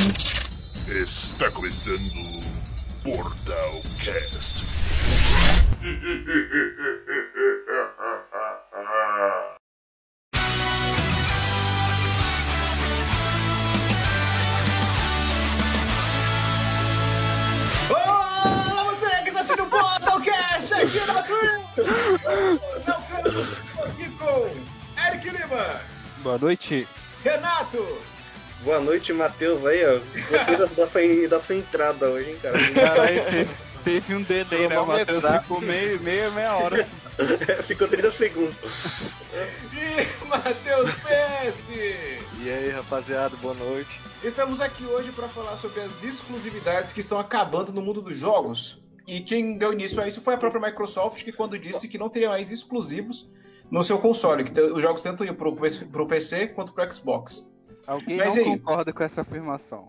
Está 0.00 1.50
começando 1.50 2.10
o 2.16 2.40
Portal 3.04 3.82
Cast. 4.02 4.64
Olá, 17.90 18.84
você 18.84 19.22
que 19.22 19.28
está 19.28 19.40
assistindo 19.40 19.64
o 19.64 19.68
Portalcast 19.68 20.74
aqui 20.74 21.06
na 21.12 21.22
Twitch! 21.22 21.60
Quero 23.06 23.84
aqui 23.84 24.08
com 24.16 25.00
Eric 25.06 25.28
Lima, 25.28 25.80
Boa 26.22 26.38
noite. 26.38 26.88
Renato, 27.22 27.86
Boa 28.64 28.80
noite, 28.80 29.12
Matheus. 29.12 29.64
Aí, 29.64 29.84
ó. 29.86 29.98
Gostei 29.98 30.56
da, 30.56 30.66
da, 30.66 30.86
sua, 30.86 31.28
da 31.28 31.40
sua 31.40 31.54
entrada 31.54 32.08
hoje, 32.08 32.30
hein, 32.30 32.36
cara. 32.42 32.58
Caralho, 32.74 33.24
teve, 33.24 33.50
teve 33.84 34.14
um 34.14 34.22
delay, 34.22 34.68
né? 34.68 34.78
O 34.78 34.86
Matheus 34.86 35.06
Cronometrado. 35.06 35.42
ficou 35.42 35.60
meio, 35.60 36.00
meio, 36.00 36.32
meia 36.32 36.54
hora 36.56 36.80
assim. 36.80 36.94
Ficou 37.62 37.88
30 37.88 38.12
segundos. 38.12 39.12
e 39.72 40.26
Matheus 40.26 40.90
PS. 40.90 41.68
E 42.42 42.50
aí, 42.50 42.70
rapaziada, 42.70 43.36
boa 43.36 43.54
noite. 43.54 44.00
Estamos 44.22 44.60
aqui 44.60 44.84
hoje 44.84 45.12
para 45.12 45.28
falar 45.28 45.56
sobre 45.56 45.80
as 45.80 46.02
exclusividades 46.02 46.92
que 46.92 47.00
estão 47.00 47.18
acabando 47.18 47.72
no 47.72 47.82
mundo 47.82 48.00
dos 48.00 48.16
jogos. 48.16 48.82
E 49.06 49.20
quem 49.20 49.58
deu 49.58 49.72
início 49.72 50.02
a 50.02 50.06
isso 50.06 50.20
foi 50.20 50.34
a 50.34 50.38
própria 50.38 50.68
Microsoft, 50.68 51.24
que 51.24 51.32
quando 51.32 51.58
disse 51.58 51.88
que 51.88 51.98
não 51.98 52.08
teria 52.08 52.28
mais 52.28 52.50
exclusivos 52.50 53.28
no 53.70 53.82
seu 53.82 53.98
console, 53.98 54.44
que 54.44 54.60
os 54.60 54.82
jogos 54.82 55.00
tanto 55.00 55.24
iam 55.24 55.34
pro, 55.34 55.54
pro 55.54 56.06
PC 56.06 56.48
quanto 56.48 56.72
pro 56.72 56.92
Xbox. 56.92 57.49
Alguém 57.90 58.16
Mas 58.18 58.36
não 58.36 58.44
aí? 58.44 58.50
concorda 58.58 58.92
com 58.92 59.02
essa 59.02 59.20
afirmação? 59.22 59.88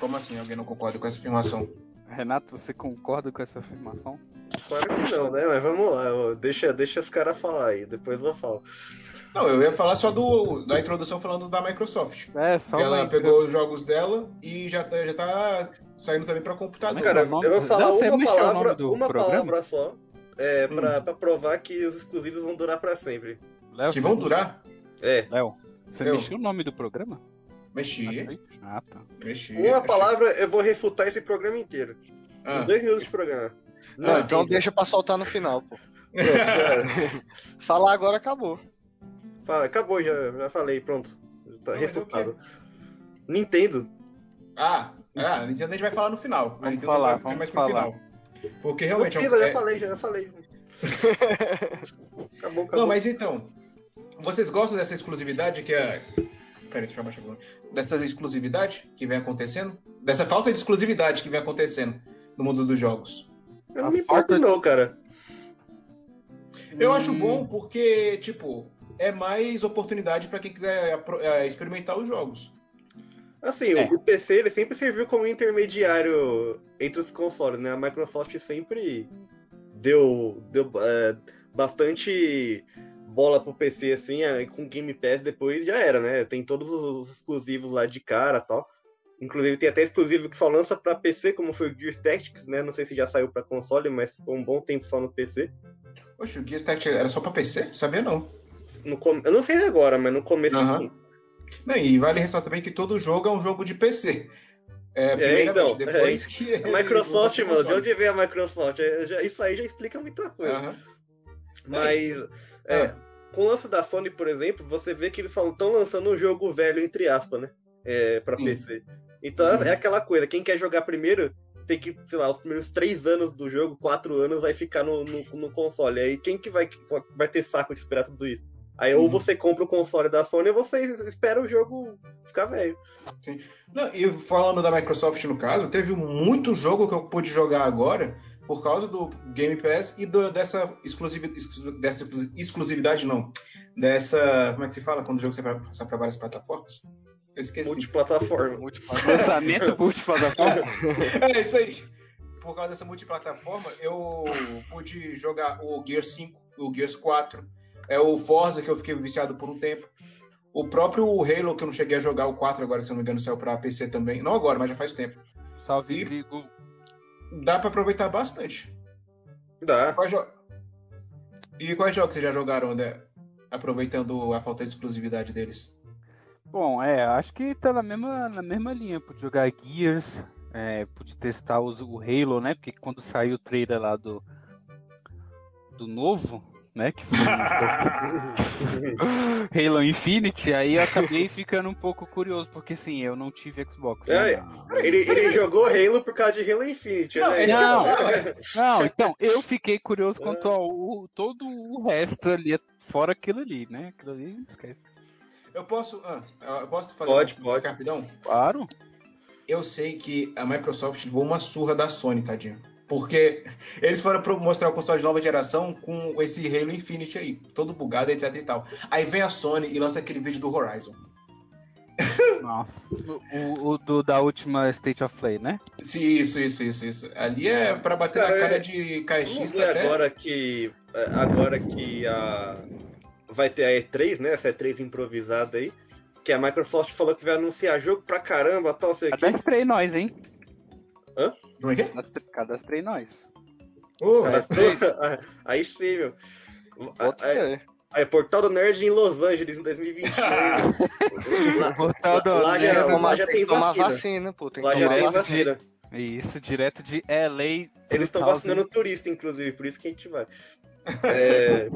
Como 0.00 0.16
assim? 0.16 0.38
Alguém 0.38 0.56
não 0.56 0.64
concorda 0.64 0.98
com 0.98 1.06
essa 1.06 1.18
afirmação? 1.18 1.68
Renato, 2.08 2.56
você 2.58 2.72
concorda 2.74 3.30
com 3.30 3.40
essa 3.42 3.60
afirmação? 3.60 4.18
Claro 4.66 4.86
que 4.88 5.12
não, 5.12 5.30
né? 5.30 5.44
Mas 5.46 5.62
vamos 5.62 5.90
lá. 5.92 6.34
Deixa, 6.40 6.72
deixa 6.72 6.98
os 7.00 7.08
caras 7.08 7.38
falar 7.38 7.66
aí. 7.68 7.86
Depois 7.86 8.20
eu 8.20 8.34
falo. 8.34 8.62
Não, 9.34 9.46
eu 9.46 9.60
ia 9.62 9.70
falar 9.70 9.94
só 9.94 10.10
do, 10.10 10.64
da 10.66 10.80
introdução 10.80 11.20
falando 11.20 11.48
da 11.48 11.60
Microsoft. 11.60 12.28
É, 12.34 12.58
só 12.58 12.80
ela 12.80 13.02
uma 13.02 13.08
pegou 13.08 13.44
os 13.44 13.52
jogos 13.52 13.82
dela 13.84 14.28
e 14.42 14.68
já 14.68 14.82
tá, 14.82 15.04
já 15.06 15.14
tá 15.14 15.68
saindo 15.96 16.24
também 16.26 16.42
pra 16.42 16.54
computador. 16.56 17.00
Cara, 17.02 17.24
nome- 17.24 17.46
eu 17.46 17.52
vou 17.52 17.60
falar 17.62 17.88
Não, 17.90 17.98
uma 17.98 18.10
nome 18.10 18.24
palavra, 18.24 18.74
do 18.74 18.92
uma 18.92 19.06
programa? 19.06 19.30
palavra 19.44 19.62
só. 19.62 19.94
É, 20.38 20.66
pra, 20.66 20.98
Hum. 20.98 21.02
pra 21.02 21.14
provar 21.14 21.58
que 21.58 21.86
os 21.86 21.94
exclusivos 21.94 22.42
vão 22.42 22.56
durar 22.56 22.80
pra 22.80 22.96
sempre. 22.96 23.38
Léo, 23.74 23.92
que 23.92 24.00
vão 24.00 24.16
durar? 24.16 24.60
É. 25.02 25.26
Léo, 25.30 25.52
você 25.90 26.08
Eu. 26.08 26.12
mexeu 26.14 26.36
o 26.38 26.40
nome 26.40 26.62
do 26.64 26.72
programa? 26.72 27.20
Mexi, 27.74 28.38
Ah, 28.62 28.80
tá. 28.80 29.00
mexi. 29.24 29.54
Uma 29.56 29.80
palavra, 29.82 30.30
eu 30.32 30.48
vou 30.48 30.60
refutar 30.60 31.06
esse 31.06 31.20
programa 31.20 31.58
inteiro. 31.58 31.96
Ah. 32.44 32.62
Em 32.62 32.64
dois 32.66 32.82
minutos 32.82 33.04
de 33.04 33.10
programa. 33.10 33.52
Não, 33.96 34.16
Ah, 34.16 34.20
então 34.20 34.38
entendi. 34.40 34.52
deixa 34.54 34.72
pra 34.72 34.84
soltar 34.84 35.16
no 35.18 35.24
final, 35.24 35.62
pô. 35.62 35.76
Pronto, 36.12 36.22
já- 36.32 37.22
Falar 37.60 37.92
agora 37.92 38.16
acabou. 38.16 38.58
Fala, 39.44 39.64
acabou, 39.66 40.02
já, 40.02 40.30
já 40.32 40.50
falei, 40.50 40.80
pronto. 40.80 41.16
Tá 41.64 41.72
Não, 41.72 41.74
é 41.74 41.78
refutado. 41.80 42.36
Nintendo. 43.26 43.88
Ah, 44.56 44.92
ah, 45.16 45.34
a 45.42 45.46
Nintendo 45.46 45.72
a 45.72 45.76
gente 45.76 45.82
vai 45.82 45.90
falar 45.90 46.10
no 46.10 46.16
final. 46.16 46.50
Vamos 46.50 46.70
Nintendo 46.70 46.86
falar, 46.86 47.12
vai 47.14 47.22
vamos 47.22 47.38
mais 47.38 47.50
pro 47.50 47.60
falar. 47.62 47.82
final. 47.84 48.00
Porque 48.62 48.84
Não 48.86 48.88
realmente. 48.96 49.16
é 49.16 49.20
um- 49.20 49.22
precisa, 49.24 49.38
já 49.42 49.48
é- 49.48 49.52
falei, 49.52 49.78
já 49.78 49.96
falei. 49.96 50.32
acabou, 52.38 52.64
acabou. 52.64 52.78
Não, 52.78 52.86
mas 52.86 53.06
então. 53.06 53.50
Vocês 54.20 54.50
gostam 54.50 54.76
dessa 54.76 54.94
exclusividade 54.94 55.62
que 55.62 55.72
é. 55.72 56.02
Peraí, 56.70 56.86
deixa 56.86 56.96
eu 56.96 57.00
abaixar 57.00 57.22
agora. 57.24 57.38
Dessa 57.72 57.96
exclusividade 58.04 58.90
que 58.96 59.06
vem 59.06 59.18
acontecendo? 59.18 59.78
Dessa 60.02 60.26
falta 60.26 60.52
de 60.52 60.58
exclusividade 60.58 61.22
que 61.22 61.28
vem 61.28 61.40
acontecendo 61.40 62.00
no 62.36 62.44
mundo 62.44 62.66
dos 62.66 62.78
jogos. 62.78 63.30
Eu 63.74 63.82
não 63.82 63.88
a 63.88 63.92
me 63.92 64.00
importo 64.00 64.28
falta 64.34 64.38
não, 64.38 64.60
cara. 64.60 64.98
Eu 66.78 66.90
Hum. 66.90 66.94
acho 66.94 67.12
bom 67.14 67.46
porque, 67.46 68.18
tipo, 68.18 68.70
é 68.98 69.10
mais 69.12 69.62
oportunidade 69.64 70.28
pra 70.28 70.38
quem 70.38 70.52
quiser 70.52 71.02
é, 71.20 71.46
experimentar 71.46 71.98
os 71.98 72.06
jogos. 72.08 72.52
Assim, 73.40 73.72
É. 73.78 73.88
o, 73.88 73.94
o 73.94 73.98
PC 74.00 74.34
ele 74.34 74.50
sempre 74.50 74.76
serviu 74.76 75.06
como 75.06 75.26
intermediário 75.26 76.60
entre 76.80 77.00
os 77.00 77.10
consoles, 77.10 77.58
né? 77.60 77.70
A 77.70 77.76
Microsoft 77.76 78.36
sempre 78.38 79.08
deu, 79.76 80.42
deu 80.50 80.70
é, 80.76 81.16
bastante 81.54 82.64
bola 83.08 83.40
pro 83.42 83.54
PC, 83.54 83.92
assim, 83.92 84.20
com 84.54 84.68
Game 84.68 84.92
Pass 84.94 85.22
depois 85.22 85.64
já 85.64 85.76
era, 85.78 86.00
né? 86.00 86.24
Tem 86.24 86.44
todos 86.44 86.68
os 86.70 87.10
exclusivos 87.10 87.70
lá 87.72 87.86
de 87.86 88.00
cara 88.00 88.38
e 88.38 88.46
tal. 88.46 88.68
Inclusive 89.20 89.56
tem 89.56 89.68
até 89.68 89.82
exclusivo 89.82 90.28
que 90.28 90.36
só 90.36 90.48
lança 90.48 90.76
pra 90.76 90.94
PC, 90.94 91.32
como 91.32 91.52
foi 91.52 91.70
o 91.70 91.76
Gears 91.78 91.96
Tactics, 91.96 92.46
né? 92.46 92.62
Não 92.62 92.72
sei 92.72 92.84
se 92.86 92.94
já 92.94 93.06
saiu 93.06 93.28
pra 93.32 93.42
console, 93.42 93.90
mas 93.90 94.14
ficou 94.16 94.36
um 94.36 94.44
bom 94.44 94.60
tempo 94.60 94.84
só 94.84 95.00
no 95.00 95.12
PC. 95.12 95.50
Oxe, 96.18 96.38
o 96.38 96.46
Gears 96.46 96.62
Tactics 96.62 96.94
era 96.96 97.08
só 97.08 97.20
pra 97.20 97.32
PC? 97.32 97.74
Sabia 97.74 98.02
não. 98.02 98.30
No 98.84 98.96
com- 98.96 99.20
Eu 99.24 99.32
não 99.32 99.42
sei 99.42 99.56
agora, 99.64 99.98
mas 99.98 100.12
no 100.12 100.22
começo 100.22 100.56
Aham. 100.56 100.78
sim. 100.80 100.90
Não, 101.66 101.76
e 101.76 101.98
vale 101.98 102.20
ressaltar 102.20 102.44
também 102.50 102.62
que 102.62 102.70
todo 102.70 102.98
jogo 102.98 103.28
é 103.28 103.32
um 103.32 103.42
jogo 103.42 103.64
de 103.64 103.74
PC. 103.74 104.30
É, 104.94 105.12
então, 105.14 105.16
primeiramente, 105.16 105.78
depois 105.78 106.26
que. 106.26 106.54
A 106.54 106.68
Microsoft, 106.68 107.38
mano, 107.40 107.64
de 107.64 107.72
onde 107.72 107.94
vem 107.94 108.08
a 108.08 108.12
Microsoft? 108.12 108.78
É, 108.80 109.06
já- 109.06 109.22
Isso 109.22 109.42
aí 109.42 109.56
já 109.56 109.64
explica 109.64 109.98
muita 110.00 110.28
coisa. 110.30 110.54
Aham. 110.54 110.76
Mas 111.66 112.10
é, 112.12 112.28
Ah. 112.68 112.94
com 113.32 113.42
o 113.42 113.48
lance 113.48 113.68
da 113.68 113.82
Sony, 113.82 114.10
por 114.10 114.28
exemplo, 114.28 114.66
você 114.66 114.94
vê 114.94 115.10
que 115.10 115.20
eles 115.20 115.34
estão 115.34 115.72
lançando 115.72 116.10
um 116.10 116.16
jogo 116.16 116.52
velho, 116.52 116.82
entre 116.82 117.08
aspas, 117.08 117.40
né? 117.40 117.50
É, 117.84 118.20
pra 118.20 118.36
Sim. 118.36 118.44
PC. 118.44 118.82
Então 119.22 119.58
Sim. 119.58 119.64
é 119.64 119.72
aquela 119.72 120.00
coisa, 120.00 120.26
quem 120.26 120.42
quer 120.42 120.58
jogar 120.58 120.82
primeiro 120.82 121.34
tem 121.66 121.78
que, 121.78 121.94
sei 122.06 122.18
lá, 122.18 122.30
os 122.30 122.38
primeiros 122.38 122.70
três 122.70 123.06
anos 123.06 123.30
do 123.30 123.48
jogo, 123.48 123.76
quatro 123.76 124.14
anos, 124.14 124.40
vai 124.40 124.54
ficar 124.54 124.82
no, 124.82 125.04
no, 125.04 125.22
no 125.34 125.52
console. 125.52 126.00
Aí 126.00 126.16
quem 126.16 126.38
que 126.38 126.48
vai, 126.48 126.68
vai 127.14 127.28
ter 127.28 127.42
saco 127.42 127.74
de 127.74 127.80
esperar 127.80 128.04
tudo 128.04 128.26
isso? 128.26 128.42
Aí 128.78 128.94
ou 128.94 129.10
você 129.10 129.34
compra 129.34 129.64
o 129.64 129.68
console 129.68 130.08
da 130.08 130.22
Sony 130.22 130.50
ou 130.50 130.54
você 130.54 130.80
espera 131.08 131.42
o 131.42 131.48
jogo 131.48 131.98
ficar 132.24 132.46
velho. 132.46 132.76
Não, 133.74 133.92
e 133.92 134.10
falando 134.12 134.62
da 134.62 134.70
Microsoft 134.70 135.22
no 135.24 135.36
caso, 135.36 135.68
teve 135.68 135.94
muito 135.94 136.54
jogo 136.54 136.86
que 136.86 136.94
eu 136.94 137.02
pude 137.08 137.28
jogar 137.28 137.64
agora 137.64 138.16
por 138.48 138.62
causa 138.62 138.88
do 138.88 139.10
Game 139.34 139.54
Pass 139.56 139.94
e 139.98 140.06
do- 140.06 140.32
dessa, 140.32 140.72
exclusivi, 140.82 141.28
dessa 141.80 142.08
exclusividade, 142.34 143.06
não. 143.06 143.30
Dessa. 143.76 144.52
Como 144.54 144.64
é 144.64 144.68
que 144.68 144.74
se 144.74 144.80
fala 144.80 145.04
quando 145.04 145.18
o 145.18 145.20
jogo 145.20 145.34
sai 145.34 145.44
pra, 145.44 145.60
passar 145.60 145.84
pra 145.86 145.98
várias 145.98 146.16
plataformas? 146.16 146.80
Eu 147.36 147.42
esqueci. 147.42 147.68
Multiplataforma. 147.68 148.58
Lançamento 149.06 149.76
multiplataforma. 149.78 150.62
É 151.36 151.40
isso 151.40 151.56
aí. 151.58 151.76
Por 152.40 152.54
causa 152.54 152.70
dessa 152.70 152.84
multiplataforma, 152.86 153.70
eu 153.80 154.24
pude 154.70 155.14
jogar 155.16 155.60
o 155.62 155.84
Gears 155.86 156.14
5, 156.14 156.40
o 156.58 156.74
Gears 156.74 156.96
4, 156.96 157.44
é 157.88 158.00
o 158.00 158.16
Forza, 158.16 158.62
que 158.62 158.70
eu 158.70 158.74
fiquei 158.76 158.94
viciado 158.94 159.34
por 159.36 159.50
um 159.50 159.58
tempo. 159.58 159.86
O 160.54 160.66
próprio 160.66 161.04
Halo, 161.22 161.54
que 161.54 161.62
eu 161.62 161.66
não 161.66 161.72
cheguei 161.72 161.98
a 161.98 162.00
jogar, 162.00 162.26
o 162.26 162.34
4 162.34 162.64
agora, 162.64 162.82
se 162.82 162.90
eu 162.90 162.94
não 162.94 162.98
me 162.98 163.02
engano, 163.02 163.20
saiu 163.20 163.36
pra 163.36 163.58
PC 163.58 163.88
também. 163.88 164.22
Não 164.22 164.32
agora, 164.34 164.58
mas 164.58 164.70
já 164.70 164.74
faz 164.74 164.94
tempo. 164.94 165.20
Salve, 165.66 166.00
E- 166.00 166.04
Grigo. 166.04 166.42
Dá 167.32 167.58
pra 167.58 167.68
aproveitar 167.68 168.08
bastante. 168.08 168.74
Dá. 169.62 169.92
Quais 169.92 170.10
jo- 170.10 170.26
E 171.60 171.74
quais 171.76 171.94
jogos 171.94 172.14
vocês 172.14 172.22
já 172.22 172.30
jogaram, 172.30 172.74
né? 172.74 173.00
Aproveitando 173.50 174.32
a 174.32 174.40
falta 174.40 174.64
de 174.64 174.70
exclusividade 174.70 175.32
deles? 175.32 175.72
Bom, 176.46 176.82
é, 176.82 177.04
acho 177.04 177.32
que 177.34 177.54
tá 177.54 177.72
na 177.72 177.82
mesma, 177.82 178.28
na 178.28 178.42
mesma 178.42 178.72
linha. 178.72 179.00
Pude 179.00 179.20
jogar 179.20 179.50
Gears, 179.62 180.24
é, 180.52 180.86
pude 180.86 181.16
testar 181.16 181.60
os- 181.60 181.80
o 181.82 181.98
Halo, 182.00 182.40
né? 182.40 182.54
Porque 182.54 182.72
quando 182.72 183.00
saiu 183.00 183.34
o 183.34 183.38
trailer 183.38 183.80
lá 183.80 183.96
do, 183.96 184.22
do 185.76 185.86
novo, 185.86 186.42
né? 186.78 186.92
Que 186.92 187.04
foi 187.04 187.18
Halo 189.68 189.82
Infinity, 189.82 190.52
aí 190.54 190.76
eu 190.76 190.82
acabei 190.82 191.28
ficando 191.28 191.68
um 191.68 191.74
pouco 191.74 192.06
curioso, 192.06 192.48
porque 192.50 192.72
assim, 192.72 193.02
eu 193.02 193.14
não 193.16 193.30
tive 193.30 193.64
Xbox. 193.70 194.06
né? 194.06 194.34
É, 194.34 194.42
Ele, 194.86 194.98
ele 194.98 195.32
jogou 195.32 195.66
Halo 195.66 196.02
por 196.02 196.14
causa 196.14 196.42
de 196.42 196.50
Halo 196.50 196.64
Infinite. 196.64 197.18
Não, 197.18 197.30
né? 197.32 197.44
eu 197.44 197.48
Não. 197.48 197.84
Não, 198.56 198.84
então, 198.86 199.14
eu 199.18 199.42
fiquei 199.42 199.78
curioso 199.78 200.20
quanto 200.20 200.48
ao 200.48 200.66
o- 200.68 201.08
todo 201.14 201.44
o 201.46 201.86
resto 201.88 202.30
ali, 202.30 202.58
fora 202.78 203.12
aquilo 203.12 203.40
ali, 203.40 203.66
né? 203.70 203.92
Aquilo 203.96 204.12
ali, 204.12 204.36
esquece. 204.48 204.78
Eu 205.54 205.64
posso. 205.64 206.00
ah, 206.04 206.22
eu 206.60 206.68
posso 206.68 206.94
fazer 206.94 207.10
Pode, 207.10 207.34
uma 207.36 207.42
pode. 207.44 207.66
rapidão? 207.66 208.04
Claro. 208.22 208.66
Eu 209.46 209.62
sei 209.62 209.96
que 209.96 210.32
a 210.36 210.44
Microsoft 210.44 211.04
levou 211.06 211.22
uma 211.22 211.40
surra 211.40 211.74
da 211.74 211.88
Sony, 211.88 212.22
tadinho. 212.22 212.60
Porque 212.88 213.44
eles 213.82 214.00
foram 214.00 214.22
mostrar 214.40 214.70
o 214.70 214.72
console 214.72 214.98
de 214.98 215.04
nova 215.04 215.20
geração 215.20 215.74
com 215.74 216.20
esse 216.22 216.46
Halo 216.48 216.72
Infinite 216.72 217.18
aí, 217.18 217.34
todo 217.54 217.72
bugado, 217.74 218.10
etc 218.10 218.34
e 218.34 218.42
tal. 218.42 218.66
Aí 218.90 219.04
vem 219.04 219.20
a 219.20 219.28
Sony 219.28 219.68
e 219.70 219.78
lança 219.78 219.98
aquele 219.98 220.20
vídeo 220.20 220.40
do 220.40 220.52
Horizon. 220.54 220.94
Nossa. 222.40 222.80
O, 223.32 223.70
o 223.72 223.78
do, 223.78 224.02
da 224.02 224.20
última 224.20 224.70
State 224.70 225.02
of 225.04 225.14
Play, 225.18 225.38
né? 225.38 225.58
Sim, 225.80 226.00
Isso, 226.04 226.38
isso, 226.40 226.62
isso, 226.62 226.84
isso. 226.86 227.10
Ali 227.14 227.48
é 227.48 227.74
pra 227.74 227.96
bater 227.96 228.22
Cara, 228.22 228.34
na 228.34 228.40
cara 228.40 228.56
é- 228.56 228.58
de 228.60 228.82
Vamos 228.94 229.06
caixista 229.06 229.70
até. 229.70 229.82
agora 229.84 230.08
que 230.08 230.72
é, 230.94 231.04
agora 231.12 231.58
que 231.58 232.06
a 232.06 232.56
vai 233.28 233.50
ter 233.50 233.64
a 233.64 233.68
E3, 233.82 234.20
né? 234.20 234.32
Essa 234.32 234.52
E3 234.52 234.80
improvisada 234.80 235.58
aí. 235.58 235.72
que 236.24 236.32
a 236.32 236.38
Microsoft 236.38 236.92
falou 236.92 237.14
que 237.14 237.24
vai 237.24 237.34
anunciar 237.34 237.78
jogo 237.80 238.02
pra 238.06 238.20
caramba, 238.20 238.72
tal, 238.72 238.94
sei 238.94 239.08
o 239.08 239.12
quê. 239.12 239.18
Cadastrei 239.18 239.64
nós, 239.64 239.94
hein? 239.94 240.14
Como 241.60 241.72
é 241.72 241.76
que 241.76 241.82
é? 241.82 241.84
Cadastre- 241.88 242.24
Cadastrei 242.32 242.82
nós. 242.82 243.30
Ô, 244.00 244.22
Cadastrou? 244.22 244.64
Aí 245.44 245.64
sim, 245.64 245.96
meu. 245.98 246.14
Bota 246.96 247.26
Aí, 247.26 247.34
fé. 247.34 247.62
aí, 247.90 248.06
Portal 248.06 248.42
do 248.42 248.50
Nerd 248.50 248.84
em 248.84 248.90
Los 248.90 249.20
Angeles 249.22 249.58
em 249.58 249.62
2021. 249.62 250.22
lá, 251.58 251.72
Portal 251.74 252.20
do 252.22 252.34
lá 252.38 252.58
já, 252.58 252.72
Nerd. 252.86 253.02
lá 253.02 253.16
já 253.16 253.26
tem 253.26 253.44
vacina. 253.44 253.88
vacina, 253.88 254.32
pô. 254.32 254.50
Tem 254.50 254.62
que 254.62 254.68
Lá 254.68 254.76
já 254.76 254.88
tem 254.88 255.10
vacina. 255.10 255.54
vacina. 255.54 255.58
Isso, 256.00 256.40
direto 256.40 256.82
de 256.82 257.02
LA. 257.08 257.44
Eles 257.90 258.06
estão 258.08 258.20
2000. 258.22 258.26
vacinando 258.34 258.68
turista, 258.68 259.08
inclusive, 259.08 259.52
por 259.52 259.66
isso 259.66 259.80
que 259.80 259.88
a 259.88 259.90
gente 259.90 260.08
vai. 260.08 260.26
É, 261.02 261.68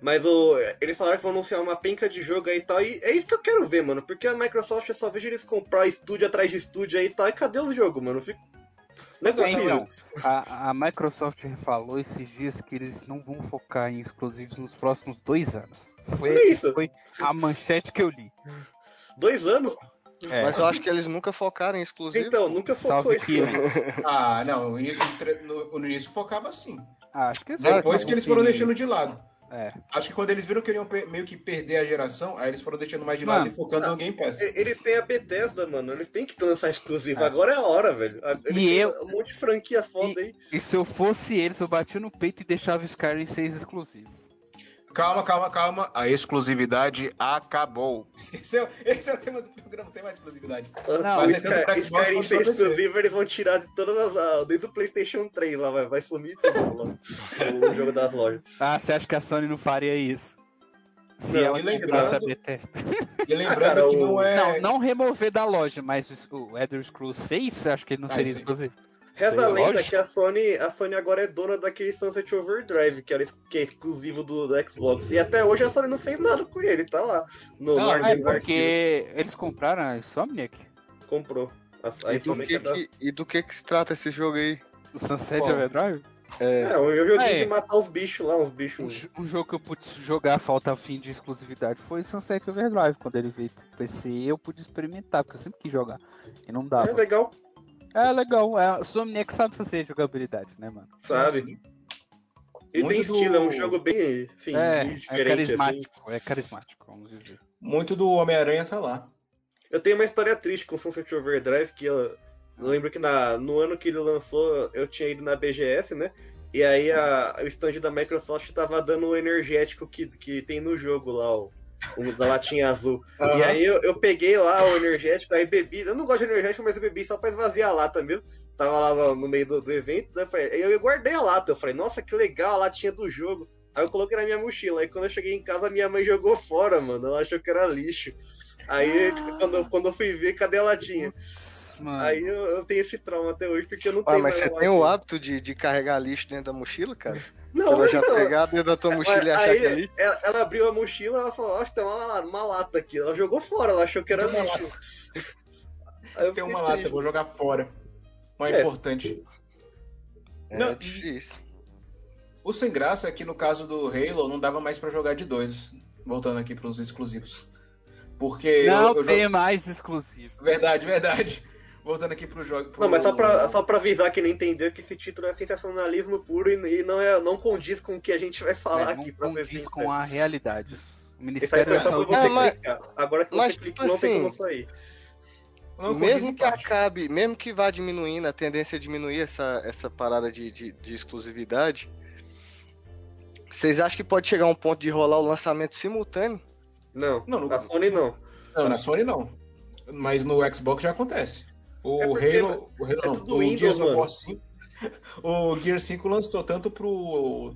Mas 0.00 0.24
o... 0.24 0.56
eles 0.80 0.96
falaram 0.96 1.16
que 1.16 1.22
vão 1.22 1.32
anunciar 1.32 1.60
uma 1.60 1.76
penca 1.76 2.08
de 2.08 2.22
jogo 2.22 2.48
aí 2.48 2.58
e 2.58 2.62
tal. 2.62 2.80
E 2.80 3.00
é 3.02 3.12
isso 3.12 3.26
que 3.26 3.34
eu 3.34 3.40
quero 3.40 3.66
ver, 3.66 3.82
mano. 3.82 4.02
Porque 4.02 4.26
a 4.26 4.34
Microsoft 4.34 4.88
eu 4.88 4.94
só 4.94 5.10
vejo 5.10 5.28
eles 5.28 5.44
comprar 5.44 5.86
estúdio 5.86 6.26
atrás 6.26 6.50
de 6.50 6.56
estúdio 6.56 6.98
aí 6.98 7.06
e 7.06 7.10
tal. 7.10 7.28
E 7.28 7.32
cadê 7.32 7.58
os 7.58 7.74
jogos, 7.74 8.02
mano? 8.02 8.18
Eu 8.18 8.22
fico... 8.22 8.38
Não 9.20 9.30
é 9.30 9.32
Então, 9.32 9.84
possível. 9.84 9.86
A, 10.22 10.70
a 10.70 10.74
Microsoft 10.74 11.44
falou 11.56 11.98
esses 11.98 12.28
dias 12.30 12.60
que 12.60 12.76
eles 12.76 13.06
não 13.06 13.20
vão 13.20 13.42
focar 13.42 13.90
em 13.92 14.00
exclusivos 14.00 14.58
nos 14.58 14.74
próximos 14.74 15.18
dois 15.18 15.56
anos. 15.56 15.90
Foi, 16.18 16.34
isso. 16.44 16.72
foi 16.72 16.90
a 17.20 17.32
manchete 17.32 17.92
que 17.92 18.00
eu 18.00 18.10
li. 18.10 18.30
Dois 19.16 19.44
anos? 19.46 19.74
É, 20.30 20.42
Mas 20.42 20.58
eu 20.58 20.66
acho 20.66 20.80
que 20.80 20.88
eles 20.88 21.06
nunca 21.06 21.32
focaram 21.32 21.78
em 21.78 21.82
exclusivo. 21.82 22.26
Então, 22.26 22.48
nunca 22.48 22.74
focou. 22.74 23.14
Kirin. 23.16 23.46
Ah, 24.04 24.44
não, 24.44 24.70
no 24.70 24.80
início, 24.80 25.02
no, 25.44 25.78
no 25.78 25.86
início 25.86 26.10
focava 26.10 26.48
assim. 26.48 26.76
Ah, 27.12 27.28
acho 27.28 27.44
que 27.44 27.52
eles 27.52 27.60
Depois 27.60 28.04
que 28.04 28.12
eles 28.12 28.24
foram 28.24 28.42
deixando 28.42 28.70
isso. 28.70 28.78
de 28.78 28.86
lado. 28.86 29.20
É. 29.50 29.72
Acho 29.94 30.08
que 30.08 30.14
quando 30.14 30.30
eles 30.30 30.44
viram 30.44 30.60
que 30.60 30.70
iriam 30.70 30.86
meio 31.10 31.24
que 31.24 31.36
perder 31.36 31.78
a 31.78 31.84
geração, 31.84 32.36
aí 32.36 32.48
eles 32.48 32.60
foram 32.60 32.76
deixando 32.76 33.04
mais 33.04 33.18
de 33.18 33.24
Mano, 33.24 33.38
lado 33.40 33.48
e 33.48 33.54
focando 33.56 33.88
no 33.88 33.96
Game 33.96 34.14
Pass. 34.16 34.40
E- 34.40 34.52
Eles 34.54 34.78
têm 34.78 34.96
a 34.96 35.02
Bethesda, 35.02 35.66
mano. 35.66 35.92
Eles 35.92 36.08
têm 36.08 36.26
que 36.26 36.42
lançar 36.44 36.68
exclusivo. 36.68 37.22
É. 37.22 37.26
Agora 37.26 37.52
é 37.52 37.56
a 37.56 37.62
hora, 37.62 37.92
velho. 37.94 38.20
Eles 38.44 38.62
E 38.62 38.74
eu- 38.76 38.94
Um 39.02 39.10
monte 39.10 39.28
de 39.28 39.34
franquia 39.34 39.82
foda 39.82 40.20
aí. 40.20 40.34
E 40.52 40.60
se 40.60 40.76
eu 40.76 40.84
fosse 40.84 41.34
eles, 41.36 41.60
eu 41.60 41.68
batia 41.68 42.00
no 42.00 42.10
peito 42.10 42.42
e 42.42 42.44
deixava 42.44 42.84
Skyrim 42.84 43.26
6 43.26 43.56
exclusivo. 43.56 44.08
Calma, 44.94 45.22
calma, 45.22 45.50
calma. 45.50 45.90
A 45.94 46.08
exclusividade 46.08 47.14
acabou. 47.18 48.06
Esse 48.32 48.58
é, 48.58 48.68
esse 48.84 49.10
é 49.10 49.14
o 49.14 49.18
tema 49.18 49.40
do 49.42 49.48
programa, 49.50 49.84
não 49.84 49.92
tem 49.92 50.02
mais 50.02 50.16
exclusividade. 50.16 50.70
Não, 50.88 51.16
mas 51.18 51.32
é 51.32 51.36
Sky- 51.36 51.48
tanto 51.48 51.64
pra 51.64 51.80
Xbox 51.80 52.26
ser 52.26 52.40
exclusivo, 52.40 52.98
eles 52.98 53.12
vão 53.12 53.24
tirar 53.24 53.58
de 53.58 53.66
todas 53.74 53.96
as. 53.96 54.16
ah, 54.16 54.44
Desde 54.44 54.66
o 54.66 54.68
PlayStation 54.72 55.28
3 55.28 55.56
lá, 55.58 55.70
vai, 55.70 55.86
vai 55.86 56.00
sumir 56.02 56.36
tudo 56.38 56.76
lá. 56.76 56.84
O 57.70 57.74
jogo 57.74 57.92
das 57.92 58.12
lojas. 58.12 58.40
Ah, 58.58 58.78
você 58.78 58.92
acha 58.94 59.06
que 59.06 59.14
a 59.14 59.20
Sony 59.20 59.46
não 59.46 59.58
faria 59.58 59.94
isso? 59.94 60.36
Se 61.20 61.34
Não, 61.36 61.56
ela 61.56 61.58
e 61.58 61.62
tivesse 61.80 61.84
lembrando- 61.86 62.14
a 62.14 62.20
Bethesda. 62.26 62.70
E 63.28 63.34
lembrando 63.34 63.56
Ah, 63.62 63.68
cara, 63.68 63.80
que 63.88 63.96
o- 63.96 64.06
não 64.06 64.22
é. 64.22 64.36
Não, 64.36 64.60
não 64.72 64.78
remover 64.78 65.30
da 65.30 65.44
loja, 65.44 65.82
mas 65.82 66.28
o 66.30 66.56
Elder 66.56 66.82
Scrolls 66.82 67.20
6, 67.20 67.52
você 67.54 67.70
acha 67.70 67.84
que 67.86 67.94
ele 67.94 68.02
não 68.02 68.08
Ah, 68.10 68.14
seria 68.14 68.32
sim. 68.32 68.38
exclusivo? 68.38 68.72
Reza 69.18 69.44
a 69.44 69.48
lenda 69.48 69.60
lógico. 69.72 69.90
que 69.90 69.96
a 69.96 70.06
Sony, 70.06 70.54
a 70.56 70.70
Sony 70.70 70.94
agora 70.94 71.22
é 71.22 71.26
dona 71.26 71.58
daquele 71.58 71.92
Sunset 71.92 72.34
Overdrive, 72.34 73.02
que, 73.02 73.12
era, 73.12 73.26
que 73.50 73.58
é 73.58 73.62
exclusivo 73.62 74.22
do, 74.22 74.46
do 74.46 74.70
Xbox. 74.70 75.10
E 75.10 75.18
até 75.18 75.44
hoje 75.44 75.64
a 75.64 75.70
Sony 75.70 75.88
não 75.88 75.98
fez 75.98 76.18
nada 76.18 76.44
com 76.44 76.60
ele, 76.62 76.84
tá 76.84 77.00
lá. 77.00 77.26
No, 77.58 77.76
Não, 77.76 77.92
é 77.94 78.16
porque 78.16 79.06
eles 79.14 79.34
compraram 79.34 79.82
a 79.82 79.96
Insomniac. 79.98 80.56
comprou. 81.08 81.50
A, 81.82 82.08
a 82.08 82.14
E 82.14 82.18
do, 82.18 82.36
que, 82.36 82.54
é 82.54 82.58
da- 82.58 82.72
que- 82.72 82.90
e 83.00 83.12
do 83.12 83.24
que 83.26 83.42
que 83.42 83.54
se 83.54 83.64
trata 83.64 83.92
esse 83.92 84.10
jogo 84.10 84.36
aí? 84.36 84.58
O 84.94 84.98
Sunset 84.98 85.40
Qual? 85.40 85.52
Overdrive. 85.52 86.02
É, 86.40 86.62
É, 86.72 86.78
um 86.78 86.94
joguinho 86.94 87.20
É. 87.22 87.38
de 87.38 87.46
matar 87.46 87.76
os 87.76 87.88
bichos 87.88 88.26
lá, 88.26 88.36
uns 88.36 88.50
bichos. 88.50 89.08
um 89.18 89.24
jogo 89.24 89.48
que 89.48 89.54
eu 89.54 89.60
pude 89.60 89.84
jogar 90.00 90.38
falta 90.38 90.74
fim 90.76 90.98
de 91.00 91.10
exclusividade 91.10 91.78
foi 91.80 92.02
Sunset 92.02 92.48
Overdrive. 92.50 92.96
Quando 92.98 93.16
ele 93.16 93.30
veio 93.30 93.48
pro 93.50 93.64
PC, 93.78 94.10
eu 94.10 94.36
pude 94.36 94.60
experimentar, 94.60 95.24
porque 95.24 95.36
eu 95.36 95.40
sempre 95.42 95.58
quis 95.60 95.72
jogar. 95.72 95.98
E 96.46 96.52
não 96.52 96.62
É 96.62 96.68
dava. 96.68 96.92
legal, 96.92 97.30
É 97.94 98.12
legal, 98.12 98.58
é, 98.58 98.66
a 98.76 98.80
Insomniac 98.80 99.32
sabe 99.34 99.54
fazer 99.56 99.84
jogabilidade, 99.84 100.52
né, 100.58 100.70
mano? 100.70 100.88
sabe? 101.02 101.40
Sim, 101.40 101.46
sim. 101.46 101.60
Ele 102.72 102.82
Muito 102.84 102.94
tem 102.94 103.00
estilo, 103.00 103.36
é 103.36 103.40
um 103.40 103.48
do- 103.48 103.54
jogo 103.56 103.78
bem, 103.78 104.28
assim, 104.36 104.54
é, 104.54 104.80
é 104.80 104.84
diferente. 104.84 105.42
assim. 105.42 105.56
carismático, 105.56 106.10
é 106.10 106.20
carismático, 106.20 106.86
vamos 106.86 107.10
dizer. 107.10 107.40
Muito 107.60 107.96
do 107.96 108.08
Homem-Aranha 108.10 108.64
tá 108.64 108.78
lá. 108.78 109.08
Eu 109.70 109.80
tenho 109.80 109.96
uma 109.96 110.04
história 110.04 110.36
triste 110.36 110.66
com 110.66 110.76
Sunset 110.78 111.12
Overdrive, 111.14 111.72
que 111.72 111.86
eu, 111.86 111.98
eu 112.58 112.66
lembro 112.66 112.90
que 112.90 112.98
na, 112.98 113.36
no 113.38 113.58
ano 113.58 113.76
que 113.76 113.88
ele 113.88 113.98
lançou, 113.98 114.70
eu 114.74 114.86
tinha 114.86 115.08
ido 115.08 115.22
na 115.22 115.34
BGS, 115.34 115.94
né? 115.94 116.12
E 116.52 116.62
aí 116.62 116.90
a, 116.92 117.36
o 117.42 117.46
stand 117.46 117.80
da 117.80 117.90
Microsoft 117.90 118.50
tava 118.52 118.80
dando 118.80 119.08
o 119.08 119.16
energético 119.16 119.86
que, 119.86 120.06
que 120.06 120.40
tem 120.42 120.60
no 120.60 120.76
jogo 120.76 121.10
lá, 121.10 121.36
o, 121.36 121.46
o 121.46 121.52
da 122.16 122.26
latinha 122.26 122.70
azul. 122.70 123.00
E 123.18 123.22
Aham. 123.22 123.44
aí 123.44 123.64
eu, 123.64 123.80
eu 123.82 123.98
peguei 123.98 124.36
lá 124.36 124.64
o 124.64 124.76
energético, 124.76 125.34
aí 125.34 125.44
bebi. 125.46 125.80
Eu 125.80 125.94
não 125.94 126.06
gosto 126.06 126.24
de 126.24 126.32
energético, 126.32 126.62
mas 126.62 126.76
eu 126.76 126.82
bebi 126.82 127.04
só 127.04 127.16
pra 127.16 127.30
esvaziar 127.30 127.70
a 127.70 127.72
lata 127.72 128.02
mesmo. 128.02 128.22
Tava 128.56 128.78
lá 128.78 129.14
no, 129.14 129.28
meio 129.28 129.46
do, 129.46 129.60
do 129.60 129.72
evento, 129.72 130.10
né? 130.14 130.26
eu 130.52 130.70
eu 130.70 130.80
guardei 130.80 131.14
a 131.14 131.20
lata. 131.20 131.52
Eu 131.52 131.56
falei, 131.56 131.74
nossa, 131.74 132.02
que 132.02 132.14
legal 132.14 132.54
a 132.54 132.58
latinha 132.58 132.92
do 132.92 133.08
jogo. 133.08 133.48
Aí 133.74 133.84
eu 133.84 133.90
coloquei 133.90 134.16
na 134.16 134.24
minha 134.24 134.38
mochila. 134.38 134.80
Aí 134.80 134.88
quando 134.88 135.04
eu 135.04 135.10
cheguei 135.10 135.34
em 135.34 135.42
casa, 135.42 135.70
minha 135.70 135.88
mãe 135.88 136.04
jogou 136.04 136.36
fora, 136.36 136.80
mano. 136.80 137.06
Ela 137.06 137.20
achou 137.20 137.40
que 137.40 137.50
era 137.50 137.66
lixo. 137.66 138.12
Aí 138.68 139.12
quando, 139.38 139.56
eu- 139.56 139.68
quando 139.68 139.86
eu 139.86 139.92
fui 139.92 140.12
ver, 140.14 140.34
cadê 140.34 140.58
a 140.58 140.62
latinha? 140.62 141.12
Putz, 141.78 141.80
Mano, 141.80 142.04
Aí 142.04 142.22
eu, 142.22 142.34
eu 142.46 142.64
tenho 142.64 142.80
esse 142.80 142.98
trauma 142.98 143.30
até 143.30 143.48
hoje, 143.48 143.66
porque 143.66 143.88
eu 143.88 143.92
não 143.92 144.02
Ah, 144.02 144.12
tenho 144.12 144.22
mas 144.22 144.34
você 144.34 144.44
a 144.44 144.50
tem 144.50 144.68
o 144.68 144.84
hábito 144.84 145.18
de, 145.18 145.40
de 145.40 145.54
carregar 145.54 145.98
lixo 145.98 146.28
dentro 146.28 146.44
da 146.46 146.52
mochila, 146.52 146.94
cara? 146.94 147.18
Não, 147.54 147.72
Ela 147.72 147.88
já 147.88 147.98
então, 148.00 148.14
pegar 148.14 148.46
dentro 148.46 148.64
da 148.66 148.76
tua 148.76 148.94
mochila 148.94 149.24
e 149.24 149.30
achar 149.30 149.48
aí, 149.50 149.60
que 149.60 149.66
é 149.66 149.74
lixo? 149.74 149.94
ela, 149.98 150.20
ela 150.22 150.42
abriu 150.42 150.68
a 150.68 150.72
mochila 150.72 151.18
ela 151.18 151.32
falou, 151.32 151.58
nossa, 151.58 151.72
tem 151.72 151.82
uma, 151.82 152.20
uma 152.20 152.44
lata 152.44 152.78
aqui. 152.78 152.98
Ela 152.98 153.16
jogou 153.16 153.40
fora, 153.40 153.72
ela 153.72 153.84
achou 153.84 154.04
que 154.04 154.12
era 154.12 154.28
Tem 154.28 154.40
uma 154.40 154.56
lixo. 154.56 154.72
Eu 156.16 156.32
Tem 156.34 156.44
uma 156.44 156.60
lata, 156.60 156.88
vou 156.88 157.02
jogar 157.02 157.24
fora. 157.24 157.68
Mais 158.38 158.54
É. 158.54 158.60
importante. 158.60 159.24
É 160.50 160.58
Não, 160.58 160.74
difícil. 160.74 161.36
O 162.44 162.52
sem 162.52 162.70
graça 162.70 163.08
é 163.08 163.12
que 163.12 163.24
no 163.24 163.34
caso 163.34 163.66
do 163.66 163.88
Halo 163.88 164.28
não 164.28 164.38
dava 164.38 164.60
mais 164.60 164.78
pra 164.78 164.90
jogar 164.90 165.14
de 165.14 165.24
dois. 165.24 165.72
Voltando 166.04 166.38
aqui 166.38 166.54
pros 166.54 166.78
exclusivos. 166.78 167.48
Porque 168.18 168.64
não 168.64 168.90
eu, 168.90 168.96
eu 168.96 169.04
tem 169.04 169.22
jogo... 169.22 169.32
mais 169.32 169.66
exclusivo. 169.66 170.34
Verdade, 170.42 170.84
verdade. 170.84 171.42
Voltando 171.88 172.12
aqui 172.12 172.26
pro 172.26 172.44
jogo. 172.44 172.68
pro- 172.68 172.82
Não, 172.82 172.88
mas 172.90 173.02
só 173.02 173.14
pra, 173.14 173.48
só 173.48 173.62
pra 173.62 173.78
avisar 173.78 174.12
quem 174.12 174.22
não 174.22 174.28
entendeu 174.28 174.70
que 174.70 174.82
esse 174.82 174.94
título 174.94 175.26
é 175.26 175.32
sensacionalismo 175.32 176.18
puro 176.18 176.50
e, 176.50 176.80
e 176.80 176.82
não, 176.82 177.00
é, 177.00 177.18
não 177.18 177.38
condiz 177.38 177.80
com 177.80 177.96
o 177.96 178.00
que 178.00 178.12
a 178.12 178.18
gente 178.18 178.44
vai 178.44 178.54
falar 178.54 178.90
É, 178.90 178.92
aqui, 178.92 179.06
não 179.12 179.16
pra 179.16 179.28
ser 179.28 179.34
condiz 179.36 179.48
sincero. 179.48 179.70
com 179.70 179.90
a 179.90 180.04
realidade. 180.04 180.74
O 181.18 181.22
Ministério 181.24 181.64
da 181.64 181.80
Saúde. 181.80 182.08
você 182.10 182.14
Ah, 182.14 182.28
mas-. 182.28 182.58
Agora 182.94 183.24
que 183.24 183.34
mas, 183.34 183.54
você 183.54 183.60
tipo 183.60 183.64
clicou, 183.80 183.86
não 183.86 183.98
tem 183.98 184.10
assim, 184.10 184.18
como 184.20 184.30
sair. 184.30 184.68
Não 185.78 185.94
condiz 185.94 186.00
Mesmo 186.00 186.34
que 186.34 186.40
parte. 186.42 186.66
acabe, 186.66 187.08
mesmo 187.08 187.34
que 187.34 187.54
vá 187.54 187.70
diminuindo, 187.70 188.28
a 188.28 188.34
tendência 188.34 188.76
é 188.76 188.78
diminuir 188.78 189.22
essa, 189.22 189.62
essa 189.64 189.88
parada 189.88 190.30
de, 190.30 190.50
de, 190.50 190.72
de 190.72 190.92
exclusividade. 190.94 191.90
Vocês 193.50 193.80
acham 193.80 193.96
que 193.96 194.04
pode 194.04 194.28
chegar 194.28 194.44
um 194.44 194.54
ponto 194.54 194.78
de 194.80 194.90
rolar 194.90 195.18
o 195.20 195.22
lançamento 195.26 195.74
simultâneo? 195.74 196.38
Não, 196.92 197.24
Não, 197.26 197.40
não- 197.40 197.50
a 197.50 197.58
Sony 197.60 197.88
não. 197.88 198.14
Não, 198.54 198.68
na 198.68 198.76
Sony 198.76 199.04
não. 199.04 199.32
Mas 199.90 200.22
no 200.22 200.40
Xbox 200.54 200.82
já 200.82 200.90
acontece. 200.90 201.46
O 201.82 202.02
É 202.02 202.06
porque 202.06 202.38
Halo. 202.38 202.70
O 202.78 202.84
Halo 202.84 203.00
é 203.02 203.06
não. 203.06 203.12
tudo 203.14 203.34
O 203.34 203.38
Windows, 203.38 203.58
Gears 203.60 203.80
of 203.80 203.84
mano. 203.88 203.98
War 203.98 204.08
5. 204.08 204.42
O 205.22 205.56
Gear 205.58 205.80
5 205.80 206.08
lançou 206.08 206.44
tanto 206.44 206.70
pro 206.70 207.54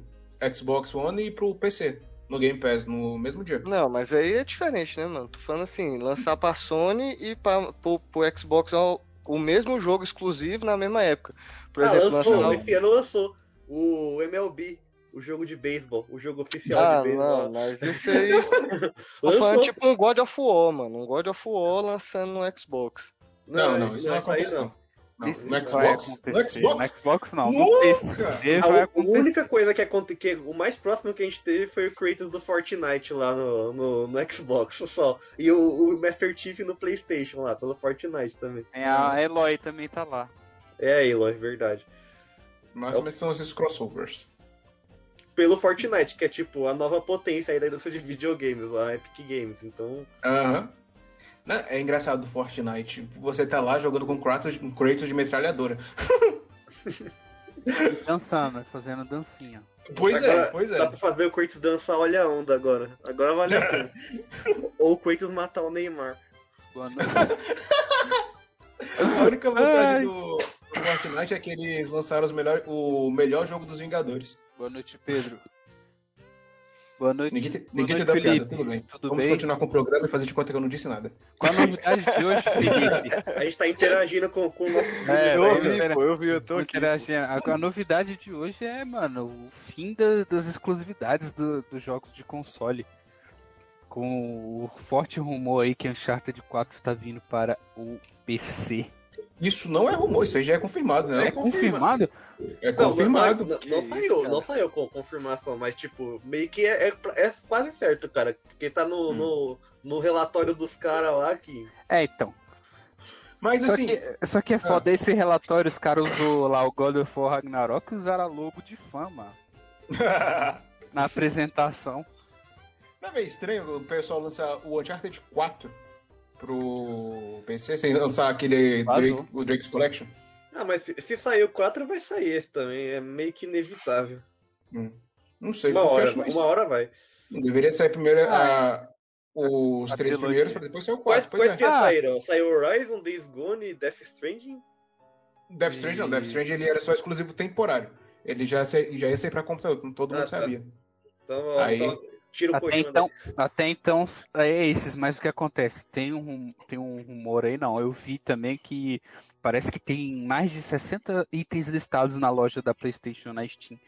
Xbox 0.53 0.95
One 0.95 1.23
e 1.27 1.31
pro 1.31 1.55
PC. 1.55 2.01
No 2.29 2.39
Game 2.39 2.59
Pass, 2.59 2.87
no 2.87 3.19
mesmo 3.19 3.45
dia. 3.45 3.59
Não, 3.59 3.91
mas 3.91 4.11
aí 4.13 4.33
é 4.33 4.43
diferente, 4.45 4.99
né, 4.99 5.07
mano? 5.07 5.29
Tô 5.29 5.39
falando 5.41 5.63
assim, 5.63 5.99
lançar 5.99 6.35
pra 6.37 6.55
Sony 6.55 7.15
e 7.21 7.37
pra, 7.37 7.73
pro, 7.75 7.99
pro 8.01 8.23
Xbox 8.39 8.73
ó, 8.73 8.99
o 9.27 9.39
mesmo 9.39 9.79
jogo 9.79 10.03
exclusivo 10.03 10.65
na 10.65 10.75
mesma 10.77 11.03
época. 11.03 11.35
Por 11.75 11.85
ah, 11.85 11.89
exemplo, 11.89 12.11
lançou, 12.11 12.41
lançar. 12.41 12.55
esse 12.55 12.73
ano 12.75 12.89
lançou. 12.89 13.37
O 13.69 14.23
MLB, 14.23 14.79
o 15.13 15.21
jogo 15.21 15.45
de 15.45 15.55
beisebol, 15.57 16.07
o 16.11 16.19
jogo 16.19 16.41
oficial 16.41 16.83
Ah, 16.83 16.97
de 16.99 17.09
beisebol. 17.09 17.43
não, 17.43 17.53
mas 17.53 17.83
esse 17.83 18.09
aí. 18.11 18.31
Tô 19.21 19.27
Lançou. 19.27 19.39
falando 19.41 19.63
tipo 19.63 19.87
um 19.87 19.95
God 19.95 20.19
of 20.19 20.33
War, 20.41 20.73
mano. 20.73 21.03
Um 21.03 21.07
God 21.07 21.27
of 21.27 21.41
War 21.47 21.83
lançando 21.85 22.33
no 22.33 22.59
Xbox. 22.59 23.13
Não, 23.47 23.79
não, 23.79 23.95
isso 23.95 24.09
não 24.09 24.17
esse 24.17 24.31
aí 24.31 24.43
acontece 24.43 24.57
não. 24.57 24.83
Não, 25.23 25.29
Isso 25.29 25.49
no 25.49 25.69
Xbox? 25.69 26.21
No 26.27 26.51
Xbox? 26.51 26.77
No 26.77 26.97
Xbox 26.97 27.33
não. 27.33 27.53
No! 27.53 27.81
PC 27.81 28.57
A, 28.57 28.85
a 28.85 28.89
única 28.95 29.45
coisa 29.45 29.73
que 29.73 29.81
aconteceu, 29.81 30.51
o 30.51 30.53
mais 30.53 30.77
próximo 30.77 31.15
que 31.15 31.23
a 31.23 31.27
gente 31.27 31.41
teve 31.43 31.69
foi 31.69 31.87
o 31.87 31.95
Kratos 31.95 32.29
do 32.29 32.41
Fortnite 32.41 33.15
lá 33.15 33.33
no, 33.35 33.73
no, 33.73 34.09
no 34.09 34.33
Xbox 34.33 34.83
só. 34.91 35.19
E 35.39 35.51
o, 35.53 35.61
o 35.61 36.01
Master 36.01 36.37
Chief 36.37 36.59
no 36.61 36.75
Playstation 36.75 37.43
lá, 37.43 37.55
pelo 37.55 37.77
Fortnite 37.77 38.37
também. 38.37 38.67
É, 38.73 38.85
a 38.85 39.23
Eloy 39.23 39.57
também 39.59 39.89
tá 39.89 40.03
lá. 40.03 40.29
É 40.79 40.95
aí, 40.95 41.11
Eloy, 41.11 41.33
verdade. 41.35 41.87
Mas, 42.75 42.99
mas 42.99 43.15
são 43.15 43.31
esses 43.31 43.53
crossovers. 43.53 44.27
Pelo 45.37 45.57
Fortnite, 45.57 46.17
que 46.17 46.25
é 46.25 46.29
tipo 46.29 46.67
a 46.67 46.75
nova 46.75 47.01
potência 47.01 47.55
aí 47.55 47.61
da 47.61 47.69
indústria 47.69 47.99
de 47.99 48.05
videogames 48.05 48.69
lá, 48.69 48.95
Epic 48.95 49.27
Games. 49.29 49.63
Então, 49.63 50.05
Aham. 50.25 50.69
Né, 51.45 51.65
É 51.69 51.81
engraçado 51.81 52.21
do 52.21 52.27
Fortnite. 52.27 53.09
Você 53.17 53.47
tá 53.47 53.61
lá 53.61 53.79
jogando 53.79 54.07
com 54.07 54.21
Kratos, 54.21 54.57
Kratos 54.77 55.09
de 55.09 55.15
metralhadora. 55.15 55.77
Dançando, 58.07 58.65
fazendo 58.65 59.05
dancinha. 59.05 59.63
Pois 59.97 60.23
é, 60.23 60.31
Agora 60.31 60.49
pois 60.53 60.71
Dá 60.71 60.77
é. 60.85 60.87
pra 60.87 60.97
fazer 60.97 61.27
o 61.27 61.31
Kratos 61.31 61.59
dançar 61.59 61.97
Olha 61.99 62.23
a 62.23 62.29
Onda 62.29 62.55
agora. 62.55 62.91
Agora 63.05 63.35
vale 63.35 63.57
a 63.57 63.67
pena. 63.67 63.93
Ou 64.79 64.93
o 64.93 64.97
Kratos 64.97 65.31
matar 65.31 65.63
o 65.63 65.71
Neymar. 65.71 66.19
Boa 66.75 66.89
noite. 66.91 67.11
A 69.19 69.23
única 69.25 69.51
vantagem 69.51 69.85
Ai. 69.97 70.05
do 70.05 70.39
Fortnite 70.75 71.35
é 71.35 71.39
que 71.41 71.51
eles 71.51 71.89
lançaram 71.89 72.25
os 72.25 72.33
melhor, 72.33 72.63
o 72.67 73.11
melhor 73.11 73.47
jogo 73.47 73.67
dos 73.67 73.79
Vingadores. 73.81 74.39
Boa 74.57 74.71
noite, 74.71 74.99
Pedro. 75.05 75.39
Boa 77.03 77.13
noite. 77.15 77.35
Ninguém, 77.35 77.51
te, 77.51 77.59
Boa 77.59 77.71
ninguém 77.73 77.97
noite, 77.97 78.05
te 78.05 78.07
dá 78.07 78.13
piada, 78.13 78.29
Felipe. 78.31 78.57
tudo 78.57 78.65
bem. 78.71 78.81
Tudo 78.81 79.09
Vamos 79.09 79.25
bem? 79.25 79.33
continuar 79.33 79.57
com 79.57 79.65
o 79.65 79.69
programa 79.69 80.07
e 80.07 80.09
fazer 80.09 80.25
de 80.25 80.33
conta 80.33 80.53
que 80.53 80.57
eu 80.57 80.61
não 80.61 80.69
disse 80.69 80.87
nada. 80.87 81.13
Qual 81.37 81.53
a 81.53 81.57
novidade 81.57 82.05
de 82.17 82.25
hoje, 82.25 82.43
Felipe? 82.43 83.15
A 83.37 83.45
gente 83.45 83.59
tá 83.59 83.67
interagindo 83.69 84.31
com, 84.31 84.49
com 84.53 84.65
o 84.67 84.71
nosso. 84.71 84.89
É, 85.11 85.37
eu 85.37 85.43
vai, 85.79 85.95
pô, 85.95 86.03
eu 86.05 86.17
vi, 86.17 86.29
eu 86.29 86.41
tô 86.41 86.59
aqui. 86.59 86.77
Interagindo. 86.77 87.19
A, 87.19 87.41
a 87.55 87.59
novidade 87.59 88.17
de 88.17 88.33
hoje 88.33 88.65
é, 88.65 88.85
mano, 88.85 89.25
o 89.49 89.51
fim 89.51 89.95
da- 89.95 90.23
das 90.31 90.47
exclusividades 90.47 91.33
do- 91.33 91.65
dos 91.73 91.83
jogos 91.83 92.13
de 92.13 92.23
console. 92.23 92.87
Com 93.89 94.65
o 94.65 94.71
forte 94.77 95.19
rumor 95.19 95.65
aí 95.65 95.75
que 95.75 95.89
Uncharted 95.89 96.41
4 96.43 96.77
está 96.77 96.95
vindo 96.95 97.21
para 97.29 97.59
o 97.77 97.99
PC. 98.25 98.87
Isso 99.43 99.69
não 99.69 99.91
é 99.91 99.95
rumor, 99.95 100.23
isso 100.23 100.39
aí 100.39 100.45
já 100.45 100.55
é 100.55 100.59
confirmado, 100.59 101.09
né? 101.09 101.27
É 101.27 101.31
confirmado? 101.33 102.09
É 102.61 102.71
Não, 102.71 102.91
confirmado. 102.91 103.45
Não, 103.45 103.51
não, 103.51 103.59
Que 103.59 103.69
não 103.69 103.81
isso, 103.81 103.89
saiu, 103.89 104.23
não 104.23 104.41
saiu 104.41 104.71
com 104.71 104.89
confirmação, 104.89 105.57
mas 105.59 105.75
tipo, 105.75 106.23
meio 106.25 106.49
que 106.49 106.65
é, 106.65 106.89
é, 106.89 106.93
é 107.17 107.33
quase 107.49 107.73
certo, 107.73 108.09
cara. 108.09 108.37
Porque 108.47 108.71
tá 108.71 108.85
no, 108.85 109.11
Hum. 109.11 109.15
no, 109.15 109.59
no 109.83 109.99
relatório 109.99 110.55
dos 110.55 110.77
caras 110.77 111.13
lá 111.13 111.37
que. 111.37 111.69
É, 111.89 112.05
então. 112.05 112.33
Mas 113.41 113.65
Só 113.65 113.73
assim, 113.73 113.89
que, 113.89 114.17
só 114.27 114.41
que 114.41 114.55
é 114.55 114.59
foda 114.59 114.93
esse 114.93 115.13
relatório, 115.13 115.69
os 115.69 115.77
caras 115.77 116.05
usou 116.13 116.47
lá 116.47 116.65
o 116.65 116.71
God 116.71 116.95
of 116.99 117.19
War 117.19 117.33
Ragnarok 117.33 117.93
e 117.93 117.97
usaram 117.97 118.29
logo 118.33 118.63
de 118.63 118.77
fama 118.77 119.33
na 120.93 121.05
apresentação. 121.07 122.07
não 123.01 123.09
é 123.09 123.13
meio 123.13 123.27
estranho 123.27 123.79
o 123.79 123.81
pessoal 123.85 124.21
lançar 124.21 124.59
o 124.65 124.81
Uncharted 124.81 125.21
4 125.33 125.69
pro 126.47 127.43
PC 127.47 127.79
sem 127.79 127.95
lançar 127.95 128.29
aquele. 128.29 128.83
Drake, 128.85 129.25
o 129.33 129.45
Drake's 129.45 129.69
Collection? 129.69 130.07
Ah, 130.55 130.65
mas 130.65 130.83
se, 130.83 130.95
se 131.01 131.17
sair 131.17 131.45
o 131.45 131.49
4, 131.49 131.87
vai 131.87 132.01
sair 132.01 132.31
esse 132.31 132.51
também. 132.51 132.89
É 132.91 133.01
meio 133.01 133.33
que 133.33 133.47
inevitável. 133.47 134.19
Não 135.41 135.53
sei. 135.53 135.73
Uma 135.73 135.83
hora, 135.83 136.15
mais- 136.17 136.35
uma 136.35 136.45
hora 136.45 136.69
vai. 136.69 136.91
Deveria 137.31 137.73
sair 137.73 137.89
primeiro 137.89 138.21
Ah, 138.29 138.75
a- 138.75 138.89
os 139.35 139.93
A 139.93 139.97
três 139.97 140.15
trilogia. 140.15 140.19
primeiros, 140.19 140.53
pra 140.53 140.63
depois 140.63 140.85
sair 140.85 140.95
o 140.95 140.99
Quais, 140.99 141.27
4. 141.27 141.31
Pois 141.31 141.43
quais 141.43 141.53
é. 141.53 141.57
que 141.57 141.63
já 141.65 141.79
Ah. 141.79 141.83
saíram? 141.83 142.21
Saiu 142.21 142.47
Horizon, 142.49 143.03
Days 143.03 143.27
Gone, 143.29 143.73
Death 143.75 144.01
Stranding? 144.03 144.61
Death 145.51 145.73
Stranding 145.73 145.99
não, 146.01 146.09
E- 146.09 146.11
Death 146.11 146.25
Stranding 146.25 146.53
ele 146.53 146.69
era 146.69 146.81
só 146.81 146.93
exclusivo 146.93 147.33
temporário. 147.33 147.91
Ele 148.25 148.45
já, 148.47 148.63
já 148.65 148.79
ia 148.81 149.17
sair 149.17 149.31
pra 149.31 149.43
computador, 149.43 149.79
todo 149.95 150.11
mundo 150.11 150.19
Ah, 150.21 150.27
tá. 150.27 150.41
sabia. 150.41 150.63
Então, 151.25 151.59
Aí- 151.59 151.77
então 151.83 151.99
tira 152.33 152.53
o 152.53 152.57
Até 152.57 152.57
Kojima 152.57 152.91
então, 152.91 153.11
daí. 153.11 153.11
até 153.37 153.69
então 153.69 154.05
é 154.35 154.67
esses, 154.67 154.97
mas 154.97 155.19
o 155.19 155.23
que 155.23 155.29
acontece? 155.29 155.87
Tem 155.91 156.13
um, 156.13 156.53
tem 156.67 156.79
um 156.79 157.03
rumor 157.03 157.45
aí, 157.47 157.57
não. 157.57 157.81
Eu 157.81 157.91
vi 157.91 158.19
também 158.19 158.59
que 158.59 159.01
parece 159.41 159.73
que 159.73 159.81
tem 159.81 160.15
mais 160.27 160.51
de 160.51 160.61
60 160.63 161.27
itens 161.33 161.69
listados 161.69 162.17
na 162.19 162.31
loja 162.31 162.61
da 162.63 162.75
PlayStation 162.75 163.33
na 163.33 163.47
Steam. 163.49 163.81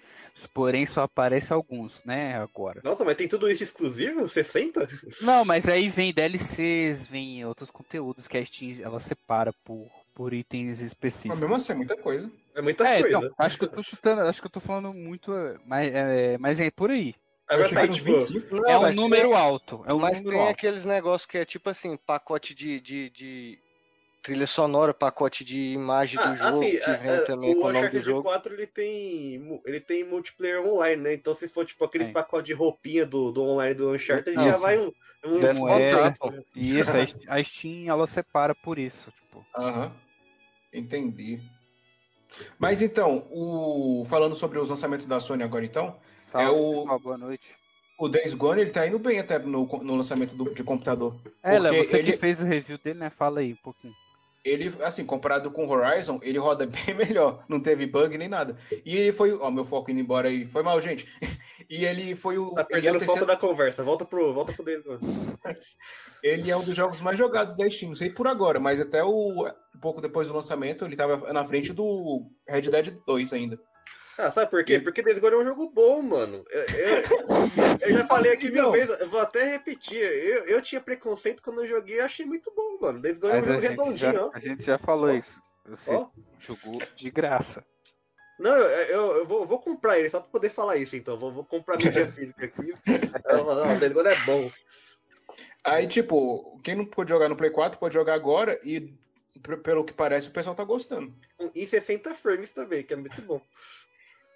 Porém, 0.55 0.87
só 0.87 1.03
aparece 1.03 1.53
alguns, 1.53 2.03
né? 2.05 2.37
Agora. 2.37 2.83
Nossa, 2.83 3.05
mas 3.05 3.17
tem 3.17 3.27
tudo 3.29 3.51
isso 3.51 3.63
exclusivo? 3.63 4.29
60? 4.29 4.87
Não, 5.21 5.45
mas 5.45 5.69
aí 5.69 5.89
vem 5.89 6.13
DLCs, 6.13 7.05
vem 7.07 7.45
outros 7.45 7.71
conteúdos 7.71 8.29
que 8.29 8.37
a 8.37 8.45
Steam 8.45 8.81
ela 8.83 9.01
separa 9.01 9.53
por, 9.65 9.91
por 10.15 10.33
itens 10.33 10.81
Mas 11.27 11.41
específicos. 11.41 11.41
mesmo 11.41 11.55
assim 11.55 11.73
é 11.73 11.77
muita 11.77 11.97
coisa. 11.97 12.31
É 12.55 12.63
muita 12.63 12.87
É, 12.87 13.01
coisa. 13.01 13.01
então, 13.01 13.23
acho 13.39 13.59
que 13.59 13.65
eu 13.65 13.69
tô 13.69 13.83
chutando, 13.83 14.23
acho 14.23 14.41
que 14.41 14.47
eu 14.47 14.51
tô 14.51 14.61
falando 14.61 14.93
muito, 14.95 15.33
mas 15.67 15.93
é, 15.95 16.39
mas 16.39 16.61
é 16.61 16.71
por 16.71 16.91
aí. 16.91 17.15
Era 17.49 17.63
uns 17.63 17.97
tipo, 17.97 18.13
25. 18.13 18.55
Não, 18.57 18.69
é 18.69 18.79
um 18.79 18.93
número 18.93 19.29
tem- 19.31 19.39
alto. 19.39 19.85
É 19.87 19.93
um 19.93 19.99
Mas 19.99 20.19
número 20.19 20.31
tem 20.37 20.41
alto. 20.41 20.51
aqueles 20.53 20.85
negócios 20.85 21.27
que 21.27 21.39
é 21.39 21.45
tipo 21.45 21.69
assim, 21.69 21.97
pacote 21.97 22.55
de, 22.55 22.81
de, 22.81 23.11
de 23.11 23.59
trilha 24.23 24.47
sonora, 24.47 24.95
pacote 24.95 25.45
de 25.45 25.75
imagem 25.75 26.19
do 26.19 26.25
Ah, 26.25 26.37
jogo, 26.37 26.65
assim, 26.65 26.79
que 26.79 26.91
a- 26.91 26.97
vem 26.97 27.11
a- 27.11 27.25
também 27.27 27.51
o 27.51 27.61
com 27.61 27.61
o 27.61 27.65
nome 27.65 27.73
do 27.75 27.79
Uncharted 27.99 28.05
jogo. 28.07 28.23
4 28.23 28.55
ele 28.55 28.67
tem, 28.67 29.61
ele 29.67 29.81
tem 29.81 30.05
multiplayer 30.05 30.65
online, 30.67 31.03
né? 31.03 31.13
Então 31.13 31.35
se 31.35 31.47
for 31.47 31.67
tipo 31.67 31.85
aqueles 31.85 32.07
Tem. 32.07 32.15
pacotes 32.15 32.47
de 32.47 32.55
roupinha 32.55 33.05
do, 33.05 33.31
do 33.31 33.43
online 33.43 33.75
do 33.75 33.91
Uncharted, 33.93 34.35
Não, 34.35 34.45
já 34.45 34.57
vai 34.57 34.79
um. 34.79 34.91
um 35.27 35.55
moeda. 35.55 36.15
E 36.57 36.79
isso, 36.81 36.93
a 37.29 37.43
Steam- 37.43 37.89
ela 37.89 38.07
separa 38.07 38.55
por 38.55 38.79
isso, 38.79 39.11
tipo. 39.13 39.45
Aham. 39.55 39.93
Entendi. 40.73 41.41
Mas 42.59 42.83
então, 42.83 43.27
o... 43.31 44.03
falando 44.07 44.35
sobre 44.35 44.59
os 44.59 44.69
lançamentos 44.71 45.07
da 45.07 45.21
Sony 45.21 45.43
agora 45.45 45.65
então, 45.65 45.97
Salve, 46.35 46.49
É 46.49 46.51
o- 46.51 46.73
pessoal, 46.81 46.99
boa 46.99 47.17
noite. 47.19 47.55
o 47.99 48.09
Days 48.09 48.35
Gone 48.35 48.61
ele 48.61 48.71
tá 48.71 48.85
indo 48.87 48.99
bem 48.99 49.21
até 49.21 49.39
no, 49.39 49.65
no 49.67 49.95
lançamento 49.95 50.35
do- 50.35 50.53
de 50.53 50.65
computador. 50.65 51.15
É, 51.43 51.59
Léo, 51.61 51.77
você 51.85 51.99
ele- 51.99 52.11
que 52.13 52.19
fez 52.19 52.41
o 52.41 52.45
review 52.45 52.77
dele, 52.79 52.99
né? 52.99 53.09
Fala 53.11 53.39
aí 53.41 53.53
um 53.53 53.63
pouquinho. 53.63 53.95
Ele, 54.45 54.75
assim, 54.83 55.07
comparado 55.07 55.51
com 55.51 55.65
o 55.65 55.71
Horizon, 55.71 56.19
ele 56.23 56.37
roda 56.39 56.67
bem 56.93 56.95
melhor. 56.95 57.45
Não 57.49 57.61
teve 57.61 57.87
bug 57.87 58.19
nem 58.19 58.29
nada. 58.29 58.57
E 58.85 58.95
ele 58.97 59.13
foi. 59.13 59.33
Ó, 59.33 59.51
meu 59.51 59.65
foco 59.65 59.91
indo 59.91 60.01
embora 60.01 60.29
aí. 60.29 60.45
Foi 60.47 60.63
mal, 60.63 60.81
gente. 60.81 61.07
E 61.71 61.83
ele 61.87 62.15
foi 62.15 62.37
o. 62.37 62.51
Tá 62.55 62.67
ele, 62.69 62.81
é 62.81 62.83
perdendo 62.83 62.95
o 62.95 62.97
o 62.97 63.01
foco 63.01 63.07
terceiro- 63.21 63.27
da 63.27 63.37
conversa. 63.39 63.83
Volta 63.83 64.05
pro, 64.05 64.35
volta 64.35 64.53
pro 64.53 64.63
Days 64.67 64.83
Gone. 64.85 64.99
ele 66.23 66.51
é 66.51 66.57
um 66.57 66.63
dos 66.63 66.77
jogos 66.77 67.01
mais 67.01 67.17
jogados 67.17 67.57
da 67.57 67.71
Steam. 67.71 67.89
Não 67.91 67.97
sei 67.97 68.11
por 68.11 68.27
agora, 68.27 68.61
mas 68.61 68.79
até 68.83 69.03
o. 69.03 69.47
Um 69.75 69.81
pouco 69.81 70.03
depois 70.03 70.29
do 70.29 70.35
lançamento, 70.35 70.85
ele 70.85 70.95
tava 70.95 71.33
na 71.33 71.43
frente 71.47 71.73
do 71.73 72.27
Red 72.47 72.63
Dead 72.63 72.99
2 73.07 73.33
ainda. 73.33 73.59
Ah, 74.17 74.31
sabe 74.31 74.51
por 74.51 74.65
quê? 74.65 74.75
E- 74.75 74.81
Porque 74.81 75.03
Days 75.03 75.19
Gone 75.19 75.35
é 75.35 75.39
um 75.39 75.45
jogo 75.45 75.69
bom, 75.71 76.01
mano. 76.03 76.45
Eu, 76.51 76.61
eu- 76.63 77.03
eu 77.81 77.93
já 77.99 78.07
falei 78.07 78.33
aqui 78.33 78.45
mil 78.51 78.61
Então. 78.61 78.73
vezes, 78.73 79.07
vou 79.09 79.21
até 79.21 79.45
repetir. 79.45 80.01
Eu, 80.01 80.45
eu 80.47 80.63
tinha 80.63 80.81
preconceito 80.81 81.43
quando 81.43 81.63
eu 81.63 81.67
joguei, 81.67 82.01
eu 82.01 82.05
achei 82.05 82.25
muito 82.25 82.53
bom, 82.55 82.79
mano. 82.81 83.01
Days 83.01 83.19
Gone 83.19 83.35
é 83.35 83.39
um 83.41 83.43
jogo 83.45 83.61
redondinho, 83.61 83.97
já, 84.13 84.25
ó. 84.27 84.31
a 84.33 84.39
gente 84.41 84.65
já 84.65 84.79
falou 84.79 85.13
isso. 85.13 85.41
Você 85.67 85.93
Ó. 85.95 86.09
jogou 86.39 86.79
de 86.95 87.11
graça. 87.11 87.65
Não, 88.39 88.53
eu, 88.55 89.17
eu, 89.19 89.27
vou, 89.27 89.47
vou 89.47 89.59
comprar 89.61 89.99
ele 89.99 90.11
só 90.11 90.21
pra 90.21 90.29
poder 90.29 90.51
falar 90.51 90.77
isso, 90.77 90.95
então. 90.97 91.17
Vou, 91.19 91.33
vou 91.33 91.45
comprar 91.45 91.77
mídia 91.77 92.07
física 92.13 92.45
aqui. 92.45 92.75
Não, 93.27 93.79
Days 93.79 93.93
Gone 93.93 94.09
é 94.09 94.17
bom. 94.27 94.51
Aí, 95.65 95.87
tipo, 95.87 96.61
quem 96.63 96.75
não 96.77 96.85
pôde 96.85 97.11
jogar 97.11 97.29
no 97.29 97.37
Play 97.37 97.51
4 97.51 97.79
pode 97.79 97.95
jogar 97.95 98.15
agora 98.15 98.61
e, 98.63 98.93
pelo 99.63 99.85
que 99.85 99.93
parece, 99.95 100.29
o 100.29 100.33
pessoal 100.33 100.55
tá 100.55 100.63
gostando. 100.65 101.15
Em 101.55 101.67
60 101.67 102.13
frames 102.13 102.51
também, 102.51 102.83
que 102.83 102.93
é 102.93 102.97
muito 102.97 103.21
bom. 103.23 103.41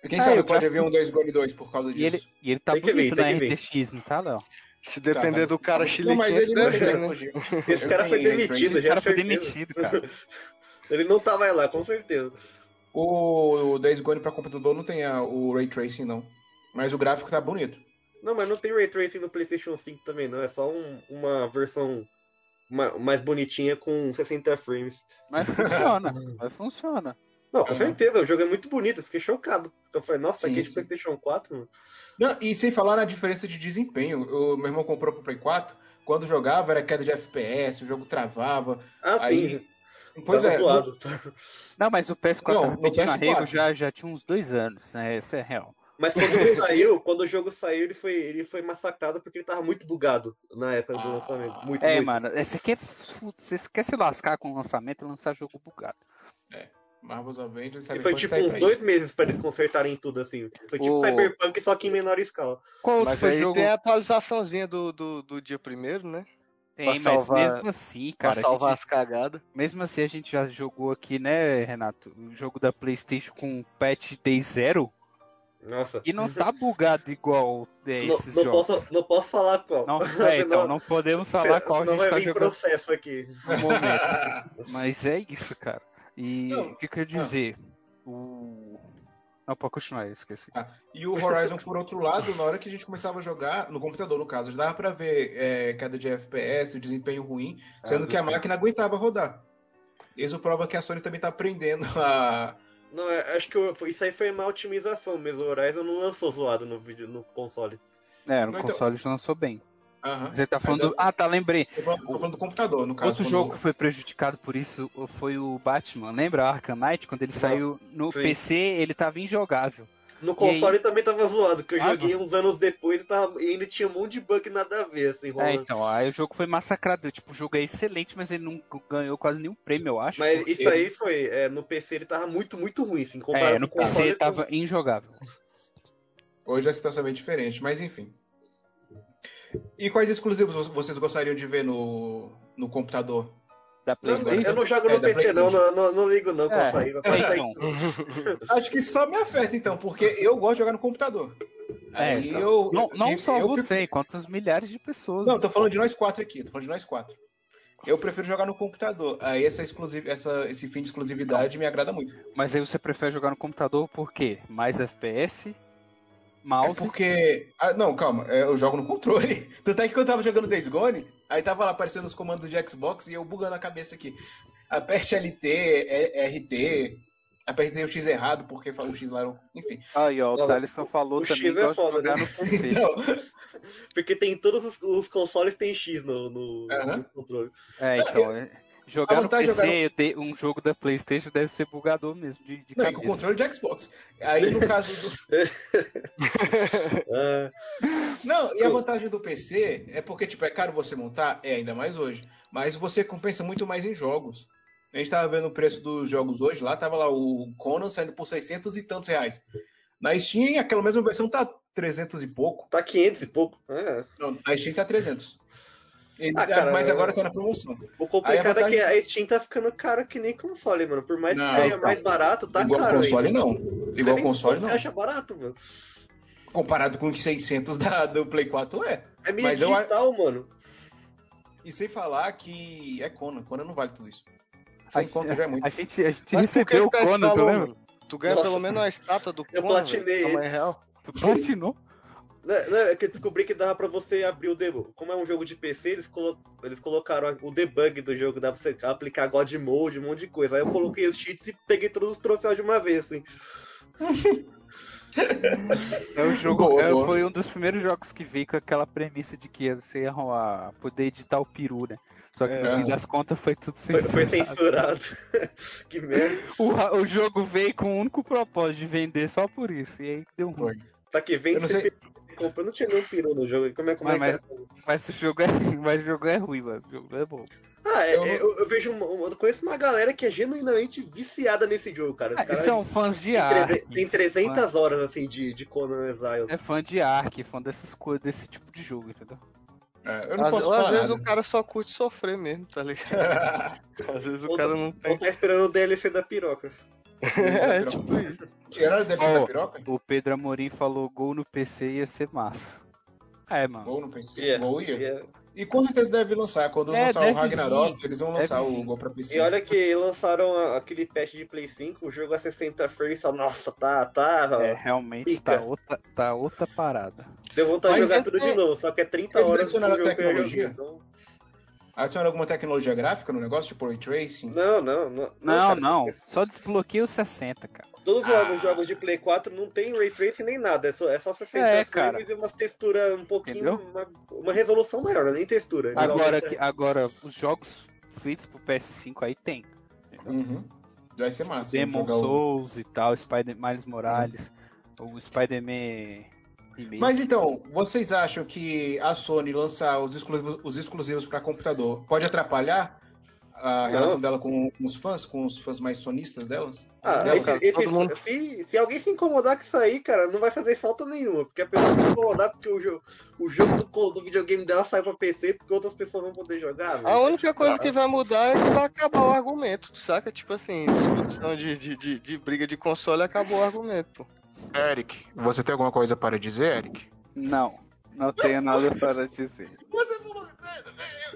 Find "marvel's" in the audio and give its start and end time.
57.03-57.39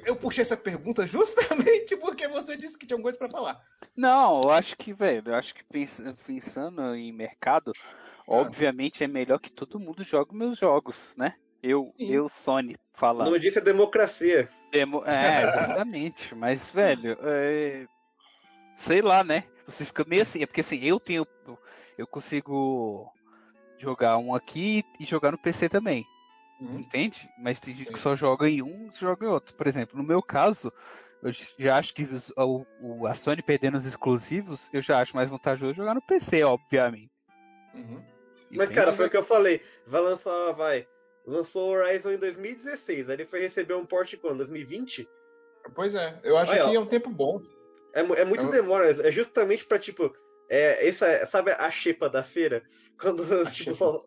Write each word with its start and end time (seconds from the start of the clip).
Eu 0.04 0.16
puxei 0.16 0.42
essa 0.42 0.56
pergunta 0.56 1.06
justamente 1.06 1.96
porque 1.96 2.26
você 2.28 2.56
disse 2.56 2.78
que 2.78 2.86
tinha 2.86 2.96
alguma 2.96 3.04
coisa 3.12 3.18
para 3.18 3.28
falar. 3.28 3.60
Não, 3.96 4.42
eu 4.42 4.50
acho 4.50 4.76
que, 4.76 4.92
velho, 4.92 5.30
eu 5.30 5.34
acho 5.34 5.54
que 5.54 5.64
pens- 5.64 6.02
pensando 6.26 6.94
em 6.94 7.12
mercado, 7.12 7.72
obviamente 8.26 9.04
é 9.04 9.08
melhor 9.08 9.38
que 9.38 9.50
todo 9.50 9.78
mundo 9.78 10.02
jogue 10.02 10.34
meus 10.34 10.58
jogos, 10.58 11.12
né? 11.16 11.34
Eu, 11.62 11.92
Sim. 11.96 12.12
eu 12.12 12.28
Sony, 12.28 12.74
O 12.74 12.78
falando. 12.92 13.26
nome 13.26 13.38
disso 13.38 13.58
é 13.58 13.62
democracia. 13.62 14.48
Demo- 14.72 15.04
É, 15.06 15.42
exatamente. 15.78 16.34
Mas, 16.34 16.68
velho, 16.74 17.16
é, 17.22 17.86
sei 18.74 19.00
lá, 19.00 19.22
né? 19.22 19.44
Você 19.66 19.84
fica 19.84 20.04
meio 20.04 20.22
assim. 20.22 20.42
É 20.42 20.46
porque 20.46 20.60
assim, 20.60 20.82
eu 20.82 20.98
tenho. 20.98 21.26
Eu 22.02 22.06
consigo 22.08 23.08
jogar 23.78 24.18
um 24.18 24.34
aqui 24.34 24.82
e 24.98 25.04
jogar 25.04 25.30
no 25.30 25.38
PC 25.38 25.68
também. 25.68 26.04
Uhum. 26.60 26.80
Entende? 26.80 27.28
Mas 27.38 27.60
tem 27.60 27.72
gente 27.74 27.92
que 27.92 27.98
só 27.98 28.14
joga 28.16 28.48
em 28.48 28.60
um 28.60 28.88
e 28.88 28.98
joga 28.98 29.24
em 29.24 29.28
outro. 29.28 29.54
Por 29.54 29.66
exemplo, 29.68 29.96
no 29.96 30.02
meu 30.04 30.20
caso, 30.20 30.72
eu 31.22 31.30
já 31.58 31.76
acho 31.76 31.94
que 31.94 32.02
os- 32.02 32.32
o, 32.36 32.66
o- 32.80 33.06
a 33.06 33.14
Sony 33.14 33.40
perdendo 33.42 33.76
os 33.76 33.86
exclusivos, 33.86 34.68
eu 34.72 34.82
já 34.82 35.00
acho 35.00 35.14
mais 35.16 35.30
vantajoso 35.30 35.74
jogar 35.74 35.94
no 35.94 36.02
PC, 36.02 36.42
obviamente. 36.42 37.10
Uhum. 37.74 38.02
Mas, 38.50 38.70
cara, 38.70 38.90
foi 38.92 39.06
o 39.06 39.10
que 39.10 39.16
eu 39.16 39.24
falei. 39.24 39.62
Vai 39.86 40.00
lançar, 40.02 40.52
vai. 40.52 40.86
Lançou 41.26 41.68
o 41.68 41.72
Horizon 41.72 42.10
em 42.12 42.18
2016. 42.18 43.08
Aí 43.08 43.14
ele 43.16 43.26
foi 43.26 43.40
receber 43.40 43.74
um 43.74 43.86
porte 43.86 44.16
quando? 44.16 44.38
2020? 44.38 45.08
Pois 45.74 45.94
é, 45.94 46.18
eu 46.24 46.36
acho 46.36 46.50
Olha, 46.52 46.64
que 46.64 46.68
ó. 46.70 46.74
é 46.74 46.78
um 46.80 46.86
tempo 46.86 47.08
bom. 47.10 47.40
É, 47.94 48.00
é 48.00 48.24
muito 48.24 48.44
Eu- 48.46 48.50
demora. 48.50 48.90
É 49.06 49.12
justamente 49.12 49.64
pra, 49.64 49.78
tipo. 49.78 50.12
É, 50.54 50.86
essa, 50.86 51.24
sabe 51.26 51.50
a 51.52 51.70
xepa 51.70 52.10
da 52.10 52.22
feira? 52.22 52.62
Quando, 53.00 53.24
tipo, 53.50 53.74
só, 53.74 54.04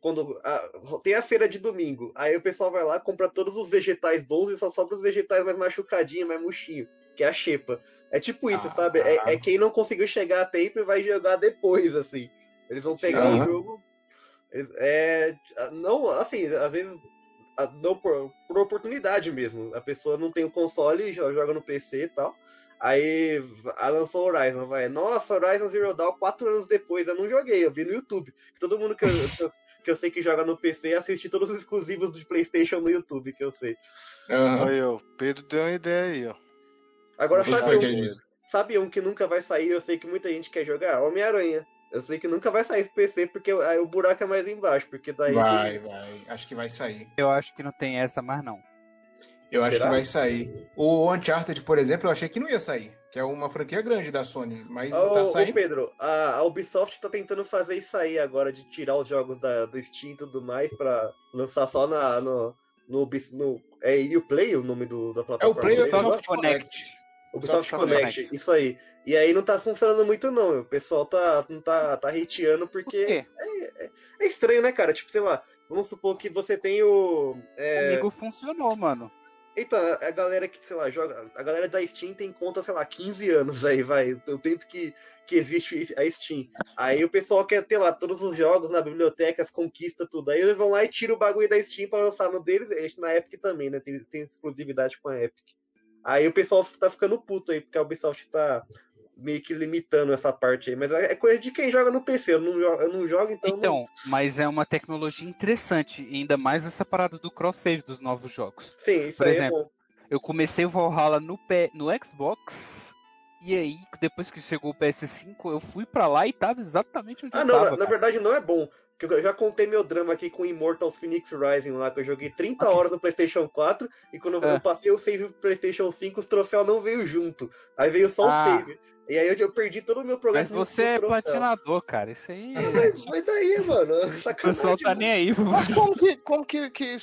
quando 0.00 0.40
a- 0.44 0.70
tem 1.02 1.14
a 1.14 1.22
feira 1.22 1.48
de 1.48 1.58
domingo. 1.58 2.12
Aí 2.14 2.36
o 2.36 2.40
pessoal 2.40 2.70
vai 2.70 2.84
lá, 2.84 3.00
compra 3.00 3.28
todos 3.28 3.56
os 3.56 3.68
vegetais 3.68 4.22
bons 4.22 4.52
e 4.52 4.56
só 4.56 4.70
sobra 4.70 4.94
os 4.94 5.02
vegetais 5.02 5.44
mais 5.44 5.56
machucadinhos, 5.58 6.28
mais 6.28 6.40
murchinho. 6.40 6.88
Que 7.16 7.24
é 7.24 7.28
a 7.28 7.32
xepa. 7.32 7.82
É 8.12 8.20
tipo 8.20 8.48
isso, 8.48 8.68
Ah. 8.68 8.70
sabe? 8.70 9.00
É, 9.00 9.32
é 9.32 9.36
quem 9.36 9.58
não 9.58 9.68
conseguiu 9.68 10.06
chegar 10.06 10.42
a 10.42 10.46
tempo 10.46 10.78
e 10.78 10.84
vai 10.84 11.02
jogar 11.02 11.34
depois, 11.36 11.94
assim. 11.96 12.30
Eles 12.70 12.84
vão 12.84 12.96
pegar 12.96 13.24
o 13.24 13.34
Aham. 13.34 13.44
jogo. 13.44 13.82
eles- 14.52 14.70
é, 14.76 15.34
não, 15.72 16.08
assim, 16.08 16.46
às 16.46 16.72
vezes. 16.72 16.96
Não 17.82 17.94
por, 17.96 18.32
por 18.48 18.58
oportunidade 18.58 19.30
mesmo. 19.32 19.74
A 19.74 19.80
pessoa 19.80 20.16
não 20.16 20.30
tem 20.32 20.44
o 20.44 20.50
console, 20.50 21.12
jo- 21.12 21.32
joga 21.34 21.52
no 21.52 21.60
PC 21.60 22.04
e 22.04 22.08
tal. 22.08 22.34
Aí 22.80 23.42
a- 23.76 23.88
lançou 23.90 24.26
Horizon, 24.26 24.66
vai. 24.66 24.88
Nossa, 24.88 25.34
Horizon 25.34 25.68
Zero 25.68 25.92
Dawn 25.94 26.12
quatro 26.14 26.48
anos 26.48 26.66
depois. 26.66 27.06
Eu 27.06 27.14
não 27.14 27.28
joguei, 27.28 27.64
eu 27.64 27.70
vi 27.70 27.84
no 27.84 27.92
YouTube. 27.92 28.32
Todo 28.58 28.78
mundo 28.78 28.94
que 28.96 29.04
eu, 29.04 29.08
que 29.36 29.42
eu, 29.42 29.50
que 29.84 29.90
eu 29.90 29.96
sei 29.96 30.10
que 30.10 30.22
joga 30.22 30.44
no 30.44 30.56
PC 30.56 30.94
assiste 30.94 31.28
todos 31.28 31.50
os 31.50 31.58
exclusivos 31.58 32.10
de 32.12 32.24
PlayStation 32.24 32.80
no 32.80 32.88
YouTube, 32.90 33.32
que 33.34 33.44
eu 33.44 33.50
sei. 33.52 33.76
Aham. 34.30 34.68
Aí, 34.68 34.82
ó, 34.82 34.98
Pedro 35.18 35.42
deu 35.46 35.60
uma 35.60 35.72
ideia 35.72 36.04
aí, 36.12 36.26
ó. 36.26 36.34
Agora, 37.18 37.44
sabe 37.44 37.76
um, 37.76 38.08
sabe 38.48 38.78
um 38.78 38.88
que 38.88 39.00
nunca 39.02 39.26
vai 39.26 39.42
sair? 39.42 39.68
Eu 39.68 39.80
sei 39.82 39.98
que 39.98 40.06
muita 40.06 40.30
gente 40.30 40.48
quer 40.48 40.64
jogar? 40.64 41.02
Homem-Aranha. 41.02 41.66
Eu 41.92 42.00
sei 42.00 42.18
que 42.18 42.28
nunca 42.28 42.50
vai 42.50 42.62
sair 42.64 42.84
pro 42.84 42.94
PC, 42.94 43.26
porque 43.26 43.50
aí 43.50 43.78
o 43.78 43.86
buraco 43.86 44.22
é 44.22 44.26
mais 44.26 44.46
embaixo. 44.48 44.86
Porque 44.88 45.12
daí. 45.12 45.34
Vai, 45.34 45.78
vai. 45.80 46.20
Acho 46.28 46.48
que 46.48 46.54
vai 46.54 46.70
sair. 46.70 47.06
Eu 47.16 47.28
acho 47.28 47.54
que 47.54 47.62
não 47.62 47.72
tem 47.72 47.98
essa 47.98 48.22
mais 48.22 48.42
não. 48.44 48.62
Eu 49.50 49.64
acho 49.64 49.72
Será? 49.76 49.86
que 49.86 49.90
vai 49.92 50.04
sair. 50.04 50.68
O 50.76 51.12
Uncharted, 51.12 51.62
por 51.62 51.78
exemplo, 51.78 52.06
eu 52.06 52.12
achei 52.12 52.28
que 52.28 52.38
não 52.38 52.48
ia 52.48 52.60
sair. 52.60 52.92
Que 53.10 53.18
é 53.18 53.24
uma 53.24 53.50
franquia 53.50 53.82
grande 53.82 54.12
da 54.12 54.22
Sony. 54.22 54.64
Mas 54.68 54.94
Ô, 54.94 55.14
tá 55.14 55.22
ô, 55.22 55.26
saindo. 55.26 55.52
Pedro, 55.52 55.92
a, 55.98 56.36
a 56.36 56.42
Ubisoft 56.44 57.00
tá 57.00 57.08
tentando 57.08 57.44
fazer 57.44 57.76
isso 57.76 57.96
aí 57.96 58.18
agora, 58.18 58.52
de 58.52 58.68
tirar 58.70 58.96
os 58.96 59.08
jogos 59.08 59.38
da, 59.40 59.66
do 59.66 59.82
Steam 59.82 60.12
e 60.12 60.16
tudo 60.16 60.40
mais 60.40 60.72
pra 60.76 61.12
lançar 61.34 61.66
só 61.66 61.88
na, 61.88 62.20
no, 62.20 62.54
no, 62.88 63.10
no 63.32 63.62
É 63.82 63.96
Uplay 64.16 64.54
o 64.54 64.62
nome 64.62 64.86
do, 64.86 65.12
da 65.12 65.22
É 65.22 65.24
plataforma? 65.24 65.58
o 65.58 65.60
Play 65.60 65.76
deles? 65.76 65.92
Ubisoft 65.92 66.26
Connect. 66.28 66.64
Connect. 66.64 67.00
Ubisoft 67.34 67.34
Ubisoft 67.34 67.70
Connect, 67.70 68.14
Connect. 68.16 68.36
isso 68.36 68.52
aí. 68.52 68.78
E 69.06 69.16
aí 69.16 69.32
não 69.32 69.42
tá 69.42 69.58
funcionando 69.58 70.04
muito 70.04 70.30
não, 70.30 70.60
o 70.60 70.64
pessoal 70.64 71.04
tá, 71.06 71.44
não 71.48 71.60
tá, 71.60 71.96
tá 71.96 72.10
hateando 72.10 72.68
Por 72.68 72.82
porque 72.84 73.06
quê? 73.06 73.26
é 74.20 74.26
estranho, 74.26 74.62
né, 74.62 74.70
cara? 74.70 74.92
Tipo, 74.92 75.10
sei 75.10 75.20
lá, 75.22 75.42
vamos 75.68 75.88
supor 75.88 76.16
que 76.16 76.28
você 76.28 76.56
tem 76.56 76.82
o... 76.82 77.36
é, 77.56 77.88
Comigo 77.90 78.10
funcionou, 78.10 78.76
mano. 78.76 79.10
Então, 79.60 79.78
a 79.78 80.10
galera 80.10 80.48
que, 80.48 80.58
sei 80.58 80.76
lá, 80.76 80.88
joga. 80.88 81.30
A 81.34 81.42
galera 81.42 81.68
da 81.68 81.84
Steam 81.86 82.14
tem 82.14 82.32
conta, 82.32 82.62
sei 82.62 82.72
lá, 82.72 82.84
15 82.84 83.30
anos 83.30 83.64
aí, 83.64 83.82
vai. 83.82 84.12
O 84.12 84.38
tempo 84.38 84.66
que, 84.66 84.94
que 85.26 85.36
existe 85.36 85.94
a 85.96 86.10
Steam. 86.10 86.48
Aí 86.76 87.04
o 87.04 87.10
pessoal 87.10 87.46
quer 87.46 87.64
ter 87.64 87.78
lá 87.78 87.92
todos 87.92 88.22
os 88.22 88.36
jogos 88.36 88.70
na 88.70 88.80
biblioteca, 88.80 89.42
as 89.42 89.50
conquistas, 89.50 90.08
tudo. 90.10 90.30
Aí 90.30 90.40
eles 90.40 90.56
vão 90.56 90.70
lá 90.70 90.84
e 90.84 90.88
tiram 90.88 91.14
o 91.14 91.18
bagulho 91.18 91.48
da 91.48 91.62
Steam 91.62 91.88
pra 91.88 92.02
lançar 92.02 92.30
no 92.32 92.42
deles. 92.42 92.70
Eles 92.70 92.96
Na 92.96 93.14
Epic 93.14 93.40
também, 93.40 93.70
né? 93.70 93.80
Tem, 93.80 94.02
tem 94.04 94.22
exclusividade 94.22 94.98
com 95.00 95.08
a 95.08 95.22
Epic. 95.22 95.44
Aí 96.02 96.26
o 96.26 96.32
pessoal 96.32 96.64
tá 96.64 96.88
ficando 96.88 97.20
puto 97.20 97.52
aí, 97.52 97.60
porque 97.60 97.76
a 97.76 97.82
Ubisoft 97.82 98.28
tá 98.30 98.66
meio 99.20 99.42
que 99.42 99.54
limitando 99.54 100.12
essa 100.12 100.32
parte 100.32 100.70
aí. 100.70 100.76
Mas 100.76 100.90
é 100.90 101.14
coisa 101.14 101.38
de 101.38 101.50
quem 101.50 101.70
joga 101.70 101.90
no 101.90 102.02
PC. 102.02 102.34
Eu 102.34 102.40
não 102.40 102.58
jogo, 102.58 102.82
eu 102.82 102.92
não 102.92 103.06
jogo 103.08 103.32
então. 103.32 103.50
não- 103.50 103.58
Então, 103.58 103.86
mas 104.06 104.38
é 104.38 104.48
uma 104.48 104.66
tecnologia 104.66 105.28
interessante, 105.28 106.02
ainda 106.12 106.36
mais 106.36 106.64
essa 106.64 106.84
parada 106.84 107.18
do 107.18 107.30
cross-save 107.30 107.82
dos 107.82 108.00
novos 108.00 108.32
jogos. 108.32 108.74
Sim, 108.78 109.08
isso 109.08 109.18
por 109.18 109.26
aí 109.26 109.32
exemplo, 109.34 109.58
é 109.58 109.62
bom. 109.62 109.70
Eu 110.10 110.20
comecei 110.20 110.64
o 110.64 110.68
Valhalla 110.68 111.20
no, 111.20 111.38
P... 111.38 111.70
no 111.72 111.86
Xbox, 112.04 112.94
e 113.40 113.54
aí, 113.54 113.78
depois 114.00 114.30
que 114.30 114.40
chegou 114.40 114.72
o 114.72 114.74
PS5, 114.74 115.50
eu 115.50 115.60
fui 115.60 115.86
pra 115.86 116.06
lá 116.06 116.26
e 116.26 116.32
tava 116.32 116.60
exatamente 116.60 117.24
onde 117.24 117.36
Ah, 117.36 117.40
eu 117.40 117.44
não, 117.46 117.54
tava. 117.54 117.64
na, 117.64 117.70
na 117.72 117.76
cara. 117.78 117.90
verdade 117.90 118.18
não 118.20 118.34
é 118.34 118.40
bom. 118.40 118.68
Porque 119.00 119.14
eu 119.14 119.22
já 119.22 119.32
contei 119.32 119.66
meu 119.66 119.82
drama 119.82 120.12
aqui 120.12 120.28
com 120.28 120.44
Immortals 120.44 120.96
Phoenix 120.96 121.30
Rising 121.32 121.70
lá, 121.72 121.90
que 121.90 122.00
eu 122.00 122.04
joguei 122.04 122.28
30 122.28 122.66
Ok. 122.66 122.76
horas 122.76 122.92
no 122.92 123.00
PlayStation 123.00 123.48
4 123.48 123.88
e 124.12 124.18
quando 124.18 124.44
É. 124.44 124.54
eu 124.54 124.60
passei 124.60 124.92
o 124.92 124.98
save 124.98 125.24
pro 125.24 125.32
PlayStation 125.40 125.90
5, 125.90 126.20
os 126.20 126.26
troféus 126.26 126.66
não 126.66 126.82
veio 126.82 127.06
junto. 127.06 127.50
Aí 127.78 127.88
veio 127.88 128.10
só 128.10 128.26
o 128.26 128.28
Ah. 128.28 128.44
save. 128.44 128.78
E 129.08 129.18
aí 129.18 129.26
eu, 129.26 129.34
eu 129.34 129.50
perdi 129.50 129.80
todo 129.80 130.00
o 130.02 130.04
meu 130.04 130.16
Mas 130.16 130.20
progresso. 130.20 130.52
você 130.54 130.82
é 130.82 130.98
platinador, 131.00 131.80
cara. 131.82 132.10
Isso 132.10 132.30
aí. 132.30 132.52
Mas, 132.74 133.04
mas 133.06 133.24
daí, 133.24 133.58
mano, 133.66 133.94
O 134.38 134.42
pessoal 134.42 134.76
tá 134.76 134.94
nem 134.94 135.10
aí. 135.10 135.34
Mas 135.34 135.66
como 135.72 135.96
que, 135.96 136.16
como 136.18 136.44
que, 136.44 136.70
que 136.70 136.96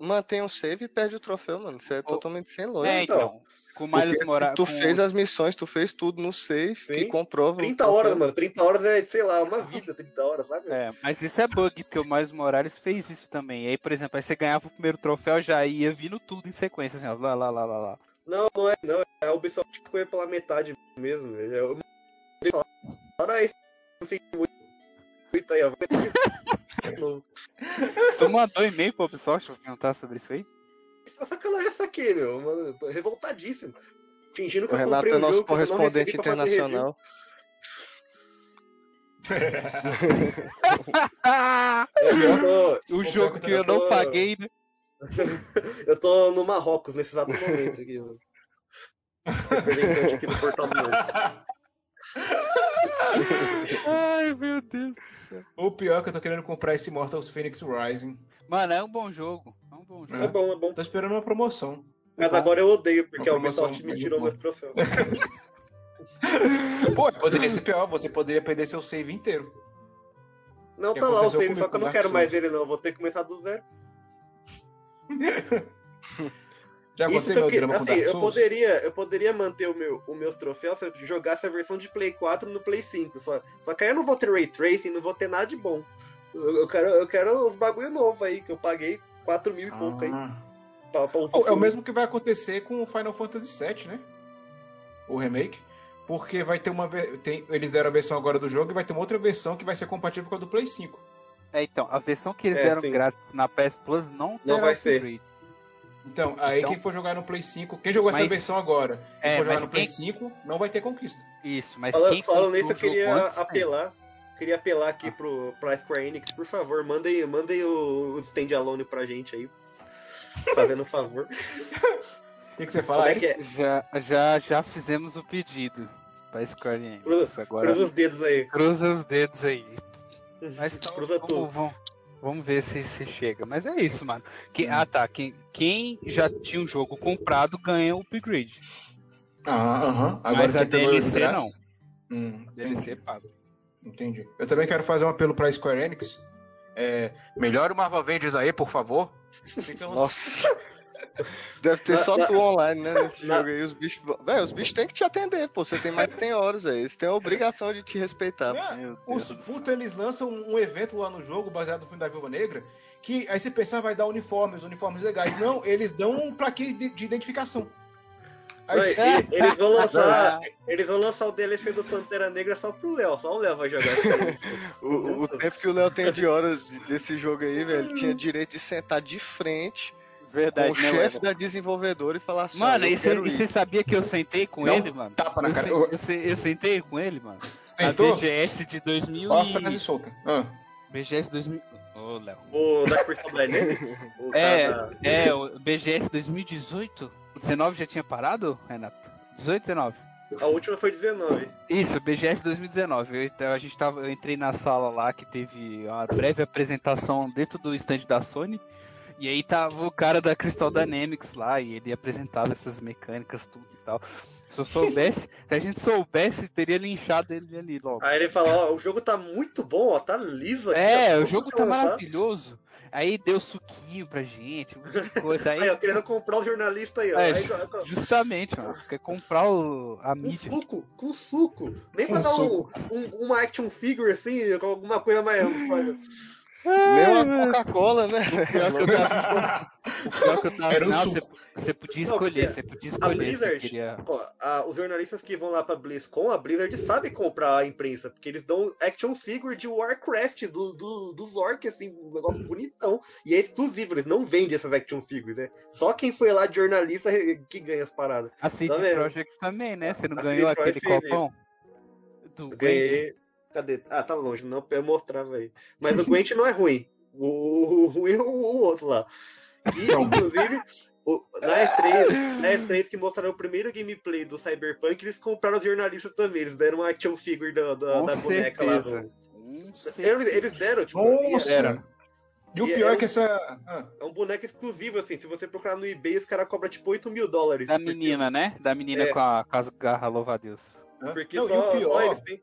mantém 0.00 0.40
um 0.42 0.48
save 0.48 0.86
e 0.86 0.88
perde 0.88 1.14
o 1.14 1.20
troféu, 1.20 1.60
mano? 1.60 1.76
Isso 1.76 1.92
é 1.92 2.00
totalmente 2.02 2.50
sem 2.50 2.64
lógica. 2.66 2.94
É, 2.94 3.02
então. 3.02 3.42
Com 3.78 3.84
o 3.84 3.86
Miles 3.88 4.10
Porque 4.10 4.24
Morales. 4.24 4.56
tu 4.56 4.66
fez 4.66 4.98
as 4.98 5.12
missões, 5.12 5.54
tu 5.54 5.64
fez 5.66 5.92
tudo 5.92 6.20
no 6.20 6.32
que 6.32 6.74
Sim. 6.74 7.08
comprova. 7.08 7.52
o 7.52 7.56
30 7.58 7.76
troféu. 7.76 7.94
horas, 7.94 8.16
mano. 8.16 8.32
30 8.32 8.62
horas 8.64 8.84
é, 8.84 9.02
sei 9.02 9.22
lá, 9.22 9.40
uma 9.42 9.60
vida, 9.62 9.94
30 9.94 10.22
horas, 10.24 10.46
sabe? 10.48 10.68
É, 10.68 10.90
mas 11.00 11.22
isso 11.22 11.40
é 11.40 11.46
bug, 11.46 11.84
porque 11.84 11.98
o 11.98 12.04
Miles 12.04 12.32
Morales 12.32 12.76
fez 12.76 13.08
isso 13.08 13.30
também. 13.30 13.66
E 13.66 13.68
aí, 13.68 13.78
por 13.78 13.92
exemplo, 13.92 14.16
aí 14.16 14.22
você 14.22 14.34
ganhava 14.34 14.66
o 14.66 14.70
primeiro 14.70 14.98
troféu, 14.98 15.40
já 15.40 15.64
ia 15.64 15.92
vindo 15.92 16.18
tudo 16.18 16.48
em 16.48 16.52
sequência, 16.52 16.96
assim, 16.96 17.06
ó, 17.06 17.14
lá, 17.14 17.34
lá, 17.34 17.50
lá, 17.50 17.64
lá, 17.64 17.78
lá. 17.78 17.98
Não, 18.26 18.48
não 18.56 18.68
é, 18.68 18.74
não. 18.82 19.02
A 19.22 19.32
Ubisoft 19.32 19.80
foi 19.90 20.04
pela 20.04 20.26
metade 20.26 20.74
mesmo. 20.96 21.36
Eu, 21.36 21.78
eu, 22.42 22.62
Fora 23.20 23.44
isso, 23.44 23.54
não 24.00 24.08
sei 24.08 24.20
muito. 24.36 25.52
aí, 25.52 25.62
ó. 25.62 25.70
De 25.70 25.76
novo. 27.00 27.24
Tu 28.18 28.28
mandou 28.28 28.64
e-mail 28.64 28.92
pro 28.92 29.06
Ubisoft 29.06 29.50
pra 29.52 29.60
perguntar 29.62 29.94
sobre 29.94 30.16
isso 30.16 30.32
aí? 30.32 30.44
Isso 31.08 31.22
é 31.22 31.26
sacanagem 31.26 31.68
essa 31.68 31.84
aqui, 31.84 32.12
meu. 32.12 32.38
Mano, 32.40 32.66
eu 32.68 32.74
tô 32.74 32.88
revoltadíssimo. 32.88 33.72
Fingindo 34.34 34.68
que 34.68 34.74
O 34.74 34.76
eu 34.76 34.80
Renato 34.80 34.96
comprei 34.96 35.12
é 35.14 35.16
um 35.16 35.20
nosso 35.20 35.34
jogo 35.38 35.46
correspondente 35.48 36.14
internacional. 36.16 36.96
tô, 42.40 42.80
o 42.96 43.04
jogo 43.04 43.40
que 43.40 43.50
eu 43.50 43.64
tô- 43.64 43.72
não 43.72 43.88
paguei, 43.88 44.36
né? 44.38 44.46
eu 45.86 45.98
tô 45.98 46.30
no 46.32 46.44
Marrocos 46.44 46.94
nesse 46.94 47.10
exato 47.14 47.32
momento 47.32 47.80
aqui. 47.80 47.98
mano. 47.98 48.18
Representante 49.50 50.14
aqui 50.14 50.26
do 50.26 50.38
Portal 50.38 50.68
do 50.68 50.74
Norte. 50.74 51.12
Ai, 53.00 53.18
meu 53.18 54.07
Deus 54.68 54.96
do 54.96 55.14
céu. 55.14 55.42
o 55.56 55.70
pior 55.70 55.98
é 55.98 56.02
que 56.02 56.08
eu 56.08 56.12
tô 56.12 56.20
querendo 56.20 56.42
comprar 56.42 56.74
esse 56.74 56.90
Mortals 56.90 57.28
Phoenix 57.28 57.62
Rising. 57.62 58.18
Mano, 58.48 58.72
é 58.72 58.82
um 58.82 58.88
bom 58.88 59.10
jogo. 59.10 59.54
É 59.70 59.74
um 59.74 59.84
bom 59.84 60.06
jogo. 60.06 60.22
É 60.22 60.28
bom, 60.28 60.52
é 60.52 60.56
bom. 60.56 60.72
Tô 60.72 60.80
esperando 60.80 61.12
uma 61.12 61.22
promoção. 61.22 61.84
Mas 62.16 62.32
agora 62.34 62.60
eu 62.60 62.68
odeio, 62.68 63.08
porque 63.08 63.28
a 63.28 63.36
Ubisoft 63.36 63.84
me 63.84 63.96
tirou 63.96 64.18
boa. 64.18 64.30
meus 64.30 64.40
troféus. 64.40 64.72
Pô, 66.96 67.12
poderia 67.12 67.48
ser 67.48 67.60
pior, 67.60 67.86
você 67.86 68.08
poderia 68.08 68.42
perder 68.42 68.66
seu 68.66 68.82
save 68.82 69.12
inteiro. 69.12 69.52
Não, 70.76 70.94
Que 70.94 71.00
tá 71.00 71.08
lá 71.08 71.26
o 71.26 71.30
save, 71.30 71.54
só 71.54 71.68
que 71.68 71.76
eu 71.76 71.80
não 71.80 71.92
quero 71.92 72.10
mais 72.10 72.32
ele, 72.32 72.48
não. 72.48 72.60
Eu 72.60 72.66
vou 72.66 72.78
ter 72.78 72.92
que 72.92 72.98
começar 72.98 73.22
do 73.22 73.40
zero. 73.40 73.62
Já 76.98 77.08
Isso 77.08 77.32
meu 77.32 77.48
que, 77.48 77.56
drama 77.56 77.74
com 77.76 77.82
assim, 77.84 77.92
Dark 77.92 78.00
eu 78.00 78.10
Souls? 78.10 78.34
poderia, 78.34 78.68
eu 78.82 78.90
poderia 78.90 79.32
manter 79.32 79.68
o 79.68 79.74
meu, 79.74 80.02
os 80.04 80.16
meus 80.16 80.34
troféus 80.34 80.78
se 80.80 80.84
eu 80.86 80.92
jogasse 80.96 81.46
a 81.46 81.48
versão 81.48 81.78
de 81.78 81.88
Play 81.88 82.10
4 82.12 82.50
no 82.50 82.58
Play 82.58 82.82
5. 82.82 83.20
Só, 83.20 83.40
só 83.62 83.72
que 83.72 83.84
aí 83.84 83.90
eu 83.90 83.94
não 83.94 84.04
vou 84.04 84.16
ter 84.16 84.28
Ray 84.28 84.48
Tracing, 84.48 84.90
não 84.90 85.00
vou 85.00 85.14
ter 85.14 85.28
nada 85.28 85.46
de 85.46 85.54
bom. 85.54 85.84
Eu, 86.34 86.56
eu 86.56 86.66
quero, 86.66 86.88
eu 86.88 87.06
quero 87.06 87.46
os 87.46 87.54
bagulho 87.54 87.88
novo 87.88 88.24
aí, 88.24 88.40
que 88.40 88.50
eu 88.50 88.56
paguei 88.56 89.00
4 89.24 89.54
mil 89.54 89.68
e 89.68 89.70
pouco 89.70 90.04
aí. 90.04 90.10
Ah. 90.12 90.36
Pra, 90.90 91.06
pra 91.06 91.20
Oh, 91.32 91.46
é 91.46 91.52
o 91.52 91.56
mesmo 91.56 91.84
que 91.84 91.92
vai 91.92 92.02
acontecer 92.02 92.62
com 92.62 92.82
o 92.82 92.86
Final 92.86 93.12
Fantasy 93.12 93.64
VII, 93.64 93.86
né? 93.86 94.00
O 95.06 95.16
remake. 95.18 95.60
Porque 96.04 96.42
vai 96.42 96.58
ter 96.58 96.70
uma. 96.70 96.88
Tem, 97.22 97.44
eles 97.48 97.70
deram 97.70 97.90
a 97.90 97.92
versão 97.92 98.16
agora 98.18 98.40
do 98.40 98.48
jogo 98.48 98.72
e 98.72 98.74
vai 98.74 98.82
ter 98.84 98.92
uma 98.92 99.00
outra 99.00 99.18
versão 99.18 99.56
que 99.56 99.64
vai 99.64 99.76
ser 99.76 99.86
compatível 99.86 100.28
com 100.28 100.34
a 100.34 100.38
do 100.38 100.48
Play 100.48 100.66
5. 100.66 100.98
É, 101.52 101.62
então, 101.62 101.86
a 101.90 101.98
versão 102.00 102.34
que 102.34 102.48
eles 102.48 102.58
É, 102.58 102.64
deram 102.64 102.80
sim. 102.80 102.90
grátis 102.90 103.32
na 103.32 103.46
PS 103.46 103.78
Plus 103.84 104.10
não, 104.10 104.40
Não 104.44 104.60
vai 104.60 104.74
ser. 104.74 104.96
upgrade. 104.96 105.27
Então, 106.06 106.36
aí 106.38 106.60
Então- 106.60 106.70
quem 106.70 106.80
for 106.80 106.92
jogar 106.92 107.14
no 107.14 107.22
Play 107.22 107.42
5, 107.42 107.76
quem 107.78 107.92
jogou 107.92 108.10
essa 108.10 108.20
Mas- 108.20 108.30
versão 108.30 108.56
agora 108.56 109.00
e 109.22 109.28
É, 109.28 109.36
for 109.36 109.44
jogar 109.44 109.60
no 109.60 109.68
Play 109.68 109.86
quem- 109.86 109.94
5, 109.94 110.32
não 110.44 110.58
vai 110.58 110.68
ter 110.68 110.80
conquista. 110.80 111.20
Isso, 111.44 111.78
mas 111.78 111.94
Fala- 111.94 112.08
quem 112.10 112.22
Falando 112.22 112.54
nisso, 112.54 112.72
eu 112.72 112.76
queria 112.76 113.12
antes, 113.14 113.36
né? 113.36 113.42
apelar. 113.42 113.92
queria 114.38 114.54
apelar 114.54 114.88
aqui 114.88 115.10
pro, 115.10 115.52
pra 115.58 115.76
Square 115.76 116.06
Enix, 116.06 116.30
por 116.32 116.46
favor, 116.46 116.84
mandem, 116.84 117.26
mandem 117.26 117.62
o, 117.64 118.14
o 118.14 118.18
standalone 118.20 118.84
pra 118.84 119.04
gente 119.04 119.34
aí. 119.34 119.50
Fazendo 120.54 120.82
um 120.82 120.86
favor. 120.86 121.24
O 121.24 121.28
que, 122.56 122.66
que 122.66 122.72
você 122.72 122.82
fala 122.82 123.02
Como 123.02 123.10
é 123.10 123.14
aí? 123.14 123.20
que 123.20 123.26
é? 123.26 123.42
Já, 123.42 123.84
já, 123.96 124.38
já 124.38 124.62
fizemos 124.62 125.16
o 125.16 125.24
pedido 125.24 125.88
pra 126.30 126.46
Square 126.46 126.76
Enix. 126.84 127.02
Cruza, 127.02 127.42
Agora 127.42 127.66
cruza 127.66 127.84
os 127.86 127.90
dedos 127.90 128.22
aí. 128.22 128.44
cruza 128.46 128.88
os 128.92 129.04
dedos 129.04 129.44
aí. 129.44 129.66
Mas 130.56 130.76
então, 130.76 130.94
Cruza 130.94 131.14
vamos, 131.18 131.28
tudo. 131.28 131.46
vamos, 131.48 131.74
vamos 132.22 132.44
ver 132.44 132.62
se, 132.62 132.82
se 132.84 133.04
chega. 133.06 133.44
Mas 133.46 133.66
é 133.66 133.80
isso, 133.80 134.04
mano. 134.04 134.22
Que, 134.52 134.66
ah, 134.66 134.84
tá. 134.86 135.06
Quem, 135.08 135.34
quem 135.52 135.98
já 136.06 136.28
tinha 136.28 136.62
um 136.62 136.66
jogo 136.66 136.96
comprado 136.96 137.58
ganha 137.58 137.94
o 137.96 138.00
upgrade. 138.00 138.60
Ah, 139.46 139.82
aham. 139.82 140.20
Agora 140.24 140.42
Mas 140.42 140.56
a 140.56 140.64
DLC 140.64 141.20
não. 141.32 141.50
Hum, 142.10 142.46
DLC 142.54 142.92
é 142.92 142.96
pago. 142.96 143.28
Entendi. 143.84 144.26
Eu 144.38 144.46
também 144.46 144.66
quero 144.66 144.82
fazer 144.82 145.04
um 145.04 145.08
apelo 145.08 145.34
pra 145.34 145.50
Square 145.50 145.80
Enix. 145.80 146.20
É, 146.76 147.12
melhore 147.36 147.72
o 147.72 147.76
Marvel 147.76 147.98
Avengers 147.98 148.34
aí, 148.34 148.52
por 148.52 148.68
favor. 148.68 149.10
Fica 149.44 149.88
um- 149.88 149.94
Nossa. 149.94 150.48
Deve 151.60 151.82
ter 151.82 151.98
só 151.98 152.24
tu 152.26 152.36
online, 152.36 152.80
né? 152.80 152.94
Nesse 153.02 153.26
jogo 153.26 153.48
aí. 153.48 153.62
Os 153.62 153.72
bichos. 153.72 154.02
Véi, 154.24 154.40
os 154.42 154.52
bichos 154.52 154.72
têm 154.72 154.86
que 154.86 154.94
te 154.94 155.04
atender, 155.04 155.48
pô. 155.48 155.64
Você 155.64 155.78
tem 155.78 155.90
mais 155.92 156.12
que 156.12 156.18
100 156.18 156.32
horas 156.34 156.64
aí. 156.66 156.80
Eles 156.80 156.96
têm 156.96 157.08
a 157.08 157.14
obrigação 157.14 157.72
de 157.72 157.82
te 157.82 157.98
respeitar. 157.98 158.52
Deus 158.76 158.98
Os 159.06 159.32
putos, 159.46 159.68
eles 159.72 159.96
lançam 159.96 160.28
um 160.30 160.58
evento 160.58 160.96
lá 160.96 161.10
no 161.10 161.22
jogo, 161.22 161.50
baseado 161.50 161.80
no 161.80 161.86
filme 161.86 162.00
da 162.00 162.08
Viúva 162.08 162.28
Negra, 162.28 162.62
que 163.02 163.26
aí 163.28 163.38
você 163.40 163.50
pensar 163.50 163.80
vai 163.80 163.94
dar 163.94 164.06
uniformes, 164.06 164.62
uniformes 164.62 165.02
legais. 165.02 165.38
Não, 165.40 165.64
eles 165.64 165.92
dão 165.92 166.12
um 166.12 166.32
plaquinha 166.34 166.72
de, 166.72 166.90
de 166.90 167.04
identificação. 167.04 167.68
Aí, 168.68 168.94
Não, 168.96 169.20
e- 169.20 169.28
Eles 169.32 169.54
vão 169.56 169.70
lançar. 169.74 170.40
Eles 170.66 170.86
vão 170.86 170.98
lançar 170.98 171.26
o 171.26 171.32
DLC 171.32 171.72
do 171.72 171.82
Pantera 171.82 172.28
Negra 172.28 172.54
só 172.54 172.70
pro 172.70 172.92
Léo. 172.94 173.16
Só 173.18 173.34
o 173.34 173.38
Léo 173.38 173.56
vai 173.56 173.68
jogar. 173.70 173.86
O, 174.80 175.22
o 175.22 175.28
tempo 175.28 175.58
que 175.58 175.66
o 175.68 175.72
Léo 175.72 175.90
tem 175.90 176.12
de 176.12 176.24
horas 176.26 176.64
desse 176.86 177.18
jogo 177.18 177.42
aí, 177.44 177.64
velho, 177.64 177.86
ele 177.86 177.94
tinha 177.94 178.14
direito 178.14 178.50
de 178.52 178.60
sentar 178.60 179.00
de 179.00 179.18
frente 179.18 179.92
Verdade, 180.32 180.68
com 180.68 180.74
o 180.74 180.82
né, 180.82 180.90
chefe 180.90 180.98
Weber? 181.16 181.20
da 181.20 181.32
desenvolvedora 181.32 182.16
e 182.16 182.20
falar 182.20 182.44
assim: 182.44 182.58
Mano, 182.58 182.84
"Ó, 182.84 182.88
eu 182.88 182.92
e 182.92 182.96
você 182.96 183.08
quero 183.08 183.24
e 183.24 183.28
isso." 183.28 183.36
você 183.38 183.46
sabia 183.46 183.82
que 183.84 183.94
eu 183.96 184.02
sentei 184.02 184.46
com 184.46 184.64
um 184.64 184.68
ele, 184.68 184.90
mano? 184.92 185.10
tapa 185.16 185.40
na 185.42 185.48
eu, 185.48 185.54
cara. 185.54 185.66
se- 185.66 185.72
Eu- 185.72 185.88
eu 186.20 186.28
eu 186.30 186.36
sentei 186.36 186.80
com 186.80 186.98
ele, 186.98 187.20
mano. 187.20 187.38
Tentou? 187.76 188.08
Na 188.08 188.14
BGS 188.14 188.64
de 188.66 188.80
2000 188.80 189.30
Ó 189.30 189.40
a 189.42 189.44
e... 189.46 189.52
frase 189.52 189.78
solta. 189.78 190.12
Ah. 190.26 190.44
BGS 190.90 191.30
2000... 191.30 191.62
Ô, 191.94 192.18
Léo. 192.18 192.36
O 192.52 192.84
da 192.88 193.04
Crystal 193.04 193.30
Dynamics? 193.30 193.98
É, 194.32 194.68
cara 194.68 194.96
é, 195.02 195.34
o 195.34 195.58
BGS 195.58 196.08
2018? 196.10 197.10
O 197.34 197.38
19 197.40 197.76
já 197.78 197.86
tinha 197.86 198.02
parado, 198.04 198.58
Renato? 198.68 198.96
18, 199.36 199.62
19? 199.62 199.96
A 200.40 200.46
última 200.46 200.76
foi 200.76 200.90
19. 200.90 201.48
Isso, 201.70 201.98
BGS 202.00 202.42
2019. 202.42 203.16
Eu, 203.16 203.24
então, 203.24 203.52
a 203.52 203.58
gente 203.58 203.76
tava, 203.78 204.00
eu 204.00 204.10
entrei 204.10 204.36
na 204.36 204.52
sala 204.52 204.90
lá 204.90 205.12
que 205.12 205.24
teve 205.24 205.86
uma 205.86 206.06
breve 206.06 206.42
apresentação 206.42 207.30
dentro 207.30 207.58
do 207.58 207.74
stand 207.74 208.04
da 208.06 208.20
Sony. 208.20 208.60
E 209.18 209.28
aí 209.28 209.42
tava 209.42 209.84
o 209.86 209.90
cara 209.90 210.20
da 210.20 210.36
Crystal 210.36 210.70
Dynamics 210.70 211.34
lá 211.34 211.60
e 211.60 211.74
ele 211.74 211.92
apresentava 211.92 212.52
essas 212.52 212.80
mecânicas, 212.80 213.46
tudo 213.46 213.66
e 213.74 213.84
tal. 213.84 214.00
Se 214.48 214.60
eu 214.60 214.64
soubesse, 214.64 215.28
se 215.46 215.54
a 215.54 215.58
gente 215.58 215.80
soubesse, 215.80 216.48
teria 216.48 216.78
linchado 216.78 217.34
ele 217.34 217.58
ali 217.58 217.78
logo. 217.82 218.04
Aí 218.04 218.16
ele 218.16 218.28
fala, 218.28 218.48
ó, 218.48 218.74
o 218.74 218.78
jogo 218.78 219.00
tá 219.00 219.16
muito 219.16 219.64
bom, 219.64 219.88
ó, 219.88 219.98
tá 219.98 220.16
liso 220.16 220.70
aqui. 220.70 220.78
É, 220.80 221.18
ó, 221.18 221.22
o 221.22 221.26
jogo 221.26 221.50
tá 221.50 221.64
lançar. 221.64 221.84
maravilhoso. 221.84 222.58
Aí 222.90 223.18
deu 223.18 223.38
suquinho 223.38 224.06
pra 224.06 224.22
gente, 224.22 224.78
um 224.78 224.82
monte 224.82 225.02
de 225.02 225.10
coisa. 225.20 225.50
Aí, 225.50 225.60
Aí, 225.62 225.68
ó, 225.68 225.76
querendo 225.76 226.02
comprar 226.02 226.38
o 226.38 226.42
jornalista 226.42 227.02
aí, 227.02 227.12
ó. 227.12 227.18
É, 227.18 227.32
Aí, 227.34 227.44
ó, 227.52 227.78
ó, 227.80 227.84
justamente, 227.84 228.58
mano. 228.58 228.74
Quer 228.88 228.98
comprar 229.00 229.46
o, 229.50 229.98
a 230.02 230.14
com 230.14 230.22
mídia. 230.22 230.50
suco, 230.50 230.82
com 230.96 231.12
suco. 231.12 231.74
Nem 231.94 232.06
Com 232.06 232.12
pra 232.14 232.22
dar 232.22 232.30
um, 232.30 232.34
suco. 232.36 232.70
um- 232.90 233.26
uma 233.26 233.42
action 233.42 233.68
figure 233.68 234.10
assim, 234.12 234.58
com 234.58 234.66
alguma 234.66 235.00
coisa 235.00 235.20
mais. 235.22 235.42
Nem 236.64 237.06
uma 237.06 237.52
Coca-Cola, 237.52 238.06
né? 238.08 238.18
O 238.20 238.52
pior 238.52 238.72
que 238.72 238.82
eu 238.82 238.96
tava. 238.96 239.78
O 240.04 240.10
pior 240.10 240.40
que 240.40 240.46
eu 240.48 240.56
tava. 240.56 240.74
Era 240.74 240.84
um 240.86 240.88
não, 240.90 241.02
suco. 241.02 241.28
você, 241.54 241.64
você 241.64 241.74
podia 241.74 242.02
escolher, 242.04 242.48
você 242.48 242.62
podia 242.62 242.90
A 242.90 242.92
escolher. 242.94 243.14
Você 243.14 243.16
Blizzard, 243.24 243.58
queria... 243.60 243.96
ó, 244.06 244.26
a- 244.40 244.64
os 244.66 244.76
jornalistas 244.76 245.22
que 245.22 245.36
vão 245.36 245.50
lá 245.50 245.62
pra 245.64 245.76
BlizzCon, 245.76 246.30
a 246.30 246.36
Blizzard 246.36 246.76
sabe 246.76 247.10
comprar 247.10 247.56
a 247.56 247.66
imprensa, 247.66 248.10
porque 248.10 248.28
eles 248.28 248.44
dão 248.44 248.70
action 248.80 249.14
figure 249.14 249.56
de 249.56 249.66
Warcraft, 249.66 250.44
do, 250.46 250.72
do, 250.74 251.12
dos 251.14 251.36
orcs, 251.36 251.74
assim, 251.74 251.96
um 252.02 252.12
negócio 252.12 252.44
bonitão. 252.44 253.00
E 253.24 253.34
é 253.34 253.38
exclusivo, 253.38 253.94
eles 253.94 254.04
não 254.04 254.24
vendem 254.24 254.54
essas 254.54 254.72
action 254.72 255.00
figures, 255.00 255.38
né? 255.38 255.48
Só 255.72 255.92
quem 255.92 256.12
foi 256.12 256.32
lá 256.32 256.46
de 256.46 256.56
jornalista 256.56 257.10
que 257.48 257.60
ganha 257.60 257.82
as 257.84 257.90
paradas. 257.90 258.30
A 258.40 258.50
CD 258.50 258.74
Tá? 258.74 258.94
Projekt 258.94 259.38
também, 259.40 259.74
né? 259.74 259.94
Você 259.94 260.06
não 260.06 260.18
A 260.18 260.22
ganhou 260.22 260.48
aquele 260.48 260.80
copão? 260.80 261.32
Do 262.36 262.50
ganhei. 262.50 263.14
Cadê? 263.52 263.80
Ah, 263.88 264.02
tá 264.02 264.14
longe, 264.14 264.44
não, 264.44 264.64
eu 264.70 264.82
mostrava 264.82 265.36
aí. 265.36 265.50
Mas 265.80 265.98
o 265.98 266.04
Gwent 266.04 266.30
não 266.32 266.46
é 266.46 266.50
ruim. 266.50 266.86
O, 267.14 267.86
ruim 267.86 268.12
é 268.12 268.16
o, 268.20 268.28
o 268.28 268.56
outro 268.62 268.86
lá. 268.86 269.06
E, 269.76 269.90
inclusive, 269.90 270.60
o- 271.04 271.24
na, 271.40 271.48
E3, 271.76 272.08
na 272.40 272.48
E3 272.52 272.88
que 272.88 272.96
mostraram 272.96 273.30
o 273.30 273.34
primeiro 273.36 273.72
gameplay 273.72 274.24
do 274.24 274.38
Cyberpunk, 274.38 275.02
eles 275.04 275.18
compraram 275.18 275.58
os 275.58 275.64
jornalistas 275.64 276.12
também. 276.14 276.42
Eles 276.42 276.54
deram 276.56 276.78
uma 276.78 276.90
action 276.90 277.16
figure 277.16 277.52
da, 277.52 277.74
da, 277.74 278.02
boneca 278.02 278.64
lá. 278.64 278.78
Do... 278.78 279.10
Eles, 279.98 280.34
eles 280.34 280.52
deram, 280.52 280.84
tipo, 280.84 281.02
Nossa! 281.30 281.52
Era. 281.52 281.84
E 282.54 282.62
o 282.62 282.66
E 282.68 282.74
pior 282.74 282.90
é 282.90 282.94
é 282.94 282.96
que 282.96 283.04
essa. 283.04 283.26
ah, 283.66 283.86
é 284.00 284.04
um 284.04 284.12
boneco 284.12 284.44
exclusivo, 284.46 284.98
assim. 284.98 285.18
Se 285.18 285.26
você 285.26 285.46
procurar 285.46 285.76
no 285.76 285.86
eBay, 285.86 286.16
os 286.16 286.24
caras 286.24 286.48
cobram 286.48 286.68
tipo 286.70 286.90
8 286.90 287.10
mil 287.10 287.28
dólares. 287.28 287.66
Da 287.68 287.74
porque- 287.74 287.90
menina, 287.92 288.30
né? 288.30 288.56
Da 288.60 288.74
menina 288.74 289.04
É. 289.04 289.12
com, 289.12 289.18
a, 289.18 289.44
com 289.44 289.56
as 289.56 289.68
garras, 289.70 290.12
louva 290.12 290.34
a 290.34 290.36
Deus. 290.38 290.60
Porque 291.12 291.36
Não, 291.36 291.46
só, 291.46 291.54
e 291.54 291.58
o 291.58 291.78
pior, 291.78 291.88
só 291.92 292.02
eles 292.06 292.20
têm. 292.20 292.42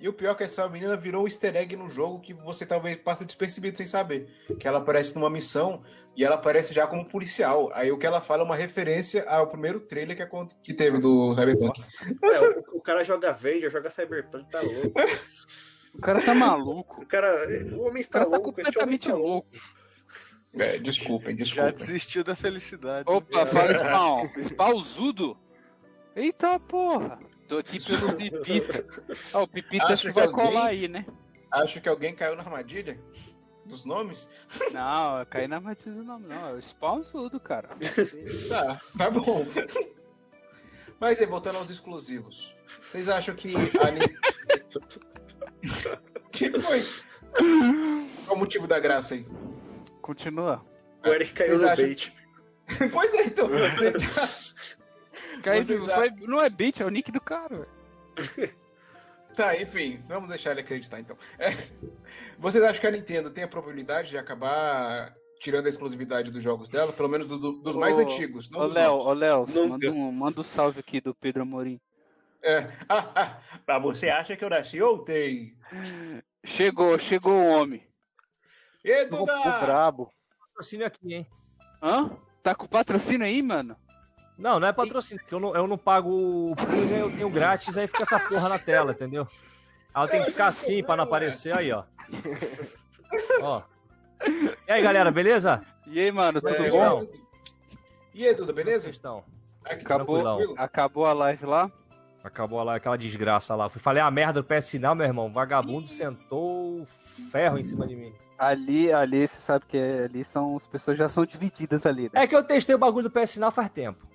E 0.00 0.08
o 0.08 0.12
pior 0.12 0.32
é 0.32 0.34
que 0.34 0.44
essa 0.44 0.66
menina 0.68 0.96
virou 0.96 1.24
um 1.24 1.26
easter 1.26 1.54
egg 1.54 1.76
no 1.76 1.90
jogo 1.90 2.20
que 2.20 2.32
você 2.32 2.64
talvez 2.64 2.96
passe 2.96 3.24
despercebido 3.24 3.76
sem 3.76 3.86
saber. 3.86 4.28
Que 4.58 4.66
ela 4.66 4.78
aparece 4.78 5.14
numa 5.14 5.28
missão 5.28 5.82
e 6.16 6.24
ela 6.24 6.36
aparece 6.36 6.72
já 6.72 6.86
como 6.86 7.04
policial. 7.04 7.70
Aí 7.74 7.92
o 7.92 7.98
que 7.98 8.06
ela 8.06 8.20
fala 8.20 8.42
é 8.42 8.46
uma 8.46 8.56
referência 8.56 9.28
ao 9.28 9.46
primeiro 9.46 9.80
trailer 9.80 10.16
que, 10.16 10.26
que 10.62 10.72
teve 10.74 10.98
do 10.98 11.34
Cyberpunk. 11.34 11.78
É, 12.22 12.40
o, 12.40 12.78
o 12.78 12.80
cara 12.82 13.04
joga 13.04 13.28
Avenger, 13.30 13.70
joga 13.70 13.90
Cyberpunk, 13.90 14.50
tá 14.50 14.60
louco. 14.60 14.92
O 15.92 16.00
cara 16.00 16.22
tá 16.22 16.32
maluco. 16.36 17.02
O 17.02 17.06
cara. 17.06 17.48
O 17.74 17.82
homem 17.82 17.96
O 17.96 17.98
está 18.00 18.20
cara 18.20 18.24
tá 18.30 18.36
louco, 18.36 18.44
completamente 18.52 19.08
está 19.08 19.14
louco. 19.16 19.48
louco. 19.52 20.64
É, 20.64 20.78
desculpem, 20.78 21.36
Já 21.36 21.42
desculpem. 21.42 21.72
desistiu 21.74 22.22
da 22.24 22.36
felicidade. 22.36 23.10
Opa, 23.10 23.44
fala 23.44 23.74
Spawn. 23.74 24.28
Spawzudo? 24.40 25.36
Eita 26.14 26.58
porra. 26.60 27.18
Tô 27.50 27.58
aqui 27.58 27.84
pelo 27.84 28.16
Pipita. 28.16 28.86
Ó, 29.34 29.42
o 29.42 29.48
Pipita 29.48 29.82
Acho 29.84 29.92
acho 29.92 30.06
que 30.06 30.12
vai 30.14 30.26
alguém- 30.26 30.46
colar 30.46 30.66
aí, 30.68 30.86
né? 30.86 31.04
Acho 31.50 31.80
que 31.80 31.88
alguém 31.88 32.14
caiu 32.14 32.36
na 32.36 32.44
armadilha 32.44 32.96
dos 33.66 33.84
nomes. 33.84 34.28
Não, 34.72 35.18
eu 35.18 35.26
caí 35.26 35.46
na 35.48 35.56
armadilha 35.56 35.92
do 35.96 36.04
nome, 36.04 36.28
não. 36.28 36.50
É 36.50 36.52
o 36.52 36.62
Spawnzudo, 36.62 37.40
cara. 37.40 37.68
Tá, 38.48 38.80
tá 38.96 39.10
bom. 39.10 39.44
Mas 41.00 41.18
aí, 41.20 41.26
voltando 41.26 41.56
aos 41.58 41.70
exclusivos. 41.70 42.54
Vocês 42.88 43.08
acham 43.08 43.34
que 43.34 43.52
a 43.56 43.58
que 46.30 46.50
foi? 46.60 46.82
Qual 48.26 48.36
o 48.36 48.38
motivo 48.38 48.68
da 48.68 48.78
graça 48.78 49.14
aí? 49.14 49.26
Continua. 50.00 50.64
O 51.04 51.08
Eric 51.08 51.32
caiu 51.32 51.48
Vocês 51.48 51.62
no 51.62 51.68
acham- 51.68 51.84
bait. 51.86 52.14
pois 52.92 53.12
é, 53.14 53.24
então. 53.24 53.48
Vocês... 53.48 54.06
Caiu, 54.14 54.49
Vocês 55.42 55.86
não, 55.86 55.94
foi, 55.94 56.10
não 56.10 56.40
é 56.40 56.48
beat, 56.50 56.80
é 56.80 56.84
o 56.84 56.90
nick 56.90 57.10
do 57.10 57.20
cara, 57.20 57.56
velho. 57.58 57.70
Tá, 59.36 59.56
enfim, 59.56 60.02
vamos 60.08 60.28
deixar 60.28 60.50
ele 60.50 60.60
acreditar 60.60 60.98
então. 60.98 61.16
É. 61.38 61.50
Vocês 62.36 62.62
acham 62.64 62.80
que 62.80 62.86
a 62.88 62.90
Nintendo 62.90 63.30
tem 63.30 63.44
a 63.44 63.48
probabilidade 63.48 64.10
de 64.10 64.18
acabar 64.18 65.14
tirando 65.38 65.66
a 65.66 65.68
exclusividade 65.68 66.32
dos 66.32 66.42
jogos 66.42 66.68
dela? 66.68 66.92
Pelo 66.92 67.08
menos 67.08 67.28
do- 67.28 67.38
do- 67.38 67.52
dos 67.62 67.76
mais 67.76 67.96
Ô, 67.96 68.00
antigos, 68.02 68.50
não 68.50 68.58
Ô, 68.60 68.66
Léo, 68.66 68.92
ô, 68.98 69.12
Léo, 69.12 69.46
manda 69.48 69.90
um, 69.92 70.10
manda 70.12 70.40
um 70.40 70.44
salve 70.44 70.80
aqui 70.80 71.00
do 71.00 71.14
Pedro 71.14 71.42
Amorim. 71.42 71.80
É. 72.42 72.68
Ah, 72.88 73.10
ah, 73.14 73.38
pra 73.64 73.78
você 73.78 74.08
acha 74.08 74.36
que 74.36 74.44
eu 74.44 74.50
nasci 74.50 74.82
ontem? 74.82 75.56
Chegou, 76.44 76.98
chegou 76.98 77.32
o 77.32 77.46
homem. 77.46 77.86
E 78.84 79.04
O 79.04 79.10
Duda! 79.10 79.60
brabo. 79.60 80.10
Patrocínio 80.48 80.86
aqui, 80.86 81.14
hein? 81.14 81.26
Hã? 81.80 82.10
Tá 82.42 82.52
com 82.54 82.66
patrocínio 82.66 83.24
aí, 83.26 83.40
mano? 83.42 83.76
Não, 84.40 84.58
não 84.58 84.66
é 84.66 84.72
patrocínio, 84.72 85.22
porque 85.22 85.34
eu 85.34 85.40
não, 85.40 85.54
eu 85.54 85.66
não 85.66 85.76
pago 85.76 86.08
o 86.50 86.56
Plus, 86.56 86.90
aí 86.90 86.98
eu 87.00 87.10
tenho 87.10 87.28
grátis, 87.30 87.76
aí 87.76 87.86
fica 87.86 88.02
essa 88.04 88.18
porra 88.18 88.48
na 88.48 88.58
tela, 88.58 88.92
entendeu? 88.92 89.28
Ela 89.94 90.08
tem 90.08 90.24
que 90.24 90.30
ficar 90.30 90.46
assim 90.46 90.82
pra 90.82 90.96
não 90.96 91.04
aparecer 91.04 91.54
aí, 91.56 91.70
ó. 91.72 91.84
Ó. 93.42 93.62
E 94.68 94.72
aí, 94.72 94.82
galera, 94.82 95.10
beleza? 95.10 95.62
E 95.86 95.98
aí, 96.00 96.12
mano, 96.12 96.40
tudo 96.40 96.54
É, 96.64 96.70
bom? 96.70 97.00
bom? 97.00 97.06
E 98.14 98.26
aí, 98.26 98.34
Como 98.34 98.52
beleza? 98.52 98.84
vocês 98.84 98.96
estão? 98.96 99.24
Acabou, 99.64 100.22
Tranquilão. 100.22 100.54
acabou 100.56 101.06
a 101.06 101.12
live 101.12 101.44
lá? 101.46 101.70
Acabou 102.22 102.62
lá 102.62 102.76
aquela 102.76 102.96
desgraça 102.98 103.54
lá. 103.54 103.68
Fui 103.68 103.80
falei 103.80 104.02
a 104.02 104.10
merda 104.10 104.42
do 104.42 104.44
PS 104.46 104.66
Sinal, 104.66 104.94
meu 104.94 105.06
irmão. 105.06 105.32
Vagabundo 105.32 105.88
sentou 105.88 106.84
ferro 107.30 107.58
em 107.58 107.62
cima 107.62 107.86
de 107.86 107.96
mim. 107.96 108.12
Ali, 108.38 108.92
ali, 108.92 109.26
você 109.26 109.36
sabe 109.38 109.64
que 109.66 109.76
é- 109.76 110.04
ali 110.04 110.22
são 110.24 110.56
as 110.56 110.66
pessoas 110.66 110.96
já 110.98 111.08
são 111.08 111.24
divididas 111.26 111.84
ali, 111.86 112.04
né? 112.04 112.22
É 112.22 112.26
que 112.26 112.34
eu 112.36 112.42
testei 112.42 112.74
o 112.74 112.78
bagulho 112.78 113.08
do 113.08 113.10
PS 113.10 113.30
Sinal 113.32 113.50
faz 113.50 113.70
tempo. 113.70 114.06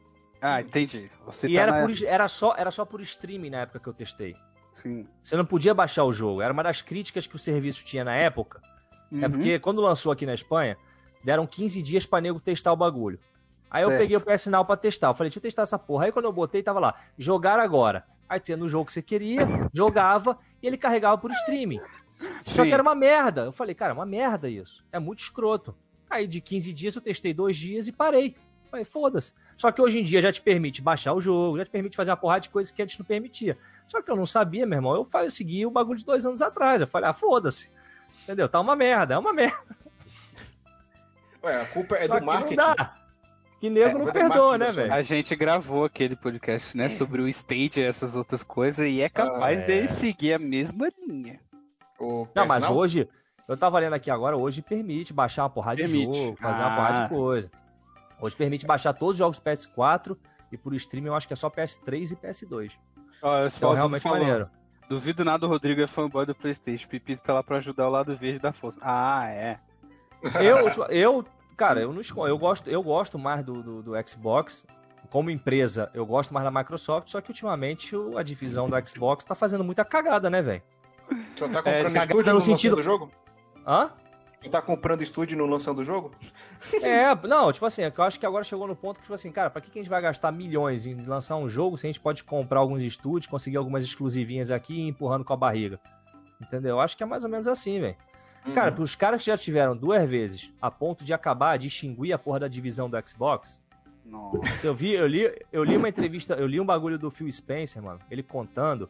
Ah, 0.47 0.61
entendi. 0.61 1.09
Você 1.25 1.47
e 1.47 1.55
tá 1.55 1.61
era, 1.61 1.71
na- 1.71 1.81
por, 1.87 2.03
era, 2.05 2.27
só, 2.27 2.53
era 2.55 2.69
só 2.71 2.85
por 2.85 3.01
streaming 3.01 3.49
na 3.49 3.61
época 3.61 3.79
que 3.79 3.87
eu 3.87 3.93
testei. 3.93 4.35
Sim. 4.75 5.07
Você 5.23 5.35
não 5.37 5.45
podia 5.45 5.73
baixar 5.73 6.03
o 6.03 6.13
jogo. 6.13 6.41
Era 6.41 6.51
uma 6.53 6.61
das 6.63 6.81
críticas 6.81 7.25
que 7.25 7.35
o 7.35 7.39
serviço 7.39 7.83
tinha 7.85 8.03
na 8.03 8.13
época. 8.15 8.61
É 9.11 9.25
Uhum. 9.25 9.31
porque 9.31 9.57
quando 9.59 9.81
lançou 9.81 10.11
aqui 10.11 10.25
na 10.25 10.33
Espanha, 10.33 10.77
deram 11.23 11.47
15 11.47 11.81
dias 11.81 12.05
pra 12.05 12.19
nego 12.21 12.39
testar 12.39 12.73
o 12.73 12.75
bagulho. 12.75 13.19
Aí 13.71 13.83
eu 13.83 13.89
Certo. 13.89 14.01
peguei 14.01 14.17
o 14.17 14.21
PS 14.21 14.47
Now 14.49 14.63
pra 14.65 14.77
testar. 14.77 15.07
Eu 15.07 15.13
falei, 15.13 15.29
deixa 15.29 15.39
eu 15.39 15.43
testar 15.43 15.63
essa 15.63 15.79
porra. 15.79 16.05
Aí 16.05 16.11
quando 16.11 16.25
eu 16.25 16.33
botei, 16.33 16.61
tava 16.61 16.79
lá, 16.79 16.93
jogar 17.17 17.59
agora. 17.59 18.05
Aí 18.27 18.39
tu 18.39 18.49
ia 18.49 18.57
no 18.57 18.67
jogo 18.69 18.85
que 18.85 18.93
você 18.93 19.01
queria, 19.01 19.39
jogava 19.73 20.37
e 20.61 20.67
ele 20.67 20.77
carregava 20.77 21.17
por 21.17 21.31
streaming. 21.31 21.79
Só 22.43 22.61
Sim. 22.63 22.67
que 22.69 22.73
era 22.73 22.81
uma 22.83 22.95
merda. 22.95 23.41
Eu 23.45 23.51
falei, 23.51 23.73
cara, 23.75 23.91
é 23.91 23.93
uma 23.93 24.05
merda 24.05 24.49
isso. 24.49 24.85
É 24.91 24.99
muito 24.99 25.19
escroto. 25.19 25.75
Aí 26.09 26.27
de 26.27 26.39
15 26.41 26.73
dias 26.73 26.95
eu 26.95 27.01
testei 27.01 27.33
dois 27.33 27.55
dias 27.57 27.87
e 27.87 27.91
parei. 27.91 28.35
Falei, 28.69 28.85
foda-se. 28.85 29.33
Só 29.57 29.71
que 29.71 29.81
hoje 29.81 29.99
em 29.99 30.03
dia 30.03 30.21
já 30.21 30.31
te 30.31 30.41
permite 30.41 30.81
baixar 30.81 31.13
o 31.13 31.21
jogo, 31.21 31.57
já 31.57 31.65
te 31.65 31.71
permite 31.71 31.95
fazer 31.95 32.11
uma 32.11 32.17
porrada 32.17 32.41
de 32.41 32.49
coisas 32.49 32.71
que 32.71 32.81
antes 32.81 32.97
não 32.97 33.05
permitia. 33.05 33.57
Só 33.87 34.01
que 34.01 34.11
eu 34.11 34.15
não 34.15 34.25
sabia, 34.25 34.65
meu 34.65 34.77
irmão. 34.77 34.93
Eu 34.95 35.05
falei, 35.05 35.29
segui 35.29 35.65
o 35.65 35.71
bagulho 35.71 35.97
de 35.99 36.05
dois 36.05 36.25
anos 36.25 36.41
atrás. 36.41 36.81
Eu 36.81 36.87
falei, 36.87 37.09
ah, 37.09 37.13
foda-se. 37.13 37.71
Entendeu? 38.23 38.49
Tá 38.49 38.59
uma 38.59 38.75
merda, 38.75 39.13
é 39.13 39.17
uma 39.17 39.31
merda. 39.31 39.57
Ué, 41.43 41.61
a 41.61 41.65
culpa 41.65 41.95
é 41.95 42.07
Só 42.07 42.13
do 42.15 42.19
que 42.19 42.25
marketing. 42.25 42.55
Não 42.55 42.75
dá. 42.75 42.95
Que 43.59 43.69
nego 43.69 43.89
É, 43.89 43.93
não 43.93 44.05
do 44.05 44.11
perdoa, 44.11 44.57
né, 44.57 44.71
velho? 44.71 44.93
A 44.93 45.01
gente 45.01 45.33
gravou 45.35 45.85
aquele 45.85 46.15
podcast, 46.15 46.75
né, 46.75 46.89
sobre 46.89 47.21
o 47.21 47.27
Stage 47.29 47.79
e 47.79 47.83
essas 47.83 48.15
outras 48.15 48.43
coisas, 48.43 48.85
e 48.85 48.99
é 49.01 49.07
capaz 49.07 49.61
Ah, 49.61 49.63
é. 49.63 49.67
dele 49.67 49.87
seguir 49.87 50.33
a 50.33 50.39
mesma 50.39 50.89
linha. 51.07 51.39
O 51.99 52.27
Não, 52.35 52.45
mas 52.45 52.69
hoje, 52.69 53.07
eu 53.47 53.55
tava 53.55 53.79
lendo 53.79 53.93
aqui 53.93 54.11
agora, 54.11 54.35
hoje 54.35 54.61
permite 54.61 55.13
baixar 55.13 55.43
uma 55.43 55.49
porrada 55.49 55.77
Permite. 55.77 56.11
de 56.11 56.17
jogo, 56.25 56.37
fazer 56.37 56.61
uma 56.61 56.73
Ah. 56.73 56.75
porrada 56.75 57.03
de 57.03 57.09
coisa. 57.09 57.51
Hoje 58.21 58.35
permite 58.35 58.65
baixar 58.65 58.93
todos 58.93 59.13
os 59.13 59.17
jogos 59.17 59.39
PS4 59.39 60.17
e 60.51 60.57
por 60.57 60.73
streaming 60.75 61.07
eu 61.07 61.15
acho 61.15 61.27
que 61.27 61.33
é 61.33 61.35
só 61.35 61.49
PS3 61.49 62.11
e 62.11 62.15
PS2. 62.15 62.71
Ó, 63.21 63.37
Então 63.37 63.49
Fausto 63.49 63.73
realmente 63.73 64.01
falou, 64.01 64.19
maneiro. 64.19 64.49
Duvido 64.87 65.25
nada 65.25 65.45
o 65.45 65.49
Rodrigo 65.49 65.81
é 65.81 65.87
fanboy 65.87 66.25
do 66.25 66.35
Playstation. 66.35 66.87
Pipito 66.87 67.21
tá 67.23 67.33
lá 67.33 67.41
pra 67.43 67.57
ajudar 67.57 67.87
o 67.87 67.91
lado 67.91 68.15
verde 68.15 68.39
da 68.39 68.51
força. 68.51 68.79
Ah, 68.83 69.27
é. 69.29 69.59
Eu, 70.41 70.67
eu 70.89 71.25
cara, 71.57 71.79
eu 71.81 71.91
não 71.93 72.01
escondo, 72.01 72.27
eu 72.27 72.37
gosto, 72.37 72.69
eu 72.69 72.83
gosto 72.83 73.17
mais 73.17 73.43
do, 73.43 73.61
do, 73.63 73.81
do 73.83 74.07
Xbox. 74.07 74.65
Como 75.09 75.29
empresa, 75.29 75.89
eu 75.93 76.05
gosto 76.05 76.33
mais 76.33 76.43
da 76.43 76.51
Microsoft, 76.51 77.09
só 77.09 77.21
que 77.21 77.29
ultimamente 77.29 77.95
o- 77.95 78.17
a 78.17 78.23
divisão 78.23 78.67
do 78.67 78.87
Xbox 78.87 79.23
tá 79.23 79.33
fazendo 79.35 79.63
muita 79.63 79.85
cagada, 79.85 80.29
né, 80.29 80.41
velho? 80.41 80.61
Tu 81.37 81.39
tá 81.39 81.45
É, 81.45 81.47
comprando 81.61 81.63
cagada 81.93 82.05
estúdio 82.05 82.25
no 82.31 82.33
no 82.35 82.41
sentido- 82.41 82.75
lançando 82.75 82.95
o 82.95 82.99
jogo? 82.99 83.11
Hã? 83.65 83.91
Tá 84.49 84.61
comprando 84.61 85.01
estúdio 85.01 85.37
no 85.37 85.45
lançando 85.45 85.79
o 85.79 85.83
jogo? 85.83 86.11
É, 86.83 87.15
não, 87.27 87.51
tipo 87.51 87.65
assim, 87.65 87.83
é 87.83 87.93
eu 87.95 88.03
acho 88.03 88.19
que 88.19 88.25
agora 88.25 88.43
chegou 88.43 88.67
no 88.67 88.75
ponto 88.75 88.97
que, 88.97 89.03
tipo 89.03 89.13
assim, 89.13 89.31
cara, 89.31 89.49
pra 89.49 89.61
que, 89.61 89.69
que 89.69 89.79
a 89.79 89.81
gente 89.81 89.89
vai 89.89 90.01
gastar 90.01 90.31
milhões 90.31 90.85
em 90.87 90.95
lançar 91.05 91.35
um 91.35 91.47
jogo 91.47 91.77
se 91.77 91.85
a 91.85 91.89
gente 91.89 91.99
pode 91.99 92.23
comprar 92.23 92.59
alguns 92.59 92.81
estúdios, 92.81 93.27
conseguir 93.27 93.57
algumas 93.57 93.83
exclusivinhas 93.83 94.49
aqui 94.51 94.73
e 94.73 94.87
empurrando 94.87 95.23
com 95.23 95.33
a 95.33 95.37
barriga? 95.37 95.79
Entendeu? 96.41 96.71
Eu 96.71 96.79
acho 96.79 96.97
que 96.97 97.03
é 97.03 97.05
mais 97.05 97.23
ou 97.23 97.29
menos 97.29 97.47
assim, 97.47 97.79
velho. 97.79 97.95
Cara, 98.53 98.69
Uhum. 98.69 98.75
pros 98.75 98.95
caras 98.95 99.21
que 99.23 99.27
já 99.27 99.37
tiveram 99.37 99.75
duas 99.75 100.07
vezes 100.07 100.51
a 100.61 100.69
ponto 100.69 101.03
de 101.03 101.13
acabar, 101.13 101.57
de 101.57 101.67
extinguir 101.67 102.13
a 102.13 102.17
porra 102.19 102.41
da 102.41 102.47
divisão 102.47 102.87
do 102.89 102.97
Xbox, 103.07 103.63
Nossa. 104.05 104.45
se 104.51 104.67
eu 104.67 104.73
vi, 104.73 104.93
eu 104.93 105.07
li, 105.07 105.31
eu 105.51 105.63
li 105.63 105.75
uma 105.75 105.89
entrevista, 105.89 106.35
eu 106.35 106.45
li 106.45 106.59
um 106.59 106.65
bagulho 106.65 106.99
do 106.99 107.09
Phil 107.09 107.31
Spencer, 107.31 107.81
mano, 107.81 107.99
ele 108.09 108.21
contando 108.21 108.87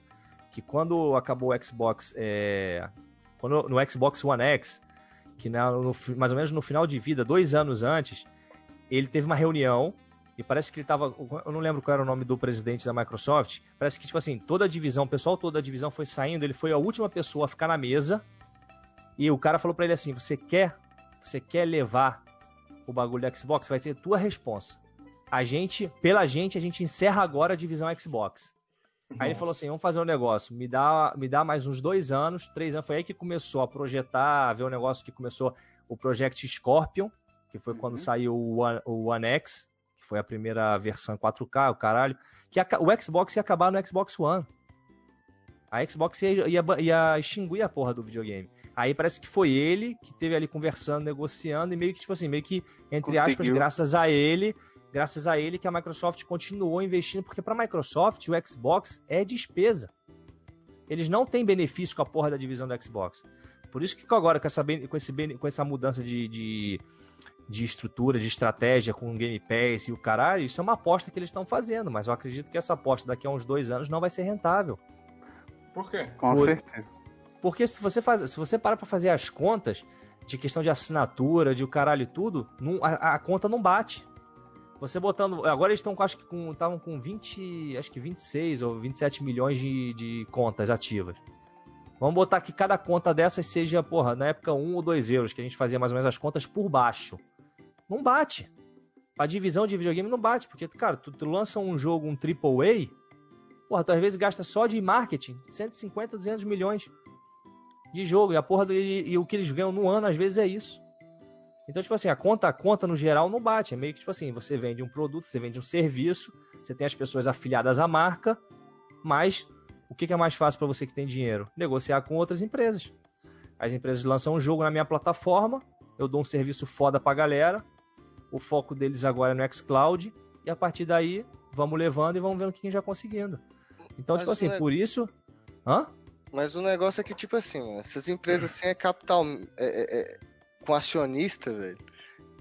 que 0.51 0.61
quando 0.61 1.15
acabou 1.15 1.53
o 1.53 1.63
Xbox, 1.63 2.13
é, 2.17 2.89
quando, 3.37 3.69
no 3.69 3.89
Xbox 3.89 4.23
One 4.25 4.43
X, 4.43 4.81
que 5.37 5.49
na- 5.49 5.71
no 5.71 5.93
fi- 5.93 6.15
mais 6.15 6.31
ou 6.31 6.35
menos 6.35 6.51
no 6.51 6.61
final 6.61 6.85
de 6.87 6.97
vida, 6.99 7.23
dois 7.25 7.53
anos 7.53 7.83
antes, 7.83 8.25
ele 8.89 9.07
teve 9.07 9.25
uma 9.25 9.35
reunião 9.35 9.93
e 10.37 10.43
parece 10.43 10.71
que 10.71 10.79
ele 10.79 10.87
tava, 10.87 11.13
eu 11.45 11.51
não 11.51 11.59
lembro 11.59 11.81
qual 11.81 11.93
era 11.93 12.03
o 12.03 12.05
nome 12.05 12.25
do 12.25 12.37
presidente 12.37 12.85
da 12.85 12.93
Microsoft, 12.93 13.59
parece 13.79 13.99
que 13.99 14.05
tipo 14.05 14.17
assim, 14.17 14.37
toda 14.37 14.65
a 14.65 14.67
divisão, 14.67 15.03
o 15.05 15.07
pessoal 15.07 15.37
toda 15.37 15.59
a 15.59 15.61
divisão 15.61 15.89
foi 15.91 16.05
saindo, 16.05 16.43
ele 16.43 16.53
foi 16.53 16.71
a 16.71 16.77
última 16.77 17.09
pessoa 17.09 17.45
a 17.45 17.47
ficar 17.47 17.67
na 17.67 17.77
mesa 17.77 18.23
e 19.17 19.29
o 19.31 19.37
cara 19.37 19.57
falou 19.59 19.73
pra 19.73 19.85
ele 19.85 19.93
assim, 19.93 20.13
você 20.13 20.35
quer, 20.35 20.77
você 21.23 21.39
quer 21.39 21.65
levar 21.65 22.23
o 22.85 22.93
bagulho 22.93 23.29
do 23.29 23.37
Xbox, 23.37 23.67
vai 23.67 23.79
ser 23.79 23.95
tua 23.95 24.17
responsa 24.17 24.77
a 25.31 25.43
gente, 25.43 25.91
pela 26.01 26.25
gente, 26.27 26.57
a 26.57 26.61
gente 26.61 26.83
encerra 26.83 27.21
agora 27.23 27.53
a 27.53 27.57
divisão 27.57 27.87
Xbox. 27.99 28.53
Aí 29.19 29.29
ele 29.29 29.35
falou 29.35 29.51
assim: 29.51 29.67
vamos 29.67 29.81
fazer 29.81 29.99
um 29.99 30.05
negócio, 30.05 30.53
me 30.55 30.67
dá, 30.67 31.13
me 31.15 31.27
dá 31.27 31.43
mais 31.43 31.65
uns 31.67 31.79
dois 31.79 32.11
anos, 32.11 32.47
três 32.49 32.73
anos. 32.73 32.85
Foi 32.85 32.97
aí 32.97 33.03
que 33.03 33.13
começou 33.13 33.61
a 33.61 33.67
projetar, 33.67 34.49
a 34.49 34.53
ver 34.53 34.63
o 34.63 34.69
negócio 34.69 35.05
que 35.05 35.11
começou 35.11 35.55
o 35.87 35.95
Project 35.95 36.47
Scorpion, 36.47 37.09
que 37.49 37.59
foi 37.59 37.73
quando 37.75 37.93
Uhum. 37.93 37.97
saiu 37.99 38.35
o 38.35 38.57
One, 38.57 38.81
o 38.85 39.05
One 39.11 39.25
X, 39.27 39.69
que 39.95 40.05
foi 40.05 40.19
a 40.19 40.23
primeira 40.23 40.77
versão 40.77 41.15
em 41.15 41.17
4K, 41.17 41.69
o 41.71 41.75
caralho. 41.75 42.17
Que 42.49 42.59
a- 42.59 42.67
o 42.79 43.01
Xbox 43.01 43.35
ia 43.35 43.41
acabar 43.41 43.71
no 43.71 43.85
Xbox 43.85 44.19
One. 44.19 44.45
A 45.71 45.85
Xbox 45.85 46.21
ia, 46.21 46.47
ia, 46.47 46.63
ia 46.79 47.19
extinguir 47.19 47.61
a 47.61 47.69
porra 47.69 47.93
do 47.93 48.01
videogame. 48.03 48.49
Aí 48.75 48.93
parece 48.93 49.21
que 49.21 49.27
foi 49.27 49.51
ele 49.51 49.95
que 50.03 50.13
teve 50.15 50.35
ali 50.35 50.47
conversando, 50.47 51.05
negociando, 51.05 51.73
e 51.73 51.77
meio 51.77 51.93
que, 51.93 51.99
tipo 52.01 52.11
assim, 52.11 52.27
meio 52.27 52.43
que, 52.43 52.63
entre 52.91 53.17
aspas, 53.17 53.35
Conseguiu. 53.35 53.55
graças 53.55 53.95
a 53.95 54.09
ele, 54.09 54.53
graças 54.95 55.27
a 55.27 55.37
ele 55.37 55.57
que 55.59 55.67
a 55.67 55.71
Microsoft 55.71 56.23
continuou 56.23 56.81
investindo, 56.81 57.21
porque 57.21 57.41
para 57.41 57.53
a 57.53 57.57
Microsoft 57.57 58.25
o 58.29 58.47
Xbox 58.47 59.03
é 59.09 59.25
despesa. 59.25 59.89
Eles 60.89 61.09
não 61.09 61.25
têm 61.25 61.43
benefício 61.43 61.93
com 61.93 62.01
a 62.01 62.05
porra 62.05 62.29
da 62.31 62.37
divisão 62.37 62.65
do 62.65 62.81
Xbox. 62.81 63.21
Por 63.73 63.83
isso 63.83 63.97
que 63.97 64.05
agora, 64.15 64.39
com 64.39 64.47
essa, 64.47 64.63
com 64.63 64.95
esse, 64.95 65.11
com 65.37 65.47
essa 65.47 65.65
mudança 65.65 66.01
de, 66.01 66.29
de, 66.29 66.79
de 67.49 67.65
estrutura, 67.65 68.17
de 68.17 68.27
estratégia 68.29 68.93
com 68.93 69.11
o 69.11 69.17
Game 69.17 69.37
Pass 69.37 69.89
e 69.89 69.91
o 69.91 69.97
caralho, 69.97 70.45
isso 70.45 70.61
é 70.61 70.63
uma 70.63 70.73
aposta 70.75 71.11
que 71.11 71.19
eles 71.19 71.27
estão 71.27 71.45
fazendo, 71.45 71.91
mas 71.91 72.07
eu 72.07 72.13
acredito 72.13 72.49
que 72.49 72.57
essa 72.57 72.71
aposta 72.71 73.05
daqui 73.05 73.27
a 73.27 73.29
uns 73.29 73.43
dois 73.43 73.71
anos 73.71 73.89
não 73.89 73.99
vai 73.99 74.09
ser 74.09 74.23
rentável. 74.23 74.79
Por 75.73 75.91
quê? 75.91 76.05
Com 76.17 76.33
Foi. 76.37 76.45
certeza. 76.45 76.87
Porque 77.41 77.67
se 77.67 77.81
você 77.81 78.01
faz, 78.01 78.31
se 78.31 78.37
você 78.37 78.57
para 78.57 78.77
pra 78.77 78.85
fazer 78.85 79.09
as 79.09 79.29
contas 79.29 79.85
de 80.25 80.37
questão 80.37 80.63
de 80.63 80.69
assinatura, 80.69 81.53
de 81.53 81.65
o 81.65 81.67
caralho 81.67 82.03
e 82.03 82.07
tudo, 82.07 82.47
não- 82.61 82.79
a, 82.81 83.15
a 83.15 83.19
conta 83.19 83.49
não 83.49 83.61
bate. 83.61 84.07
Você 84.79 84.99
botando. 84.99 85.45
Agora 85.45 85.71
eles 85.71 85.79
estão 85.79 85.95
acho 85.99 86.17
que 86.17 86.25
com. 86.25 86.51
Estavam 86.51 86.77
com 86.77 86.99
20. 86.99 87.77
Acho 87.77 87.91
que 87.91 87.99
26 87.99 88.61
ou 88.61 88.79
27 88.79 89.23
milhões 89.23 89.57
de, 89.57 89.93
de 89.93 90.27
contas 90.31 90.69
ativas. 90.69 91.15
Vamos 91.99 92.15
botar 92.15 92.41
que 92.41 92.51
cada 92.51 92.77
conta 92.77 93.13
dessas 93.13 93.45
seja, 93.47 93.81
porra, 93.81 94.15
na 94.15 94.27
época 94.27 94.53
1 94.53 94.75
ou 94.75 94.81
2 94.81 95.11
euros, 95.11 95.33
que 95.33 95.39
a 95.39 95.43
gente 95.43 95.55
fazia 95.55 95.79
mais 95.79 95.91
ou 95.91 95.95
menos 95.95 96.05
as 96.05 96.17
contas 96.17 96.45
por 96.45 96.67
baixo. 96.67 97.17
Não 97.89 98.03
bate. 98.03 98.51
A 99.17 99.25
divisão 99.25 99.65
de 99.65 99.77
videogame 99.77 100.09
não 100.09 100.19
bate, 100.19 100.45
porque, 100.47 100.67
cara, 100.67 100.97
tu, 100.97 101.09
tu 101.09 101.25
lança 101.25 101.57
um 101.57 101.77
jogo, 101.77 102.05
um 102.05 102.11
AAA, 102.11 102.89
porra, 103.69 103.81
tu 103.81 103.93
às 103.93 103.99
vezes 103.99 104.17
gasta 104.17 104.43
só 104.43 104.67
de 104.67 104.81
marketing 104.81 105.39
150, 105.49 106.17
200 106.17 106.43
milhões 106.43 106.91
de 107.93 108.03
jogo. 108.03 108.33
E 108.33 108.35
a 108.35 108.43
porra 108.43 108.65
do, 108.65 108.73
e, 108.73 109.09
e 109.09 109.17
o 109.17 109.25
que 109.25 109.37
eles 109.37 109.49
ganham 109.49 109.71
no 109.71 109.87
ano, 109.87 110.07
às 110.07 110.17
vezes, 110.17 110.37
é 110.37 110.45
isso. 110.45 110.81
Então, 111.67 111.81
tipo 111.81 111.95
assim, 111.95 112.09
a 112.09 112.15
conta, 112.15 112.47
a 112.47 112.53
conta 112.53 112.85
no 112.85 112.95
geral 112.95 113.29
não 113.29 113.41
bate. 113.41 113.73
É 113.73 113.77
meio 113.77 113.93
que, 113.93 113.99
tipo 113.99 114.11
assim, 114.11 114.31
você 114.31 114.57
vende 114.57 114.83
um 114.83 114.87
produto, 114.87 115.25
você 115.25 115.39
vende 115.39 115.57
um 115.57 115.63
serviço, 115.63 116.31
você 116.63 116.75
tem 116.75 116.85
as 116.85 116.93
pessoas 116.93 117.27
afiliadas 117.27 117.79
à 117.79 117.87
marca, 117.87 118.37
mas 119.03 119.47
o 119.89 119.95
que 119.95 120.07
que 120.07 120.13
é 120.13 120.15
mais 120.15 120.35
fácil 120.35 120.59
para 120.59 120.67
você 120.67 120.85
que 120.85 120.93
tem 120.93 121.05
dinheiro? 121.05 121.49
Negociar 121.57 122.01
com 122.01 122.15
outras 122.15 122.41
empresas. 122.41 122.93
As 123.57 123.73
empresas 123.73 124.03
lançam 124.03 124.33
um 124.35 124.39
jogo 124.39 124.63
na 124.63 124.69
minha 124.69 124.85
plataforma, 124.85 125.61
eu 125.97 126.07
dou 126.07 126.21
um 126.21 126.25
serviço 126.25 126.65
foda 126.65 126.99
pra 126.99 127.13
galera, 127.13 127.63
o 128.31 128.37
foco 128.37 128.75
deles 128.75 129.05
agora 129.05 129.31
é 129.31 129.33
no 129.33 129.53
xCloud, 129.53 130.13
e 130.45 130.49
a 130.49 130.55
partir 130.55 130.85
daí, 130.85 131.25
vamos 131.53 131.79
levando 131.79 132.17
e 132.17 132.19
vamos 132.19 132.37
vendo 132.37 132.49
o 132.49 132.53
que 132.53 132.59
a 132.59 132.67
gente 132.67 132.73
vai 132.73 132.81
conseguindo. 132.81 133.39
Então, 133.97 134.15
Mas 134.15 134.21
tipo 134.21 134.31
assim, 134.31 134.49
por 134.57 134.73
isso... 134.73 135.09
Hã? 135.65 135.87
Mas 136.31 136.53
o 136.53 136.61
negócio 136.61 136.99
é 136.99 137.03
que, 137.03 137.15
tipo 137.15 137.35
assim, 137.37 137.77
essas 137.79 138.07
empresas 138.09 138.51
assim 138.51 138.67
é 138.67 138.75
capital. 138.75 139.25
É, 139.55 139.65
é- 139.65 139.99
é- 140.01 140.19
com 140.65 140.73
acionista, 140.73 141.51
velho. 141.53 141.77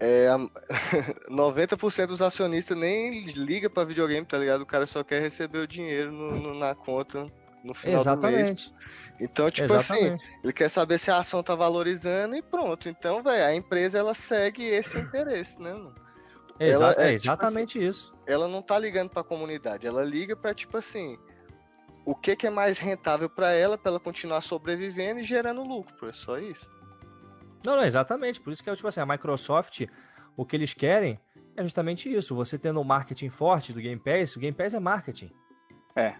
É, 0.01 0.29
a- 0.29 0.39
90% 1.31 2.07
dos 2.07 2.23
acionistas 2.23 2.77
nem 2.77 3.21
liga 3.33 3.71
pra 3.71 3.85
videogame, 3.85 4.27
tá 4.27 4.39
ligado? 4.39 4.63
O 4.63 4.67
cara 4.67 4.87
só 4.87 5.05
quer 5.05 5.21
receber 5.23 5.59
o 5.59 5.67
dinheiro 5.69 6.11
no- 6.11 6.39
no- 6.39 6.55
na 6.59 6.75
conta 6.75 7.31
no 7.63 7.73
final 7.75 8.03
do 8.03 8.27
mês. 8.27 8.39
Exatamente. 8.49 8.75
Então, 9.21 9.51
tipo 9.51 9.73
assim, 9.73 9.95
Exatamente. 9.95 10.25
ele 10.43 10.53
quer 10.53 10.69
saber 10.69 10.99
se 10.99 11.11
a 11.11 11.19
ação 11.19 11.43
tá 11.43 11.55
valorizando 11.55 12.35
e 12.37 12.43
pronto. 12.43 12.89
Então, 12.89 13.23
velho, 13.23 13.45
a 13.45 13.55
empresa 13.55 13.97
ela 13.99 14.15
segue 14.15 14.65
esse 14.65 14.99
interesse, 14.99 15.61
né, 15.61 15.73
mano? 15.73 15.94
Exa- 16.59 16.92
ela 16.92 16.94
é, 16.98 17.15
é, 17.15 17.17
tipo 17.19 17.25
exatamente 17.27 17.85
isso. 17.85 18.13
Ela 18.27 18.48
não 18.48 18.61
tá 18.63 18.79
ligando 18.79 19.11
pra 19.11 19.23
comunidade, 19.25 19.87
ela 19.87 20.05
liga 20.05 20.35
pra, 20.37 20.53
tipo 20.55 20.77
assim, 20.77 21.17
o 22.05 22.15
que 22.15 22.35
que 22.37 22.46
é 22.46 22.51
mais 22.51 22.79
rentável 22.79 23.29
pra 23.31 23.53
ela, 23.53 23.79
pra 23.79 23.90
ela 23.92 24.01
continuar 24.01 24.40
sobrevivendo 24.40 25.21
e 25.21 25.25
gerando 25.25 25.63
lucro, 25.63 26.09
é 26.09 26.13
só 26.13 26.38
isso. 26.38 26.69
Não, 27.65 27.77
não, 27.77 27.85
exatamente. 27.85 28.40
Por 28.40 28.52
isso 28.52 28.62
que 28.62 28.69
é 28.69 28.77
tipo 28.77 28.87
assim, 28.87 29.00
a 29.00 29.06
Microsoft, 29.06 29.87
o 30.37 30.44
que 30.44 30.56
eles 30.56 30.75
querem 30.75 31.19
é 31.56 31.62
justamente 31.62 32.12
isso. 32.12 32.35
Você 32.35 32.58
tendo 32.58 32.81
um 32.81 32.85
marketing 32.85 33.31
forte 33.31 33.73
do 33.73 33.81
Game 33.81 34.00
Pass, 34.00 34.37
o 34.37 34.40
Game 34.40 34.56
Pass 34.56 34.75
é 34.75 34.81
marketing. 34.81 35.31
É. 35.96 36.15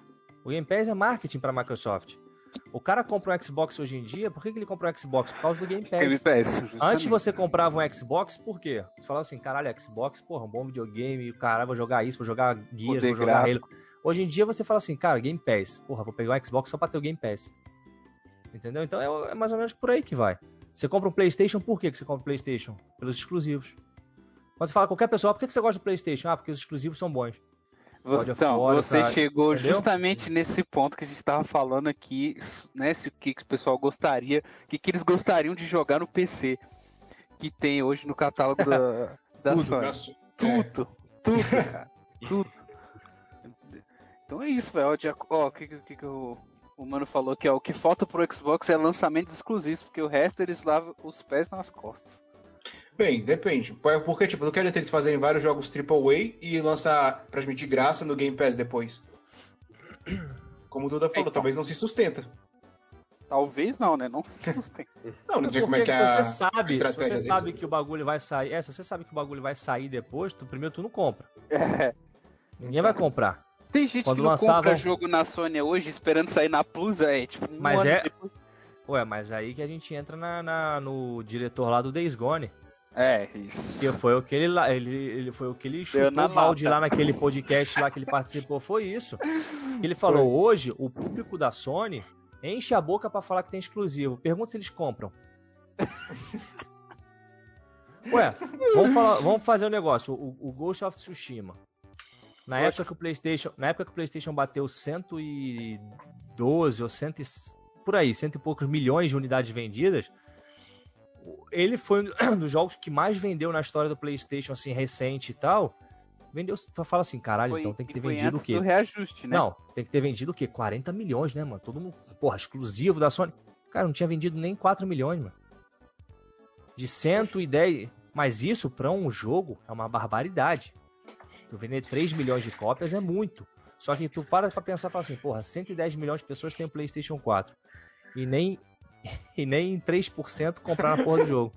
O 0.45 0.51
Game 0.51 0.67
Pass 0.67 0.89
é 0.89 0.95
marketing 0.95 1.39
para 1.39 1.51
a 1.51 1.53
Microsoft. 1.53 2.17
O 2.73 2.81
cara 2.81 3.03
compra 3.03 3.35
um 3.35 3.43
Xbox 3.43 3.79
hoje 3.81 3.97
em 3.97 4.03
dia, 4.03 4.31
por 4.31 4.43
que, 4.43 4.53
que 4.53 4.59
ele 4.59 4.67
compra 4.67 4.89
um 4.89 4.97
Xbox? 4.97 5.33
Por 5.33 5.41
causa 5.41 5.61
do 5.61 5.67
Game 5.67 5.83
Pass. 5.83 6.01
Game 6.01 6.19
Pass, 6.19 6.61
justamente. 6.61 6.93
Antes 6.93 7.05
você 7.07 7.33
comprava 7.33 7.79
um 7.79 7.93
Xbox, 7.93 8.37
por 8.37 8.61
quê? 8.61 8.85
Você 8.97 9.07
falava 9.07 9.23
assim, 9.23 9.39
caralho, 9.39 9.75
Xbox, 9.81 10.21
porra, 10.21 10.45
um 10.45 10.49
bom 10.49 10.65
videogame, 10.67 11.33
caralho, 11.33 11.67
vou 11.67 11.75
jogar 11.75 12.05
isso, 12.05 12.19
vou 12.19 12.27
jogar 12.27 12.57
Gears, 12.73 12.87
Poder 12.87 13.09
vou 13.09 13.17
jogar 13.17 13.45
Halo. 13.45 13.61
Hoje 14.05 14.23
em 14.23 14.29
dia 14.29 14.47
você 14.47 14.63
fala 14.63 14.79
assim, 14.79 14.97
cara, 14.97 15.19
Game 15.19 15.39
Pass. 15.39 15.81
Porra, 15.87 16.05
vou 16.05 16.13
pegar 16.13 16.39
o 16.39 16.47
Xbox 16.47 16.71
só 16.71 16.79
pra 16.79 16.87
ter 16.87 16.99
o 16.99 17.01
Game 17.01 17.19
Pass. 17.19 17.53
Entendeu? 18.53 18.85
Então 18.85 19.01
é, 19.01 19.33
é 19.33 19.35
mais 19.35 19.51
ou 19.51 19.59
menos 19.59 19.73
por 19.73 19.91
aí 19.91 20.03
que 20.03 20.15
vai. 20.15 20.39
Você 20.75 20.89
compra 20.89 21.09
um 21.09 21.13
PlayStation, 21.13 21.61
por 21.61 21.81
que 21.81 21.91
que 21.91 21.97
você 21.97 22.05
compra 22.05 22.21
um 22.21 22.25
PlayStation? 22.25 22.77
Pelos 22.99 23.17
exclusivos. 23.17 23.75
Quando 24.57 24.69
você 24.69 24.73
fala 24.73 24.87
com 24.87 24.93
qualquer 24.95 25.09
pessoa, 25.09 25.31
ah, 25.31 25.35
por 25.35 25.41
que 25.41 25.47
que 25.47 25.53
você 25.53 25.61
gosta 25.61 25.79
do 25.79 25.83
PlayStation? 25.83 26.29
Ah, 26.29 26.37
porque 26.37 26.51
os 26.51 26.59
exclusivos 26.59 26.99
são 26.99 27.11
bons. 27.11 27.41
Você, 28.03 28.33
então, 28.33 28.61
War, 28.61 28.75
você 28.77 29.01
tá- 29.01 29.11
chegou 29.11 29.55
entendeu? 29.55 29.73
justamente 29.73 30.31
nesse 30.31 30.63
ponto 30.63 30.97
que 30.97 31.05
a 31.05 31.07
gente 31.07 31.17
estava 31.17 31.43
falando 31.43 31.89
aqui, 31.89 32.37
né? 32.75 32.93
Se 32.93 33.09
o 33.09 33.13
que, 33.13 33.33
que 33.33 33.43
o 33.43 33.47
pessoal 33.47 33.79
gostaria, 33.79 34.43
o 34.65 34.69
que, 34.69 34.79
que 34.79 34.91
eles 34.91 35.03
gostariam 35.03 35.55
de 35.55 35.65
jogar 35.65 36.01
no 36.01 36.07
PC 36.07 36.59
que 37.39 37.51
tem 37.51 37.83
hoje 37.83 38.07
no 38.07 38.15
catálogo 38.15 38.63
da, 38.63 38.79
da 39.43 39.53
Tudo, 39.53 39.63
Sony. 39.63 39.87
Nossa, 39.87 40.11
é. 40.11 40.15
Tudo, 40.37 40.89
tudo, 41.23 41.45
cara. 41.51 41.91
Tudo. 42.29 42.53
Então 44.27 44.43
é 44.43 44.49
isso, 44.49 44.73
velho. 44.73 44.89
Ó, 45.31 45.47
o 45.47 45.51
que, 45.51 45.67
que, 45.67 45.79
que 45.79 45.97
que 45.97 46.07
o, 46.77 46.85
mano 46.87 47.07
falou 47.07 47.37
que 47.37 47.49
ó, 47.49 47.55
o 47.57 47.61
que 47.61 47.73
falta 47.73 48.07
pro 48.07 48.27
Xbox 48.33 48.69
é 48.69 48.77
lançamentos 48.77 49.35
exclusivos, 49.35 49.83
porque 49.83 50.03
o 50.03 50.07
resto 50.07 50.41
eles 50.41 50.63
lavam 50.63 50.95
os 51.03 51.23
pés 51.23 51.49
nas 51.51 51.71
costas. 51.71 52.23
Bem, 52.97 53.25
depende. 53.25 53.73
Por- 53.75 54.01
Porque, 54.03 54.27
tipo, 54.27 54.45
não 54.45 54.53
quer 54.53 54.65
dizer 54.65 54.77
eles 54.79 54.89
fazerem 54.91 55.19
vários 55.19 55.43
jogos 55.43 55.69
AAA 55.71 56.35
e 56.41 56.61
lançar 56.61 57.27
praticamente 57.31 57.61
de 57.61 57.67
graça 57.67 58.05
no 58.05 58.15
Game 58.17 58.37
Pass 58.37 58.55
depois. 58.55 59.03
Como 60.69 60.87
o 60.87 60.89
Duda 60.89 61.09
falou, 61.09 61.23
Então. 61.23 61.33
talvez 61.33 61.57
não 61.57 61.65
se 61.65 61.75
sustenta. 61.75 62.25
Talvez 63.29 63.79
não, 63.79 63.97
né? 63.97 64.09
Não 64.09 64.23
se 64.25 64.39
sustenta. 64.53 64.91
Não, 65.29 65.41
não 65.41 65.51
sei 65.51 65.63
como 65.63 65.77
é 65.77 65.83
que 65.83 65.91
é 65.91 65.95
se 65.95 66.03
a 66.03 66.23
você 66.23 66.31
sabe, 66.31 66.75
se 66.77 66.83
você 66.97 67.19
sabe 67.19 67.53
que 67.53 67.65
o 67.65 67.69
bagulho 67.69 68.05
vai 68.05 68.21
sair, 68.21 68.53
é, 68.53 68.63
se 68.63 68.73
você 68.73 68.85
sabe 68.85 69.05
que 69.05 69.13
o 69.13 69.15
bagulho 69.15 69.43
vai 69.43 69.55
sair 69.55 69.89
depois, 69.89 70.33
tu, 70.33 70.47
primeiro 70.47 70.75
tu 70.75 70.83
não 70.83 70.91
compra. 70.91 71.29
É. 71.51 71.95
Ninguém 72.61 72.81
vai 72.83 72.95
comprar. 72.95 73.44
Tem 73.75 73.89
gente 73.89 74.05
Quando 74.05 74.19
que 74.19 74.23
não 74.23 74.31
lançavam- 74.31 74.55
compra 74.63 74.77
jogo 74.77 75.09
na 75.09 75.25
Sony 75.25 75.61
hoje 75.61 75.91
esperando 75.91 76.29
sair 76.29 76.49
na 76.49 76.63
Plus, 76.63 77.01
é 77.01 77.27
tipo 77.27 77.53
um 77.53 77.59
Mas 77.61 77.85
é- 77.85 78.05
depois. 78.05 78.31
Ué, 78.89 79.05
mas 79.05 79.33
aí 79.33 79.53
que 79.53 79.61
a 79.61 79.67
gente 79.67 79.93
entra 79.93 80.17
na, 80.17 80.45
na- 80.45 80.81
no 80.81 81.25
diretor 81.25 81.69
lá 81.69 81.83
do 81.83 81.91
Days 81.91 82.15
Gone. 82.15 82.53
É, 82.95 83.29
isso. 83.35 83.81
Que 83.81 83.91
foi 83.99 84.15
o 84.15 84.23
que 84.23 84.33
ele 84.33 84.47
lá, 84.47 84.73
ele, 84.73 84.95
ele 84.95 85.33
foi 85.33 85.49
o 85.49 85.55
que 85.57 85.67
ele 85.67 85.85
chutou 85.85 86.13
na 86.13 86.29
balde 86.29 86.69
lá 86.69 86.79
naquele 86.79 87.13
podcast 87.13 87.81
lá 87.81 87.91
que 87.91 87.99
ele 87.99 88.07
participou, 88.07 88.61
foi 88.61 88.85
isso. 88.85 89.19
Ele 89.83 89.97
falou, 89.97 90.31
hoje 90.33 90.73
o 90.79 90.89
público 90.89 91.37
da 91.37 91.51
Sony 91.51 92.05
enche 92.45 92.77
a 92.77 92.81
boca 92.81 93.11
pra 93.11 93.21
falar 93.21 93.43
que 93.43 93.51
tem 93.51 93.59
exclusivo. 93.59 94.17
Pergunta 94.19 94.53
se 94.53 94.57
eles 94.57 94.71
compram. 94.71 95.11
Ué, 98.13 98.37
vamos, 98.77 98.95
falar- 98.95 99.17
vamos 99.21 99.43
fazer 99.43 99.67
um 99.67 99.71
negócio. 99.71 100.15
O, 100.15 100.37
o 100.41 100.53
Ghost 100.53 100.85
of 100.85 100.97
Tsushima. 100.97 101.57
Na 102.47 102.61
época 102.61 102.85
que 102.85 102.93
o 102.93 102.97
PlayStation, 102.97 103.51
na 103.57 103.69
época 103.69 103.87
que 103.87 103.91
o 103.91 103.95
PlayStation 103.95 104.35
bateu 104.35 104.69
112 104.69 106.83
ou 106.83 106.89
100 106.89 107.09
e- 107.19 107.23
por 107.85 107.97
aí, 107.97 108.15
cento 108.15 108.37
e 108.37 108.39
poucos 108.39 108.69
milhões 108.69 109.11
de 109.11 109.17
unidades 109.17 109.51
vendidas, 109.51 110.11
ele 111.51 111.77
foi 111.77 112.03
um 112.03 112.07
dos 112.39 112.51
jogos 112.51 112.77
que 112.77 112.91
mais 112.91 113.17
vendeu 113.17 113.53
na 113.53 113.61
história 113.61 113.89
do 113.89 113.97
PlayStation, 113.97 114.53
assim, 114.53 114.73
recente 114.73 115.33
e 115.33 115.35
tal. 115.35 115.79
Vendeu, 116.33 116.55
tu 116.75 116.85
fala 116.85 117.03
assim, 117.03 117.21
caralho, 117.21 117.53
Foi- 117.53 117.61
então 117.61 117.73
tem 117.73 117.87
que 117.87 117.95
ter 117.95 118.01
vendido 118.01 118.39
o 118.39 118.43
quê? 118.43 118.59
reajuste, 118.59 119.27
né? 119.27 119.37
Não, 119.37 119.55
tem 119.75 119.85
que 119.85 119.91
ter 119.91 120.01
vendido 120.01 120.33
o 120.33 120.35
quê? 120.35 120.47
40 120.49 120.93
milhões, 120.93 121.33
né, 121.35 121.45
mano? 121.45 121.61
Todo 121.61 121.81
mundo, 121.81 121.95
porra, 122.21 122.37
exclusivo 122.37 122.99
da 122.99 123.09
Sony. 123.09 123.33
Cara, 123.71 123.87
não 123.87 123.93
tinha 123.93 124.09
vendido 124.09 124.37
nem 124.39 124.55
4 124.57 124.87
milhões, 124.87 125.21
mano. 125.21 125.33
De 126.77 126.89
110. 126.89 127.89
Mas 128.13 128.43
isso, 128.43 128.69
pra 128.71 128.91
um 128.91 129.11
jogo, 129.11 129.59
é 129.69 129.73
uma 129.73 129.89
barbaridade. 129.89 130.75
Tu 131.55 131.59
vender 131.59 131.83
3 131.83 132.13
milhões 132.15 132.43
de 132.43 132.51
cópias 132.51 132.93
é 132.93 132.99
muito. 132.99 133.47
Só 133.79 133.95
que 133.95 134.09
tu 134.09 134.25
para 134.25 134.51
pra 134.51 134.61
pensar 134.61 134.89
e 134.89 134.91
fala 134.91 135.05
assim, 135.05 135.15
porra, 135.15 135.41
110 135.41 135.95
milhões 135.95 136.19
de 136.21 136.27
pessoas 136.27 136.53
têm 136.53 136.67
o 136.67 136.69
PlayStation 136.69 137.17
4. 137.17 137.55
E 138.17 138.27
nem, 138.27 138.59
e 139.39 139.47
nem 139.47 139.79
3% 139.79 140.59
compraram 140.59 141.01
a 141.01 141.05
porra 141.05 141.19
do 141.19 141.27
jogo. 141.29 141.53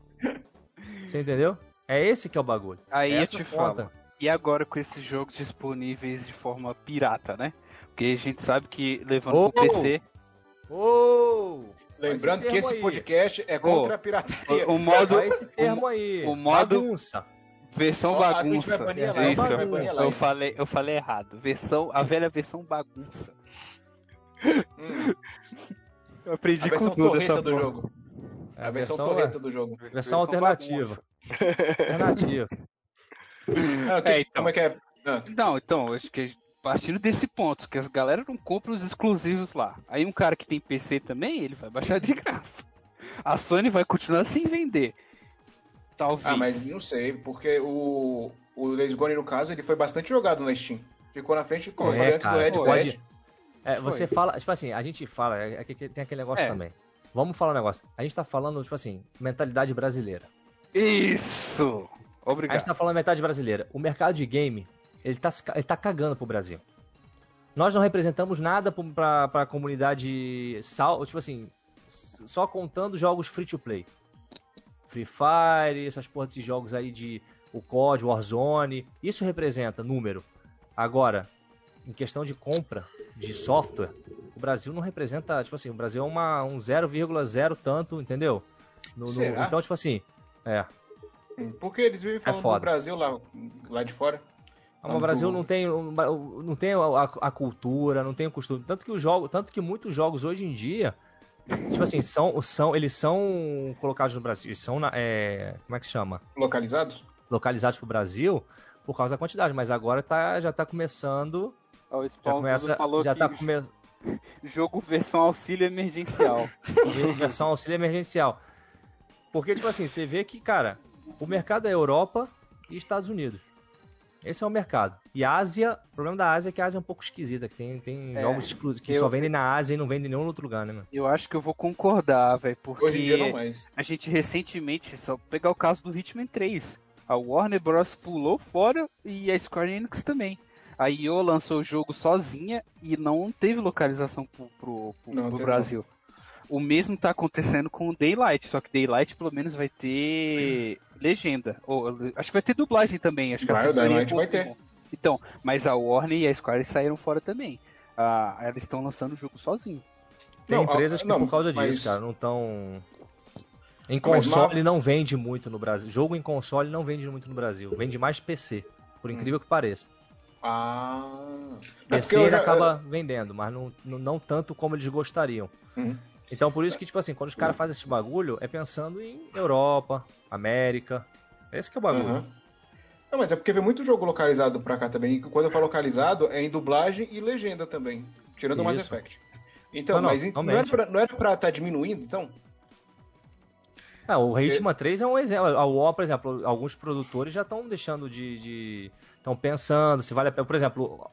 Você 1.08 1.22
entendeu? 1.22 1.58
É 1.88 2.06
esse 2.06 2.30
que 2.30 2.38
é 2.38 2.42
o 2.42 2.44
bagulho. 2.44 2.80
Aí 2.92 3.12
eu 3.12 3.22
Essa 3.22 3.38
te 3.38 3.44
conta. 3.46 3.86
falo. 3.86 3.92
E 4.22 4.30
agora 4.30 4.68
com 4.68 4.78
esses 4.78 5.04
jogos 5.04 5.36
disponíveis 5.36 6.28
de 6.28 6.34
forma 6.34 6.76
pirata, 6.76 7.36
né? 7.36 7.52
Porque 7.88 8.06
a 8.06 8.16
gente 8.16 8.44
sabe 8.44 8.68
que 8.68 9.04
levando 9.04 9.36
Oh! 9.36 9.52
pro 9.52 9.64
PC, 9.64 10.00
Ô! 10.70 11.64
Lembrando 11.98 12.42
Esse 12.44 12.52
que 12.52 12.58
esse 12.58 12.74
aí. 12.76 12.82
podcast 12.82 13.44
é 13.48 13.58
contra 13.58 13.96
a 13.96 13.98
pirataria. 13.98 14.68
o, 14.68 14.76
o 14.76 14.80
modo 14.80 15.16
Olha 15.16 15.26
esse 15.26 15.48
termo 15.48 15.88
aí. 15.88 16.24
o 16.26 16.36
modo- 16.36 16.82
Bagunça. 16.82 17.26
Versão 17.78 18.14
Ó, 18.14 18.24
a 18.24 18.34
bagunça. 18.34 18.74
a 18.74 18.76
Isso, 18.76 18.84
a 18.84 19.14
Twitch 19.14 19.38
vai 19.38 19.66
banir 19.66 19.90
a 20.00 20.04
eu 20.04 20.12
falei, 20.12 20.56
eu 20.58 20.66
falei 20.66 20.96
errado. 20.96 21.38
Versão, 21.38 21.90
a 21.94 22.04
velha 22.04 22.30
versão 22.30 22.64
bagunça. 22.64 23.34
Hum, 24.46 25.14
Eu 26.26 26.32
a 26.34 26.36
aprendi 26.36 26.62
com 26.64 26.70
versão 26.70 26.90
tudo 26.94 27.08
torreta 27.12 27.34
essa 27.34 27.42
do 27.42 27.50
porra. 27.52 27.62
jogo. 27.64 27.92
É 28.56 28.66
A 28.66 28.72
versão 28.72 28.98
versão- 28.98 29.16
torreta 29.16 29.40
do 29.40 29.52
jogo. 29.52 29.78
Versão 29.92 30.20
alternativa. 30.20 30.80
bagunça. 30.80 31.04
Alternativa. 31.80 32.48
Ah, 33.92 34.02
tem- 34.02 34.14
É, 34.14 34.20
então. 34.22 34.32
Como 34.36 34.50
é 34.50 34.54
que 34.54 34.60
é? 34.60 34.78
Ah, 35.06 35.24
Não, 35.36 35.58
então, 35.58 35.88
eu 35.88 35.94
acho 35.94 36.12
que 36.12 36.34
partindo 36.62 37.00
desse 37.00 37.28
ponto, 37.28 37.70
que 37.70 37.78
as 37.78 37.88
galera 37.88 38.26
não 38.28 38.36
compra 38.36 38.72
os 38.72 38.84
exclusivos 38.84 39.54
lá. 39.54 39.78
Aí 39.88 40.06
um 40.06 40.12
cara 40.12 40.36
que 40.36 40.46
tem 40.46 40.60
PC 40.60 41.00
também, 41.00 41.42
ele 41.44 41.56
vai 41.56 41.70
baixar 41.70 42.00
de 42.00 42.14
graça. 42.16 42.66
A 43.24 43.38
Sony 43.38 43.70
vai 43.70 43.86
continuar 43.86 44.26
sem 44.26 44.46
vender. 44.46 44.94
Talvez. 45.98 46.26
ah, 46.28 46.38
mas 46.38 46.70
não 46.70 46.80
sei, 46.80 47.12
porque 47.14 47.60
o, 47.60 48.32
o 48.56 48.76
Days 48.76 48.94
Gone, 48.94 49.16
no 49.16 49.24
caso, 49.24 49.52
ele 49.52 49.64
foi 49.64 49.76
bastante 49.76 50.10
jogado 50.10 50.44
na 50.44 50.54
Steam. 50.54 50.80
Ficou 51.14 51.36
na 51.36 51.44
frente, 51.44 51.74
eu 51.76 51.94
É, 51.94 52.14
antes 52.14 52.24
cara, 52.24 52.38
do 52.38 52.42
Red 52.44 52.52
Dead. 52.52 52.64
pode- 52.66 53.00
É, 53.66 53.80
você 53.82 54.06
fala, 54.08 54.34
tipo 54.40 54.52
assim, 54.52 54.72
a 54.72 54.82
gente 54.82 55.06
fala, 55.08 55.40
é, 55.42 55.56
é 55.56 55.64
que 55.64 55.74
tem 55.76 56.04
aquele 56.04 56.22
negócio 56.22 56.46
É. 56.46 56.48
também. 56.48 56.70
Vamos 57.14 57.36
falar 57.36 57.52
um 57.52 57.56
negócio. 57.56 57.84
A 57.98 58.04
gente 58.04 58.14
tá 58.14 58.24
falando, 58.24 58.62
tipo 58.62 58.76
assim, 58.76 59.02
mentalidade 59.20 59.74
brasileira. 59.74 60.26
Isso! 60.74 61.90
A 62.26 62.32
Obrigado. 62.32 62.58
gente 62.60 62.68
tá 62.68 62.74
falando 62.76 62.96
metade 62.96 63.22
brasileira. 63.22 63.68
O 63.74 63.80
mercado 63.80 64.14
de 64.14 64.26
game, 64.26 64.68
ele 65.04 65.16
tá, 65.16 65.30
ele 65.56 65.64
tá 65.64 65.76
cagando 65.76 66.16
pro 66.16 66.26
Brasil. 66.26 66.60
Nós 67.56 67.74
não 67.74 67.82
representamos 67.82 68.40
nada 68.40 68.72
pra, 68.72 69.28
pra 69.30 69.46
comunidade 69.46 70.60
sal, 70.62 71.04
tipo 71.06 71.18
assim, 71.18 71.50
só 71.88 72.46
contando 72.46 72.96
jogos 72.98 73.26
free 73.28 73.46
to 73.46 73.58
play. 73.58 73.86
Free 74.98 75.06
Fire, 75.06 75.86
essas 75.86 76.08
porra 76.08 76.26
desses 76.26 76.44
jogos 76.44 76.74
aí 76.74 76.92
de 76.92 77.22
o 77.54 77.62
COD, 77.62 78.06
Warzone, 78.06 78.88
isso 79.02 79.24
representa 79.24 79.84
número. 79.84 80.24
Agora, 80.76 81.30
em 81.86 81.94
questão 81.94 82.26
de 82.26 82.34
compra 82.34 82.86
de 83.16 83.34
software, 83.34 83.92
o 84.36 84.40
Brasil 84.40 84.74
não 84.74 84.82
representa, 84.82 85.44
tipo 85.44 85.56
assim, 85.56 85.70
o 85.70 85.74
Brasil 85.74 86.04
é 86.04 86.08
uma, 86.08 86.44
um 86.44 86.58
0,0 86.58 87.56
tanto, 87.62 88.02
entendeu? 88.02 88.44
No- 88.96 89.06
no- 89.06 89.44
então, 89.46 89.62
tipo 89.62 89.74
assim, 89.74 90.02
é. 90.46 90.66
Porque 91.60 91.82
eles 91.82 92.02
vivem 92.02 92.20
falando 92.20 92.40
do 92.40 92.42
foda. 92.42 92.60
Brasil 92.60 92.96
lá, 92.96 93.20
lá 93.70 93.84
de 93.84 93.94
fora. 93.94 94.22
Ah, 94.82 94.96
o 94.96 95.00
Brasil 95.00 95.32
não 95.32 95.44
tem, 95.44 95.68
não 95.68 96.56
tem 96.56 96.74
a, 96.74 97.04
a 97.22 97.32
cultura, 97.32 98.04
não 98.04 98.14
tem 98.14 98.28
o 98.28 98.32
costume. 98.32 98.64
Tanto 98.66 98.86
que, 98.86 98.92
o 98.92 98.98
jogo, 98.98 99.28
tanto 99.28 99.52
que 99.52 99.62
muitos 99.62 99.94
jogos 99.94 100.24
hoje 100.24 100.46
em 100.46 100.54
dia, 100.54 100.96
tipo 101.72 101.84
assim, 101.84 102.02
são, 102.02 102.42
são, 102.42 102.76
eles 102.76 102.94
são 102.94 103.76
colocados 103.80 104.14
no 104.16 104.22
Brasil, 104.22 104.50
eles 104.50 104.60
são, 104.60 104.80
na- 104.80 104.92
é, 104.94 105.56
como 105.66 105.76
é 105.76 105.80
que 105.80 105.86
se 105.86 105.92
chama? 105.92 106.22
Localizados? 106.36 107.04
Localizados 107.30 107.78
pro 107.78 107.88
Brasil 107.88 108.46
por 108.86 108.96
causa 108.96 109.16
da 109.16 109.18
quantidade, 109.18 109.54
mas 109.54 109.70
agora 109.70 110.02
tá, 110.02 110.40
já 110.40 110.52
tá 110.54 110.66
começando, 110.66 111.54
O 111.92 112.08
já 112.08 112.32
começa, 112.34 112.76
falou 112.76 113.04
já 113.04 113.14
que 113.14 113.20
tá 113.20 113.28
começando, 113.38 113.72
jogo 114.44 114.80
versão 114.80 115.22
auxílio 115.22 115.68
emergencial. 115.68 116.50
versão 117.18 117.48
auxílio 117.48 117.76
emergencial. 117.76 118.40
Porque, 119.32 119.54
tipo 119.56 119.68
assim, 119.68 119.88
você 119.88 120.06
vê 120.06 120.24
que, 120.24 120.40
cara, 120.40 120.80
o 121.20 121.26
mercado 121.28 121.68
é 121.68 121.74
Europa 121.74 122.30
e 122.70 122.78
Estados 122.78 123.10
Unidos. 123.10 123.42
Esse 124.30 124.44
é 124.44 124.48
o 124.48 124.50
mercado. 124.50 124.96
E 125.14 125.24
a 125.24 125.36
Ásia, 125.36 125.78
o 125.92 125.96
problema 125.96 126.18
da 126.18 126.32
Ásia 126.34 126.50
é 126.50 126.52
que 126.52 126.62
a 126.62 126.66
Ásia 126.66 126.78
é 126.78 126.80
um 126.80 126.84
pouco 126.84 127.04
esquisita, 127.04 127.48
que 127.48 127.56
tem, 127.56 127.80
tem 127.80 128.16
É, 128.18 128.22
jogos 128.22 128.46
exclusivos 128.46 128.82
que 128.86 128.94
eu- 128.94 129.00
só 129.00 129.08
vendem 129.10 129.30
na 129.30 129.56
Ásia 129.56 129.74
e 129.74 129.78
não 129.78 129.88
vendem 129.88 130.08
em 130.08 130.10
nenhum 130.16 130.26
outro 130.26 130.44
lugar, 130.44 130.66
né, 130.66 130.74
mano? 130.74 130.88
Eu 130.92 131.08
acho 131.08 131.28
que 131.30 131.36
eu 131.36 131.42
vou 131.42 131.54
concordar, 131.54 132.36
velho, 132.38 132.58
porque 132.62 132.86
Hoje 132.86 133.00
em 133.00 133.04
dia 133.04 133.18
não 133.18 133.32
mais. 133.32 133.68
a 133.76 133.82
gente 133.82 134.10
recentemente, 134.10 134.96
só 134.98 135.18
pegar 135.30 135.50
o 135.50 135.56
caso 135.56 135.84
do 135.84 135.98
Hitman 135.98 136.28
3, 136.28 136.80
a 137.08 137.16
Warner 137.16 137.60
Bros. 137.62 137.96
pulou 137.96 138.38
fora 138.38 138.88
e 139.04 139.32
a 139.32 139.40
Square 139.40 139.72
Enix 139.72 140.04
também. 140.04 140.38
A 140.78 140.90
IO 140.92 141.22
lançou 141.24 141.60
o 141.60 141.64
jogo 141.64 141.92
sozinha 141.92 142.64
e 142.84 142.96
não 142.96 143.32
teve 143.32 143.60
localização 143.60 144.26
pro, 144.28 144.46
pro, 144.60 144.96
pro- 145.04 145.14
Não, 145.16 145.30
pro 145.30 145.40
Brasil. 145.40 145.84
O 146.50 146.60
mesmo 146.60 146.96
tá 146.96 147.10
acontecendo 147.10 147.70
com 147.70 147.90
o 147.90 147.96
Daylight, 147.98 148.48
só 148.48 148.62
que 148.62 148.72
Daylight 148.72 149.16
pelo 149.16 149.34
menos 149.34 149.56
vai 149.56 149.68
ter 149.68 150.78
legenda. 151.02 151.62
Ou, 151.66 151.90
acho 152.16 152.30
que 152.30 152.34
vai 152.34 152.42
ter 152.42 152.54
dublagem 152.56 153.00
também. 153.00 153.34
Acho 153.34 153.46
que 153.46 153.52
a 153.52 153.56
Vai, 153.56 153.66
assessoria 153.66 153.90
Daylight 153.90 154.14
vai 154.14 154.26
confirmou. 154.26 154.58
Então, 154.94 155.20
mas 155.44 155.68
a 155.68 155.76
Warner 155.76 156.18
e 156.20 156.28
a 156.28 156.34
Square 156.34 156.64
saíram 156.64 156.96
fora 156.96 157.20
também. 157.20 157.60
Ah, 157.98 158.38
elas 158.42 158.58
estão 158.58 158.84
lançando 158.84 159.14
o 159.14 159.16
jogo 159.18 159.38
sozinho. 159.38 159.84
Tem 160.46 160.56
Não, 160.58 160.64
empresas 160.64 161.00
ah, 161.00 161.04
que 161.04 161.08
não, 161.10 161.20
por 161.20 161.30
causa 161.30 161.52
mas- 161.54 161.76
disso, 161.76 161.90
cara, 161.90 162.00
não 162.00 162.12
estão. 162.12 162.82
Em 163.90 163.96
Mas 163.96 164.02
console 164.02 164.56
mal- 164.56 164.64
não 164.64 164.80
vende 164.82 165.16
muito 165.18 165.50
no 165.50 165.58
Brasil. 165.60 165.90
Jogo 165.90 166.16
em 166.16 166.22
console 166.22 166.70
não 166.70 166.84
vende 166.84 167.10
muito 167.10 167.28
no 167.30 167.36
Brasil. 167.36 167.74
Vende 167.78 167.98
mais 167.98 168.20
PC, 168.20 168.64
por 169.02 169.10
Hum. 169.10 169.14
incrível 169.14 169.40
que 169.40 169.46
pareça. 169.46 169.88
Ah. 170.42 171.10
É 171.90 171.96
PC 171.96 172.20
ele 172.20 172.30
já- 172.30 172.40
acaba 172.40 172.82
vendendo, 172.88 173.34
mas 173.34 173.52
não, 173.54 173.72
não, 173.84 173.98
não 174.00 174.20
tanto 174.20 174.54
como 174.54 174.76
eles 174.76 174.88
gostariam. 174.88 175.50
Uhum. 175.76 175.98
Então 176.32 176.52
por 176.52 176.66
isso 176.66 176.78
que, 176.78 176.86
tipo 176.86 177.00
assim, 177.00 177.14
quando 177.14 177.30
os 177.30 177.36
caras 177.36 177.56
fazem 177.56 177.72
esse 177.72 177.88
bagulho, 177.88 178.38
é 178.42 178.48
pensando 178.48 179.02
em 179.02 179.30
Europa, 179.34 180.06
América. 180.30 181.06
Esse 181.52 181.70
que 181.72 181.78
é 181.78 181.80
o 181.80 181.82
bagulho. 181.82 182.06
Aham. 182.08 182.26
Não, 183.12 183.20
mas 183.20 183.32
é 183.32 183.36
porque 183.38 183.54
vem 183.54 183.64
muito 183.64 183.86
jogo 183.86 184.04
localizado 184.06 184.60
pra 184.60 184.78
cá 184.78 184.90
também. 184.90 185.14
E 185.16 185.22
quando 185.22 185.46
eu 185.46 185.52
falo 185.52 185.64
localizado, 185.66 186.28
é 186.32 186.42
em 186.42 186.50
dublagem 186.50 187.08
e 187.12 187.22
legenda 187.22 187.66
também. 187.66 188.06
Tirando 188.36 188.60
o 188.60 188.64
Mass. 188.66 188.78
Effect. 188.78 189.20
Então, 189.74 189.96
Não, 189.96 190.04
não, 190.04 190.10
mas 190.10 190.24
em- 190.24 190.32
não, 190.32 190.50
era 190.50 190.66
pra, 190.66 190.86
não 190.86 191.00
era 191.00 191.14
pra 191.16 191.34
estar 191.34 191.50
diminuindo, 191.52 192.04
então? 192.04 192.30
Ah, 194.08 194.18
o 194.18 194.40
Hitman 194.40 194.74
3 194.74 195.02
é 195.02 195.08
um 195.08 195.18
exemplo. 195.18 195.48
A 195.48 195.66
UO, 195.66 195.94
por 195.94 196.02
exemplo, 196.04 196.42
alguns 196.46 196.74
produtores 196.76 197.34
já 197.34 197.42
estão 197.42 197.68
deixando 197.68 198.10
de. 198.10 198.92
Estão 199.18 199.36
pensando 199.36 200.02
se 200.02 200.14
vale 200.14 200.30
a 200.30 200.32
pena. 200.32 200.46
Por 200.48 200.56
exemplo, 200.56 201.10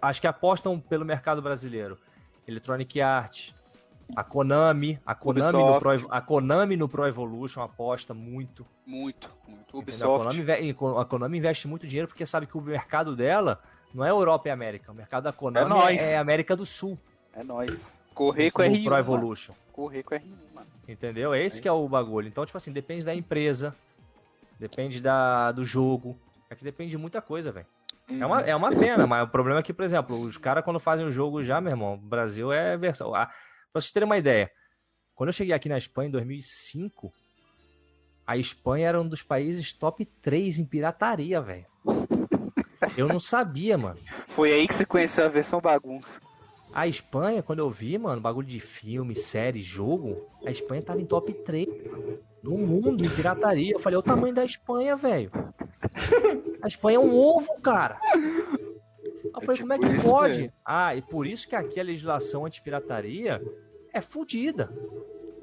acho 0.00 0.20
que 0.20 0.26
apostam 0.26 0.80
pelo 0.80 1.04
mercado 1.04 1.42
brasileiro. 1.42 1.98
Electronic 2.46 3.00
Arts, 3.02 3.54
a 4.16 4.24
Konami, 4.24 4.98
a 5.04 5.14
Konami, 5.14 5.52
no 5.52 5.76
Ubisoft. 5.76 6.04
Pro, 6.04 6.14
a 6.14 6.20
Konami 6.20 6.76
no 6.76 6.88
Pro 6.88 7.06
Evolution 7.06 7.62
aposta 7.62 8.14
muito. 8.14 8.66
Muito, 8.86 9.30
muito. 9.46 9.78
entendeu? 9.78 10.10
A 10.10 10.16
Ubisoft. 10.16 10.74
Konami, 10.74 11.00
a 11.00 11.04
Konami 11.04 11.38
investe 11.38 11.68
muito 11.68 11.86
dinheiro 11.86 12.08
porque 12.08 12.24
sabe 12.24 12.46
que 12.46 12.56
o 12.56 12.60
mercado 12.60 13.14
dela 13.14 13.60
não 13.94 14.04
é 14.04 14.10
Europa 14.10 14.48
e 14.48 14.50
América. 14.50 14.92
O 14.92 14.94
mercado 14.94 15.24
da 15.24 15.32
Konami 15.32 15.68
nóis. 15.68 16.02
é, 16.02 16.16
América 16.16 16.56
do 16.56 16.66
Sul. 16.66 16.98
É 17.34 17.42
nóis. 17.42 17.96
Correr 18.14 18.50
com 18.50 18.62
no 18.62 18.68
R1. 18.68 18.82
Pro 18.82 18.90
mano. 18.90 19.02
Evolution. 19.02 19.54
Correr 19.72 20.02
com 20.02 20.14
R1, 20.14 20.22
mano. 20.54 20.66
Entendeu? 20.88 21.34
É 21.34 21.44
esse 21.44 21.60
que 21.60 21.68
é 21.68 21.72
o 21.72 21.88
bagulho. 21.88 22.28
Então, 22.28 22.44
tipo 22.44 22.56
assim, 22.56 22.72
depende 22.72 23.04
da 23.04 23.14
empresa, 23.14 23.76
depende 24.58 25.00
da, 25.00 25.52
do 25.52 25.64
jogo. 25.64 26.18
É 26.50 26.54
que 26.54 26.64
depende 26.64 26.90
de 26.90 26.98
muita 26.98 27.20
coisa, 27.20 27.52
velho. 27.52 27.66
É 28.10 28.24
uma, 28.24 28.40
é 28.40 28.56
uma 28.56 28.70
pena, 28.70 29.06
mas 29.06 29.22
o 29.22 29.28
problema 29.28 29.60
é 29.60 29.62
que, 29.62 29.72
por 29.72 29.84
exemplo, 29.84 30.18
os 30.18 30.38
caras 30.38 30.64
quando 30.64 30.80
fazem 30.80 31.04
o 31.04 31.12
jogo 31.12 31.42
já, 31.42 31.60
meu 31.60 31.72
irmão, 31.72 31.94
o 31.94 31.96
Brasil 31.98 32.50
é 32.50 32.74
versão. 32.74 33.14
Ah, 33.14 33.28
pra 33.72 33.80
vocês 33.80 33.92
terem 33.92 34.06
uma 34.06 34.18
ideia, 34.18 34.50
quando 35.14 35.28
eu 35.28 35.32
cheguei 35.32 35.54
aqui 35.54 35.68
na 35.68 35.78
Espanha 35.78 36.08
em 36.08 36.12
2005, 36.12 37.12
a 38.26 38.36
Espanha 38.36 38.88
era 38.88 39.00
um 39.00 39.08
dos 39.08 39.22
países 39.22 39.72
top 39.72 40.04
3 40.04 40.58
em 40.58 40.64
pirataria, 40.64 41.40
velho. 41.40 41.66
Eu 42.96 43.08
não 43.08 43.18
sabia, 43.18 43.76
mano. 43.78 43.98
Foi 44.26 44.52
aí 44.52 44.66
que 44.66 44.74
você 44.74 44.84
conheceu 44.84 45.24
a 45.24 45.28
versão 45.28 45.60
bagunça. 45.60 46.20
A 46.72 46.86
Espanha, 46.86 47.42
quando 47.42 47.60
eu 47.60 47.70
vi, 47.70 47.96
mano, 47.96 48.20
bagulho 48.20 48.46
de 48.46 48.60
filme, 48.60 49.14
série, 49.14 49.62
jogo, 49.62 50.28
a 50.44 50.50
Espanha 50.50 50.82
tava 50.82 51.00
em 51.00 51.06
top 51.06 51.32
3 51.32 51.66
no 52.42 52.58
mundo 52.58 53.04
em 53.04 53.08
pirataria. 53.08 53.72
Eu 53.72 53.78
falei, 53.78 53.96
"Olha 53.96 54.00
o 54.00 54.02
tamanho 54.02 54.34
da 54.34 54.44
Espanha, 54.44 54.94
velho. 54.94 55.30
A 56.62 56.68
Espanha 56.68 56.96
é 56.96 57.00
um 57.00 57.16
ovo, 57.16 57.60
cara. 57.60 57.98
Eu 59.34 59.40
falei, 59.42 59.60
como 59.60 59.72
é 59.72 59.78
tipo 59.78 59.92
que 59.94 60.02
pode? 60.02 60.38
mesmo. 60.42 60.52
Ah, 60.64 60.94
e 60.96 61.02
por 61.02 61.26
isso 61.26 61.48
que 61.48 61.54
aqui 61.56 61.78
a 61.80 61.82
legislação 61.82 62.44
antipirataria 62.46 63.42
é 63.92 64.00
fodida. 64.00 64.72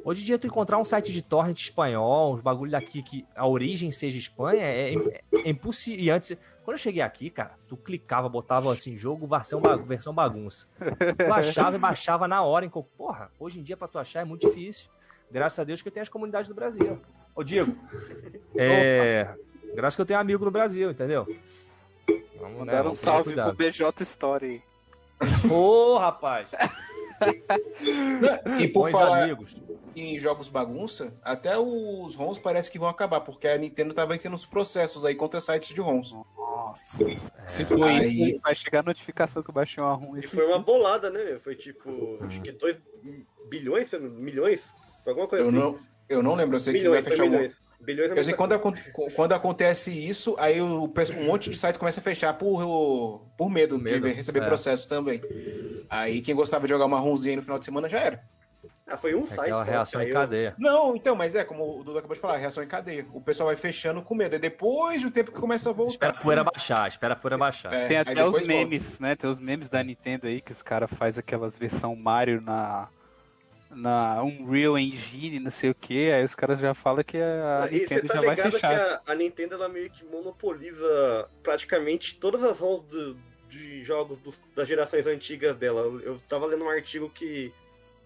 Hoje 0.04 0.22
em 0.22 0.26
dia, 0.26 0.38
tu 0.38 0.46
encontrar 0.46 0.78
um 0.78 0.86
site 0.86 1.12
de 1.12 1.22
torrent 1.24 1.60
espanhol, 1.60 2.36
uns 2.36 2.42
bagulho 2.42 2.70
daqui 2.72 3.02
que 3.02 3.26
a 3.36 3.48
origem 3.48 3.90
seja 3.90 4.20
Espanha, 4.20 4.62
é, 4.62 4.94
é- 4.94 5.22
é 5.46 5.50
impossível. 5.50 6.04
E 6.06 6.12
antes, 6.12 6.38
quando 6.64 6.76
eu 6.76 6.78
cheguei 6.78 7.02
aqui, 7.02 7.32
cara, 7.32 7.56
tu 7.68 7.76
clicava, 7.76 8.30
botava 8.30 8.72
assim, 8.72 8.96
jogo, 8.96 9.26
versão, 9.26 9.60
versão 9.88 10.14
bagunça. 10.14 10.68
Tu 11.18 11.34
achava 11.34 11.76
e 11.76 11.80
baixava 11.80 12.28
na 12.28 12.44
hora. 12.44 12.66
Em... 12.66 12.70
co- 12.70 12.84
Porra, 12.84 13.32
hoje 13.40 13.60
em 13.60 13.64
dia 13.64 13.76
pra 13.76 13.88
tu 13.88 13.98
achar 13.98 14.22
é 14.22 14.26
muito 14.26 14.48
difícil. 14.48 14.90
Graças 15.32 15.58
a 15.58 15.64
Deus 15.64 15.82
que 15.82 15.88
eu 15.88 15.92
tenho 15.92 16.04
as 16.04 16.10
comunidades 16.10 16.48
do 16.50 16.54
Brasil. 16.54 17.00
Ô, 17.36 17.44
Diego. 17.44 17.76
É. 18.56 19.34
Graças 19.74 19.96
que 19.96 20.02
eu 20.02 20.06
tenho 20.06 20.20
amigo 20.20 20.46
no 20.46 20.52
Brasil, 20.52 20.92
entendeu? 20.92 21.28
Vamos, 22.46 22.60
né, 22.60 22.66
Mandaram 22.66 22.80
um 22.82 22.84
vamos 22.84 23.02
tomar 23.02 23.12
salve 23.14 23.24
cuidado. 23.30 23.56
pro 23.56 23.66
BJ 23.66 24.04
Story. 24.04 24.64
Ô, 25.50 25.98
rapaz. 25.98 26.50
E 28.60 28.68
por 28.68 28.84
Bons 28.84 28.92
falar 28.92 29.24
amigos. 29.24 29.56
em 29.96 30.20
jogos 30.20 30.50
bagunça, 30.50 31.14
até 31.24 31.58
os 31.58 32.14
ROMs 32.16 32.38
parece 32.40 32.70
que 32.70 32.78
vão 32.78 32.90
acabar, 32.90 33.22
porque 33.22 33.48
a 33.48 33.58
Nintendo 33.58 33.94
tava 33.94 34.18
tendo 34.18 34.36
uns 34.36 34.46
processos 34.46 35.04
aí 35.06 35.16
contra 35.16 35.40
sites 35.40 35.74
de 35.74 35.80
ROMs. 35.82 36.14
Nossa. 36.38 37.06
Se 37.48 37.64
for 37.66 37.84
Aí- 37.84 38.32
isso, 38.32 38.42
vai 38.44 38.54
chegar 38.54 38.80
a 38.82 38.84
notificação 38.84 39.42
que 39.42 39.50
eu 39.50 39.54
baixei 39.54 39.82
um 39.82 39.88
arrum 39.88 40.18
E 40.18 40.22
foi 40.24 40.46
uma 40.46 40.60
bolada, 40.60 41.10
né? 41.10 41.40
Foi 41.44 41.56
tipo, 41.56 42.20
acho 42.22 42.42
que 42.42 42.52
2 42.52 42.78
bilhões, 43.50 43.90
milhões? 43.94 44.74
Foi 45.04 45.12
alguma 45.12 45.28
coisa 45.28 45.46
Eu 45.46 45.50
assim. 45.50 45.58
não, 45.58 45.80
eu 46.10 46.22
não 46.22 46.36
lembro, 46.36 46.56
eu 46.56 46.60
sei 46.60 46.80
que 46.80 46.90
vai 46.90 47.02
fechar 47.02 47.24
um 47.24 47.30
milhões. 47.30 47.62
Bilhões 47.86 48.12
é 48.12 48.18
Eu 48.20 48.24
sei 48.24 48.34
quando, 48.34 48.60
quando 49.16 49.32
acontece 49.34 49.92
isso, 49.92 50.36
aí 50.38 50.60
o, 50.62 50.92
um 51.18 51.24
monte 51.26 51.50
de 51.50 51.58
sites 51.58 51.78
começa 51.78 52.00
a 52.00 52.04
fechar 52.04 52.34
por, 52.34 53.22
por 53.38 53.50
medo, 53.50 53.78
medo, 53.80 54.08
de 54.08 54.14
receber 54.14 54.44
é. 54.44 54.46
processo 54.46 54.90
também. 54.90 55.22
Aí 55.90 56.22
quem 56.22 56.36
gostava 56.36 56.66
de 56.66 56.70
jogar 56.74 56.88
marronzinho 56.88 57.32
aí 57.34 57.36
no 57.38 57.42
final 57.42 57.60
de 57.60 57.66
semana 57.66 57.88
já 57.88 58.00
era. 58.00 58.24
Ah, 58.88 58.98
foi 58.98 59.16
um 59.16 59.24
É 59.24 59.28
site 59.28 59.40
aquela 59.40 59.66
só, 59.66 59.72
reação 59.72 60.02
em 60.02 60.04
caiu. 60.06 60.14
cadeia. 60.14 60.56
Não, 60.60 60.96
então, 60.96 61.16
mas 61.16 61.34
é 61.34 61.44
como 61.44 61.80
o 61.80 61.84
Dudu 61.84 61.98
acabou 61.98 62.14
de 62.16 62.22
falar, 62.22 62.38
reação 62.38 62.64
em 62.64 62.68
cadeia. 62.68 63.06
O 63.14 63.20
pessoal 63.20 63.48
vai 63.48 63.56
fechando 63.56 64.02
com 64.02 64.14
medo. 64.14 64.36
É 64.36 64.40
depois 64.40 65.02
do 65.02 65.10
tempo 65.10 65.32
que 65.32 65.40
começa 65.40 65.72
a 65.72 65.74
voltar. 65.74 65.94
Espera 65.94 66.12
a 66.14 66.22
poeira 66.22 66.44
baixar, 66.44 66.88
espera 66.88 67.14
a 67.14 67.18
poeira 67.18 67.38
baixar. 67.38 67.74
É, 67.74 67.88
Tem 67.88 67.98
até 67.98 68.24
os 68.24 68.32
volta. 68.32 68.48
memes, 68.48 69.00
né? 69.00 69.16
Tem 69.16 69.28
os 69.28 69.40
memes 69.40 69.70
da 69.70 69.84
Nintendo 69.84 70.28
aí 70.28 70.40
que 70.40 70.52
os 70.52 70.62
caras 70.62 70.94
fazem 70.94 71.20
aquelas 71.20 71.58
versão 71.58 71.96
Mario 71.96 72.42
na 72.42 72.88
na 73.70 74.22
Unreal 74.24 74.78
Engine, 74.78 75.40
não 75.40 75.52
sei 75.52 75.70
o 75.72 75.76
que, 75.76 76.12
aí 76.12 76.24
os 76.24 76.36
caras 76.36 76.60
já 76.60 76.74
falam 76.74 77.04
que 77.04 77.18
a 77.18 77.64
Ah, 77.64 77.68
você 77.68 77.80
Nintendo 77.80 78.08
tá 78.08 78.14
já 78.16 78.22
vai 78.22 78.30
ligado 78.32 78.46
que 78.48 78.52
fechar. 78.54 79.02
a, 79.06 79.12
a 79.12 79.16
Nintendo 79.16 79.56
ela 79.56 79.68
meio 79.70 79.90
que 79.90 80.04
monopoliza 80.06 81.30
praticamente 81.44 82.16
todas 82.20 82.42
as 82.44 82.60
ROMs 82.60 82.84
do- 82.90 83.18
de 83.50 83.84
jogos 83.84 84.20
dos- 84.20 84.40
das 84.56 84.68
gerações 84.68 85.08
antigas 85.08 85.56
dela. 85.56 85.82
Eu 86.04 86.18
tava 86.28 86.46
lendo 86.46 86.64
um 86.66 86.70
artigo 86.70 87.10
que. 87.10 87.54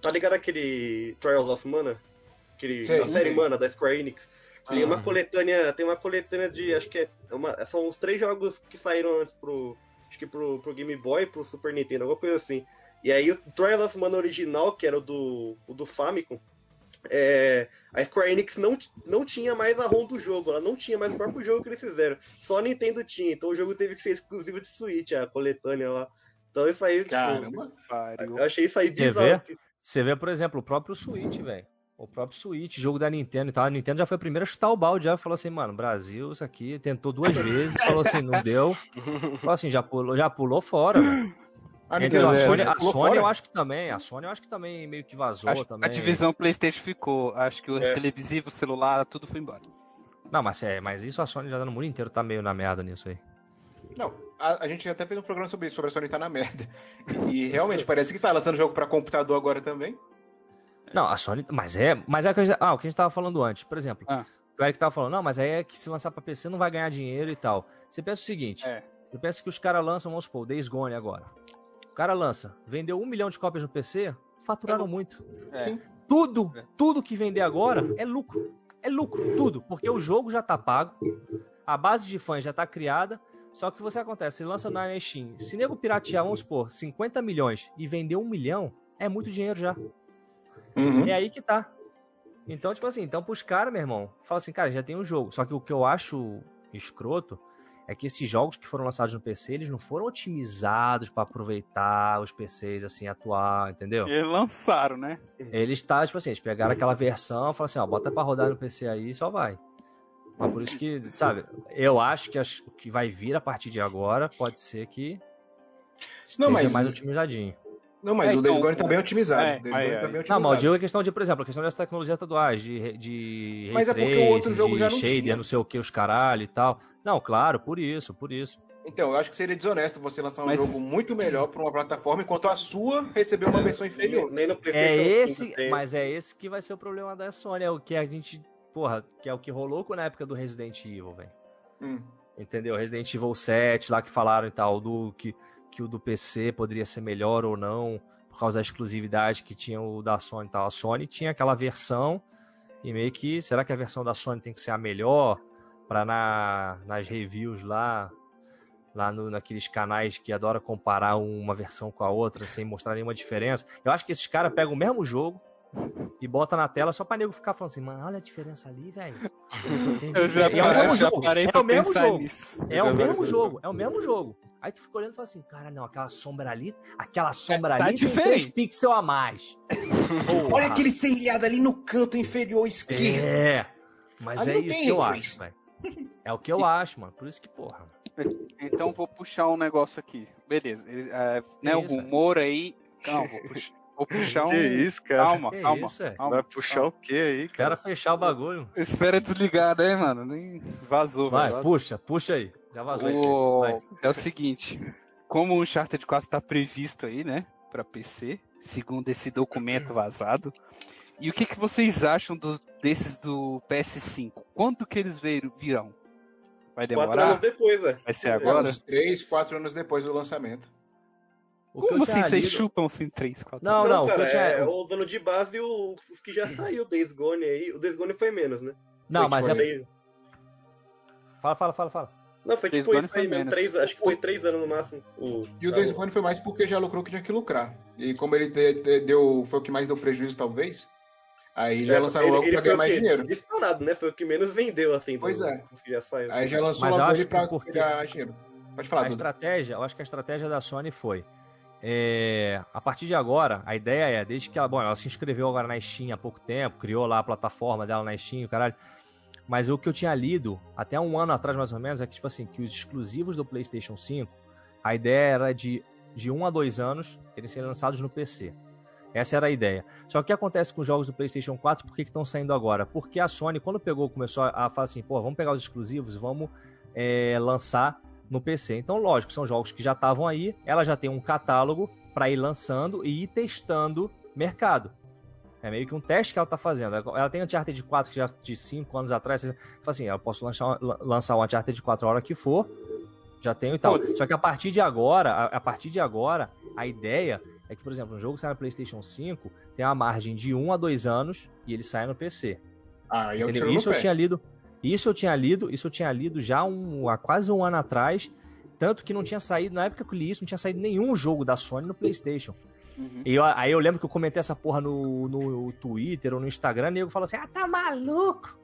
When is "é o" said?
118.33-118.41, 119.41-119.61, 137.65-137.79, 139.29-139.37, 170.47-170.73, 171.27-171.63, 172.69-172.95, 173.63-173.73, 186.25-186.37, 204.01-204.13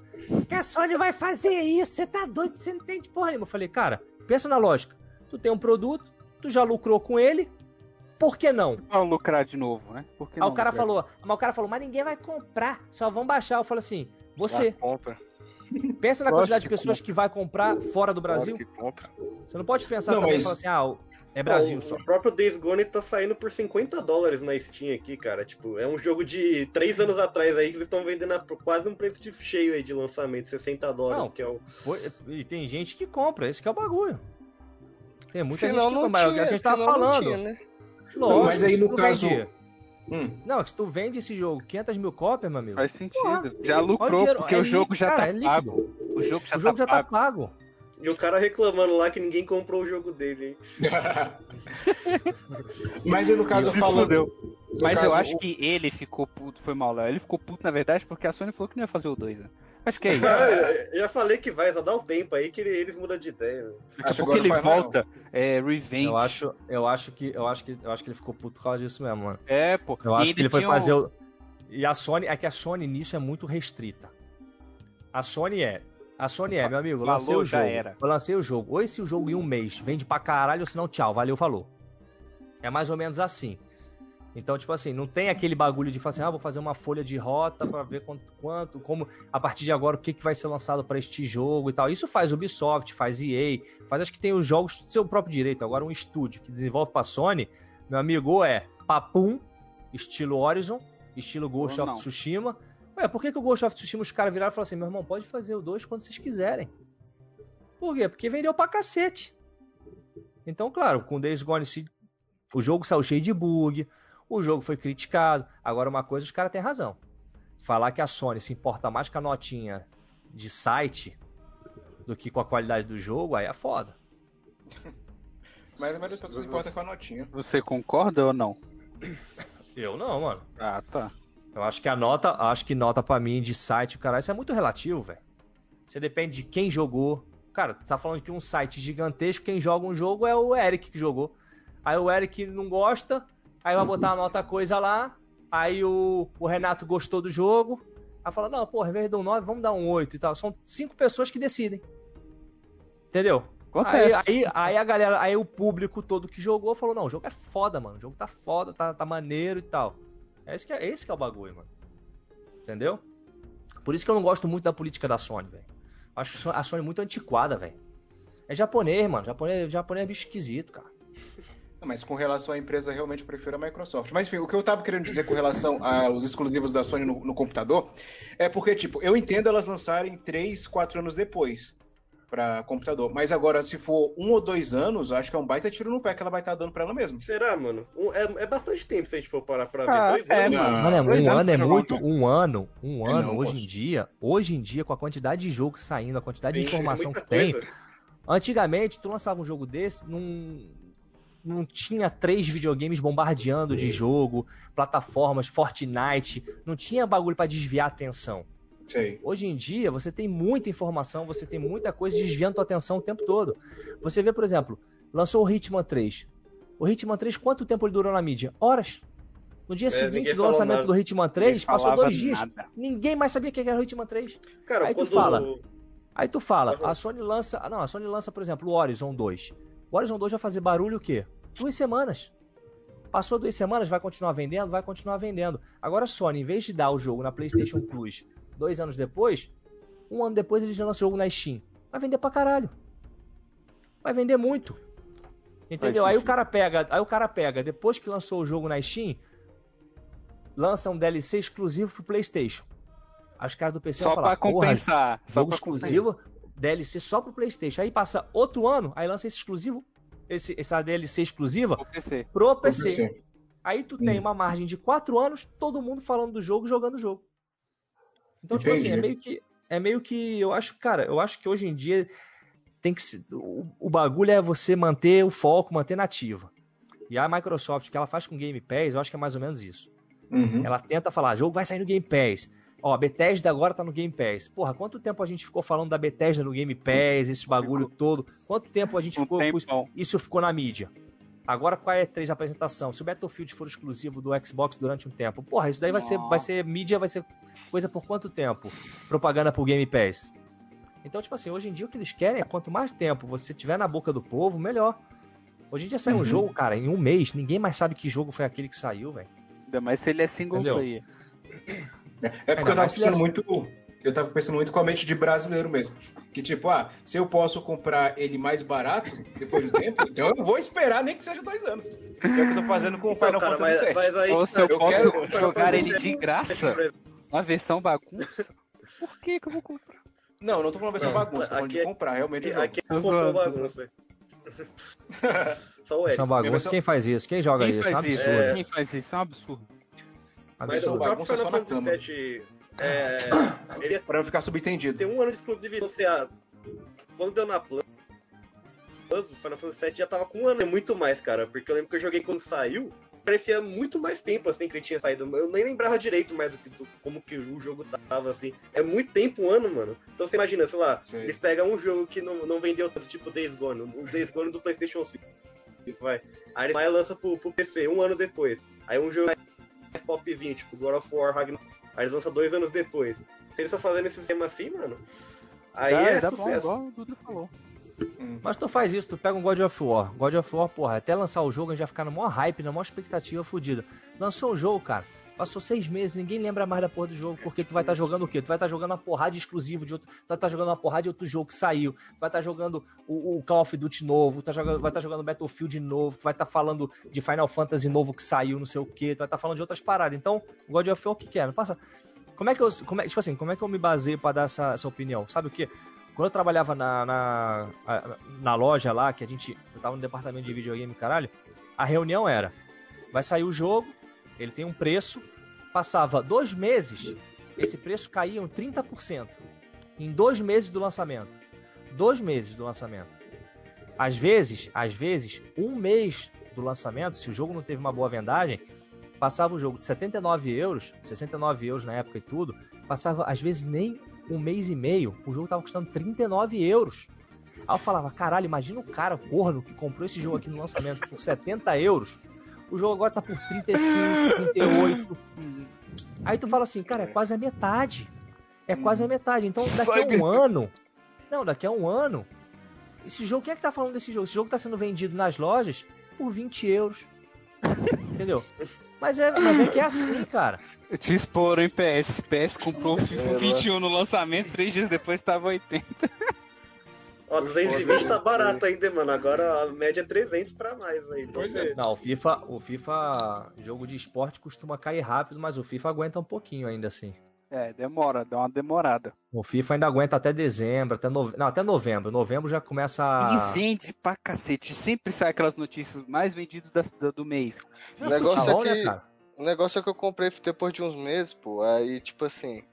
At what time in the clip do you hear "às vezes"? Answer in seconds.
423.98-424.70, 424.74-425.42, 433.24-433.66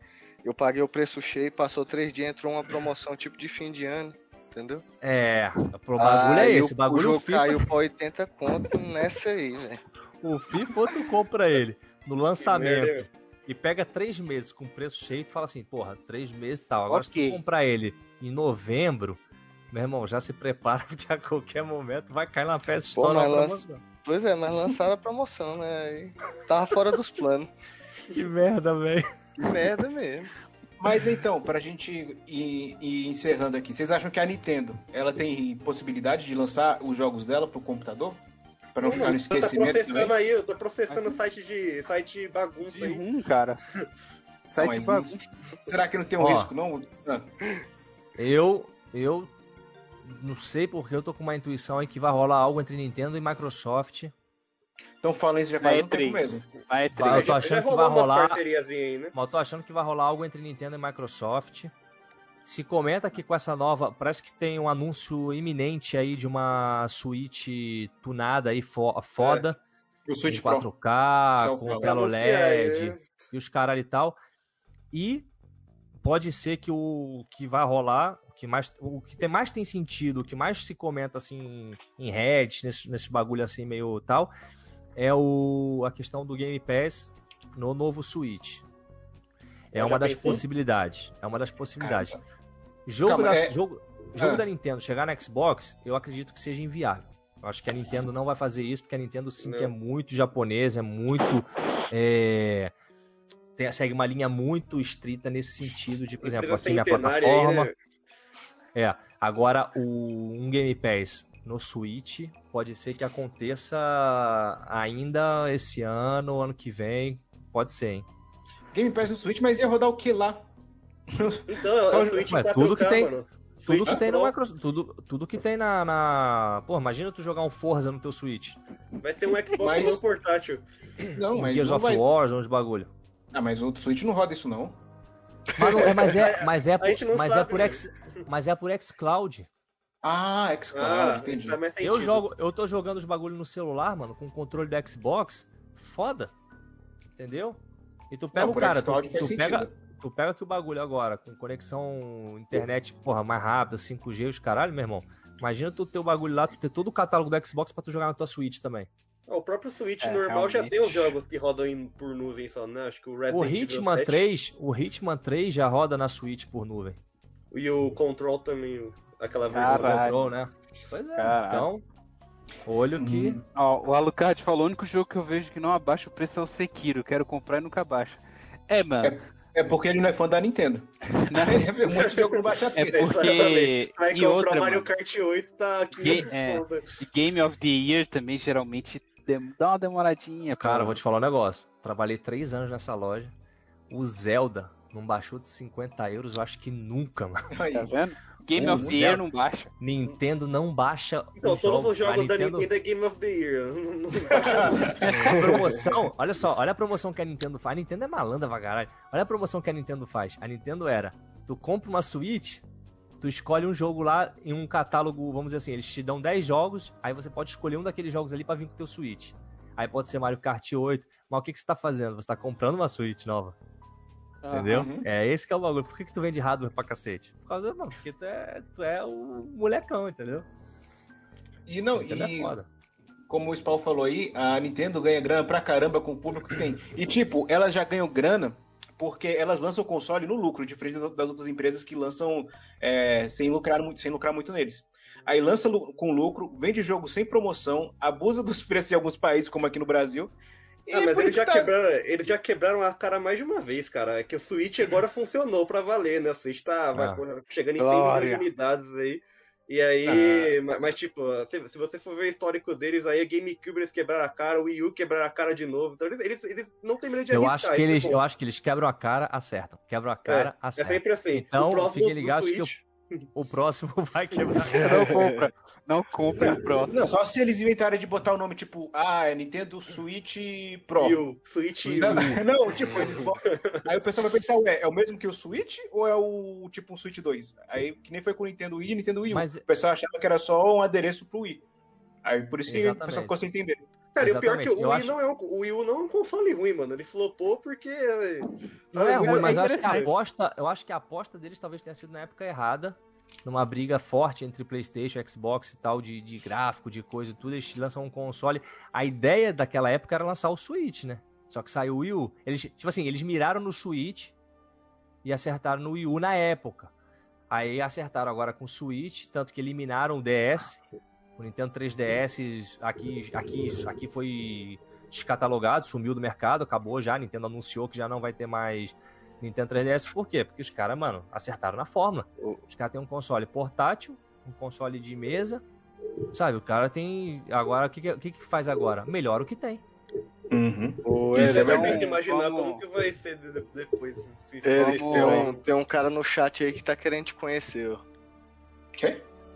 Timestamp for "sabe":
137.37-137.51, 336.32-336.57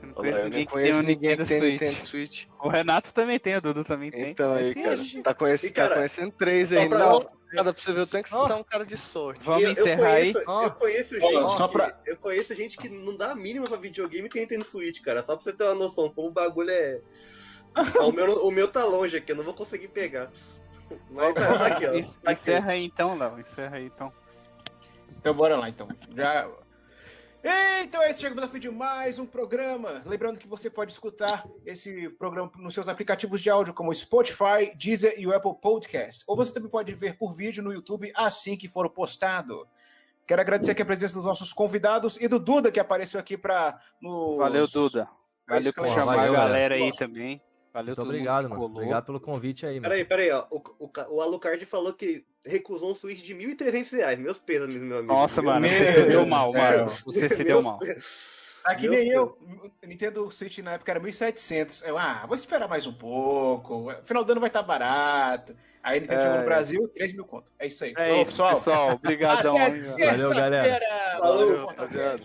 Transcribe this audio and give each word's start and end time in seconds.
Eu 0.03 0.09
não 0.09 0.15
conheço 0.15 0.39
eu 0.39 0.45
ninguém 0.45 0.61
não 0.61 0.67
que 0.67 0.73
conheço 0.73 0.93
tem 0.93 1.01
um 1.01 1.03
ninguém 1.07 1.37
que 1.37 1.45
tem 1.45 1.59
Switch. 1.59 1.81
Nintendo 1.81 2.07
Switch. 2.09 2.45
O 2.61 2.69
Renato 2.69 3.15
também 3.15 3.39
tem, 3.39 3.57
o 3.57 3.61
Dudu 3.61 3.85
também 3.85 4.11
tem. 4.11 4.31
Então 4.31 4.55
aí, 4.55 4.75
cara. 4.75 4.93
oxi. 4.93 5.23
Tá, 5.23 5.35
conhece, 5.35 5.67
E, 5.67 5.71
cara, 5.71 5.89
tá 5.91 5.95
conhecendo 5.97 6.33
três 6.33 6.69
só 6.69 6.79
aí. 6.79 6.89
pra- 6.89 6.99
Não, 6.99 7.31
nada 7.53 7.73
pra 7.75 7.83
você 7.83 7.93
ver, 7.93 8.01
eu 8.01 8.07
tenho 8.07 8.23
que 8.23 8.29
citar 8.29 8.57
um 8.59 8.63
cara 8.63 8.85
de 8.87 8.97
sorte. 8.97 9.41
Vamos 9.45 9.63
eu, 9.63 9.71
encerrar 9.73 10.09
aí. 10.13 10.29
eu 10.29 10.33
conheço, 10.35 10.51
Ó. 10.51 10.63
Eu 10.65 10.71
conheço 10.71 11.17
Ó, 11.17 11.21
gente. 11.41 11.57
só 11.57 11.67
que, 11.69 11.73
pra- 11.75 12.01
Eu 12.07 12.17
conheço 12.17 12.55
gente 12.55 12.77
que 12.77 12.89
não 12.89 13.17
dá 13.17 13.33
a 13.33 13.35
mínima 13.35 13.67
pra 13.67 13.77
videogame 13.77 14.27
e 14.27 14.31
tem 14.31 14.43
Nintendo 14.43 14.65
Switch, 14.65 15.01
cara. 15.03 15.23
Só 15.23 15.35
pra 15.35 15.43
você 15.45 15.53
ter 15.53 15.65
uma 15.65 15.75
noção 15.75 16.09
como 16.11 16.29
o 16.29 16.33
bagulho 16.33 16.71
é. 16.71 17.01
Ah, 18.03 18.07
o, 18.07 18.13
meu, 18.13 18.47
o 18.47 18.51
meu 18.51 18.69
tá 18.69 18.85
longe 18.87 19.19
aqui, 19.19 19.33
eu 19.33 19.37
não 19.37 19.45
vou 19.45 19.53
conseguir 19.53 19.89
pegar. 19.89 20.31
Mas 21.11 21.35
tá, 21.35 21.59
tá 21.59 21.67
aqui, 21.67 21.85
ó. 21.87 21.91
Tá 21.91 21.97
aqui. 22.31 22.33
Encerra 22.33 22.73
aí 22.73 22.85
então, 22.85 23.19
Léo. 23.19 23.39
Encerra 23.39 23.77
aí 23.77 23.85
então. 23.87 24.11
Então 25.19 25.35
bora 25.35 25.57
lá, 25.59 25.69
então. 25.69 25.87
Já... 26.15 26.49
Então 27.49 28.03
é 28.03 28.11
isso, 28.11 28.23
chegamos 28.23 28.43
ao 28.43 28.49
fim 28.49 28.59
de 28.59 28.69
mais 28.69 29.21
um 29.21 29.25
programa. 29.25 30.03
Lembrando 30.05 30.37
que 30.37 30.49
você 30.49 30.69
pode 30.69 30.91
escutar 30.91 31.47
esse 31.65 32.09
programa 32.11 32.51
nos 32.57 32.75
seus 32.75 32.89
aplicativos 32.89 33.41
de 33.41 33.49
áudio 33.49 33.73
como 33.73 33.91
o 33.91 33.95
Spotify, 33.95 34.75
Deezer 34.77 35.15
e 35.17 35.29
o 35.29 35.33
Apple 35.33 35.55
Podcast. 35.63 36.25
Ou 36.27 36.35
você 36.35 36.53
também 36.53 36.69
pode 36.69 36.93
ver 36.93 37.17
por 37.17 37.37
vídeo 37.37 37.63
no 37.63 37.73
YouTube 37.73 38.11
assim 38.17 38.57
que 38.57 38.69
for 38.69 38.91
postado. 38.91 39.65
Quero 40.27 40.41
agradecer 40.41 40.73
aqui 40.73 40.83
a 40.83 40.87
presença 40.87 41.15
dos 41.15 41.25
nossos 41.25 41.53
convidados 41.53 42.19
e 42.21 42.27
do 42.27 42.41
Duda 42.41 42.73
que 42.73 42.81
apareceu 42.81 43.21
aqui 43.21 43.37
para 43.37 43.81
nos... 44.03 44.39
Valeu, 44.39 44.67
Duda. 44.67 45.09
Valeu 45.47 45.73
por 45.73 45.87
chamar 45.87 46.19
a 46.19 46.33
galera 46.33 46.75
aí 46.75 46.91
também. 46.97 47.41
Valeu 47.77 47.89
Muito 47.95 48.03
obrigado, 48.09 48.45
mano. 48.45 48.55
colou. 48.55 48.71
Obrigado 48.71 49.05
pelo 49.05 49.21
convite 49.21 49.67
aí, 49.67 49.75
mano. 49.75 49.83
Peraí, 49.83 50.03
peraí, 50.03 50.31
ó. 50.31 50.47
O, 50.51 50.63
o, 50.79 50.91
o 51.11 51.21
Alucard 51.21 51.63
falou 51.67 51.93
que 51.93 52.25
recusou 52.43 52.91
um 52.91 52.95
Switch 52.95 53.21
de 53.23 53.35
1.300 53.35 53.93
reais. 53.99 54.19
Meus 54.19 54.39
pêsames, 54.39 54.77
meu 54.77 54.97
amigo. 54.97 55.13
Nossa, 55.13 55.43
Meu 55.43 55.53
mano, 55.53 55.69
você 55.69 55.87
se 55.93 56.03
deu 56.07 56.27
mal, 56.27 56.53
mano. 56.55 56.89
Você 57.05 57.29
se 57.29 57.45
deu 57.45 57.61
mal. 57.63 57.79
Tá 58.65 58.75
que 58.77 58.89
Meu 58.89 58.93
nem 58.99 59.11
eu. 59.11 59.39
Nintendo 59.87 60.31
Switch 60.31 60.59
na 60.61 60.73
época 60.73 60.91
era 60.91 61.01
1.700. 61.01 61.87
Eu, 61.87 61.99
ah, 61.99 62.25
vou 62.27 62.35
esperar 62.35 62.67
mais 62.67 62.87
um 62.87 62.95
pouco. 62.95 63.93
Final 64.05 64.25
do 64.25 64.33
ano 64.33 64.41
vai 64.41 64.49
estar 64.49 64.63
barato. 64.63 65.55
Aí 65.83 65.99
a 65.99 66.01
Nintendo 66.01 66.19
É. 66.19 66.23
chegou 66.23 66.39
no 66.39 66.45
Brasil, 66.47 66.89
3 66.95 67.13
mil 67.13 67.27
conto. 67.27 67.47
É 67.59 67.67
isso 67.67 67.85
aí. 67.85 67.93
É 67.99 68.23
isso, 68.23 68.43
pessoal. 68.43 68.95
Obrigadão. 68.95 69.53
Valeu, 69.53 70.31
galera. 70.31 71.19
Valeu, 71.21 71.67
rapaziada. 71.67 72.23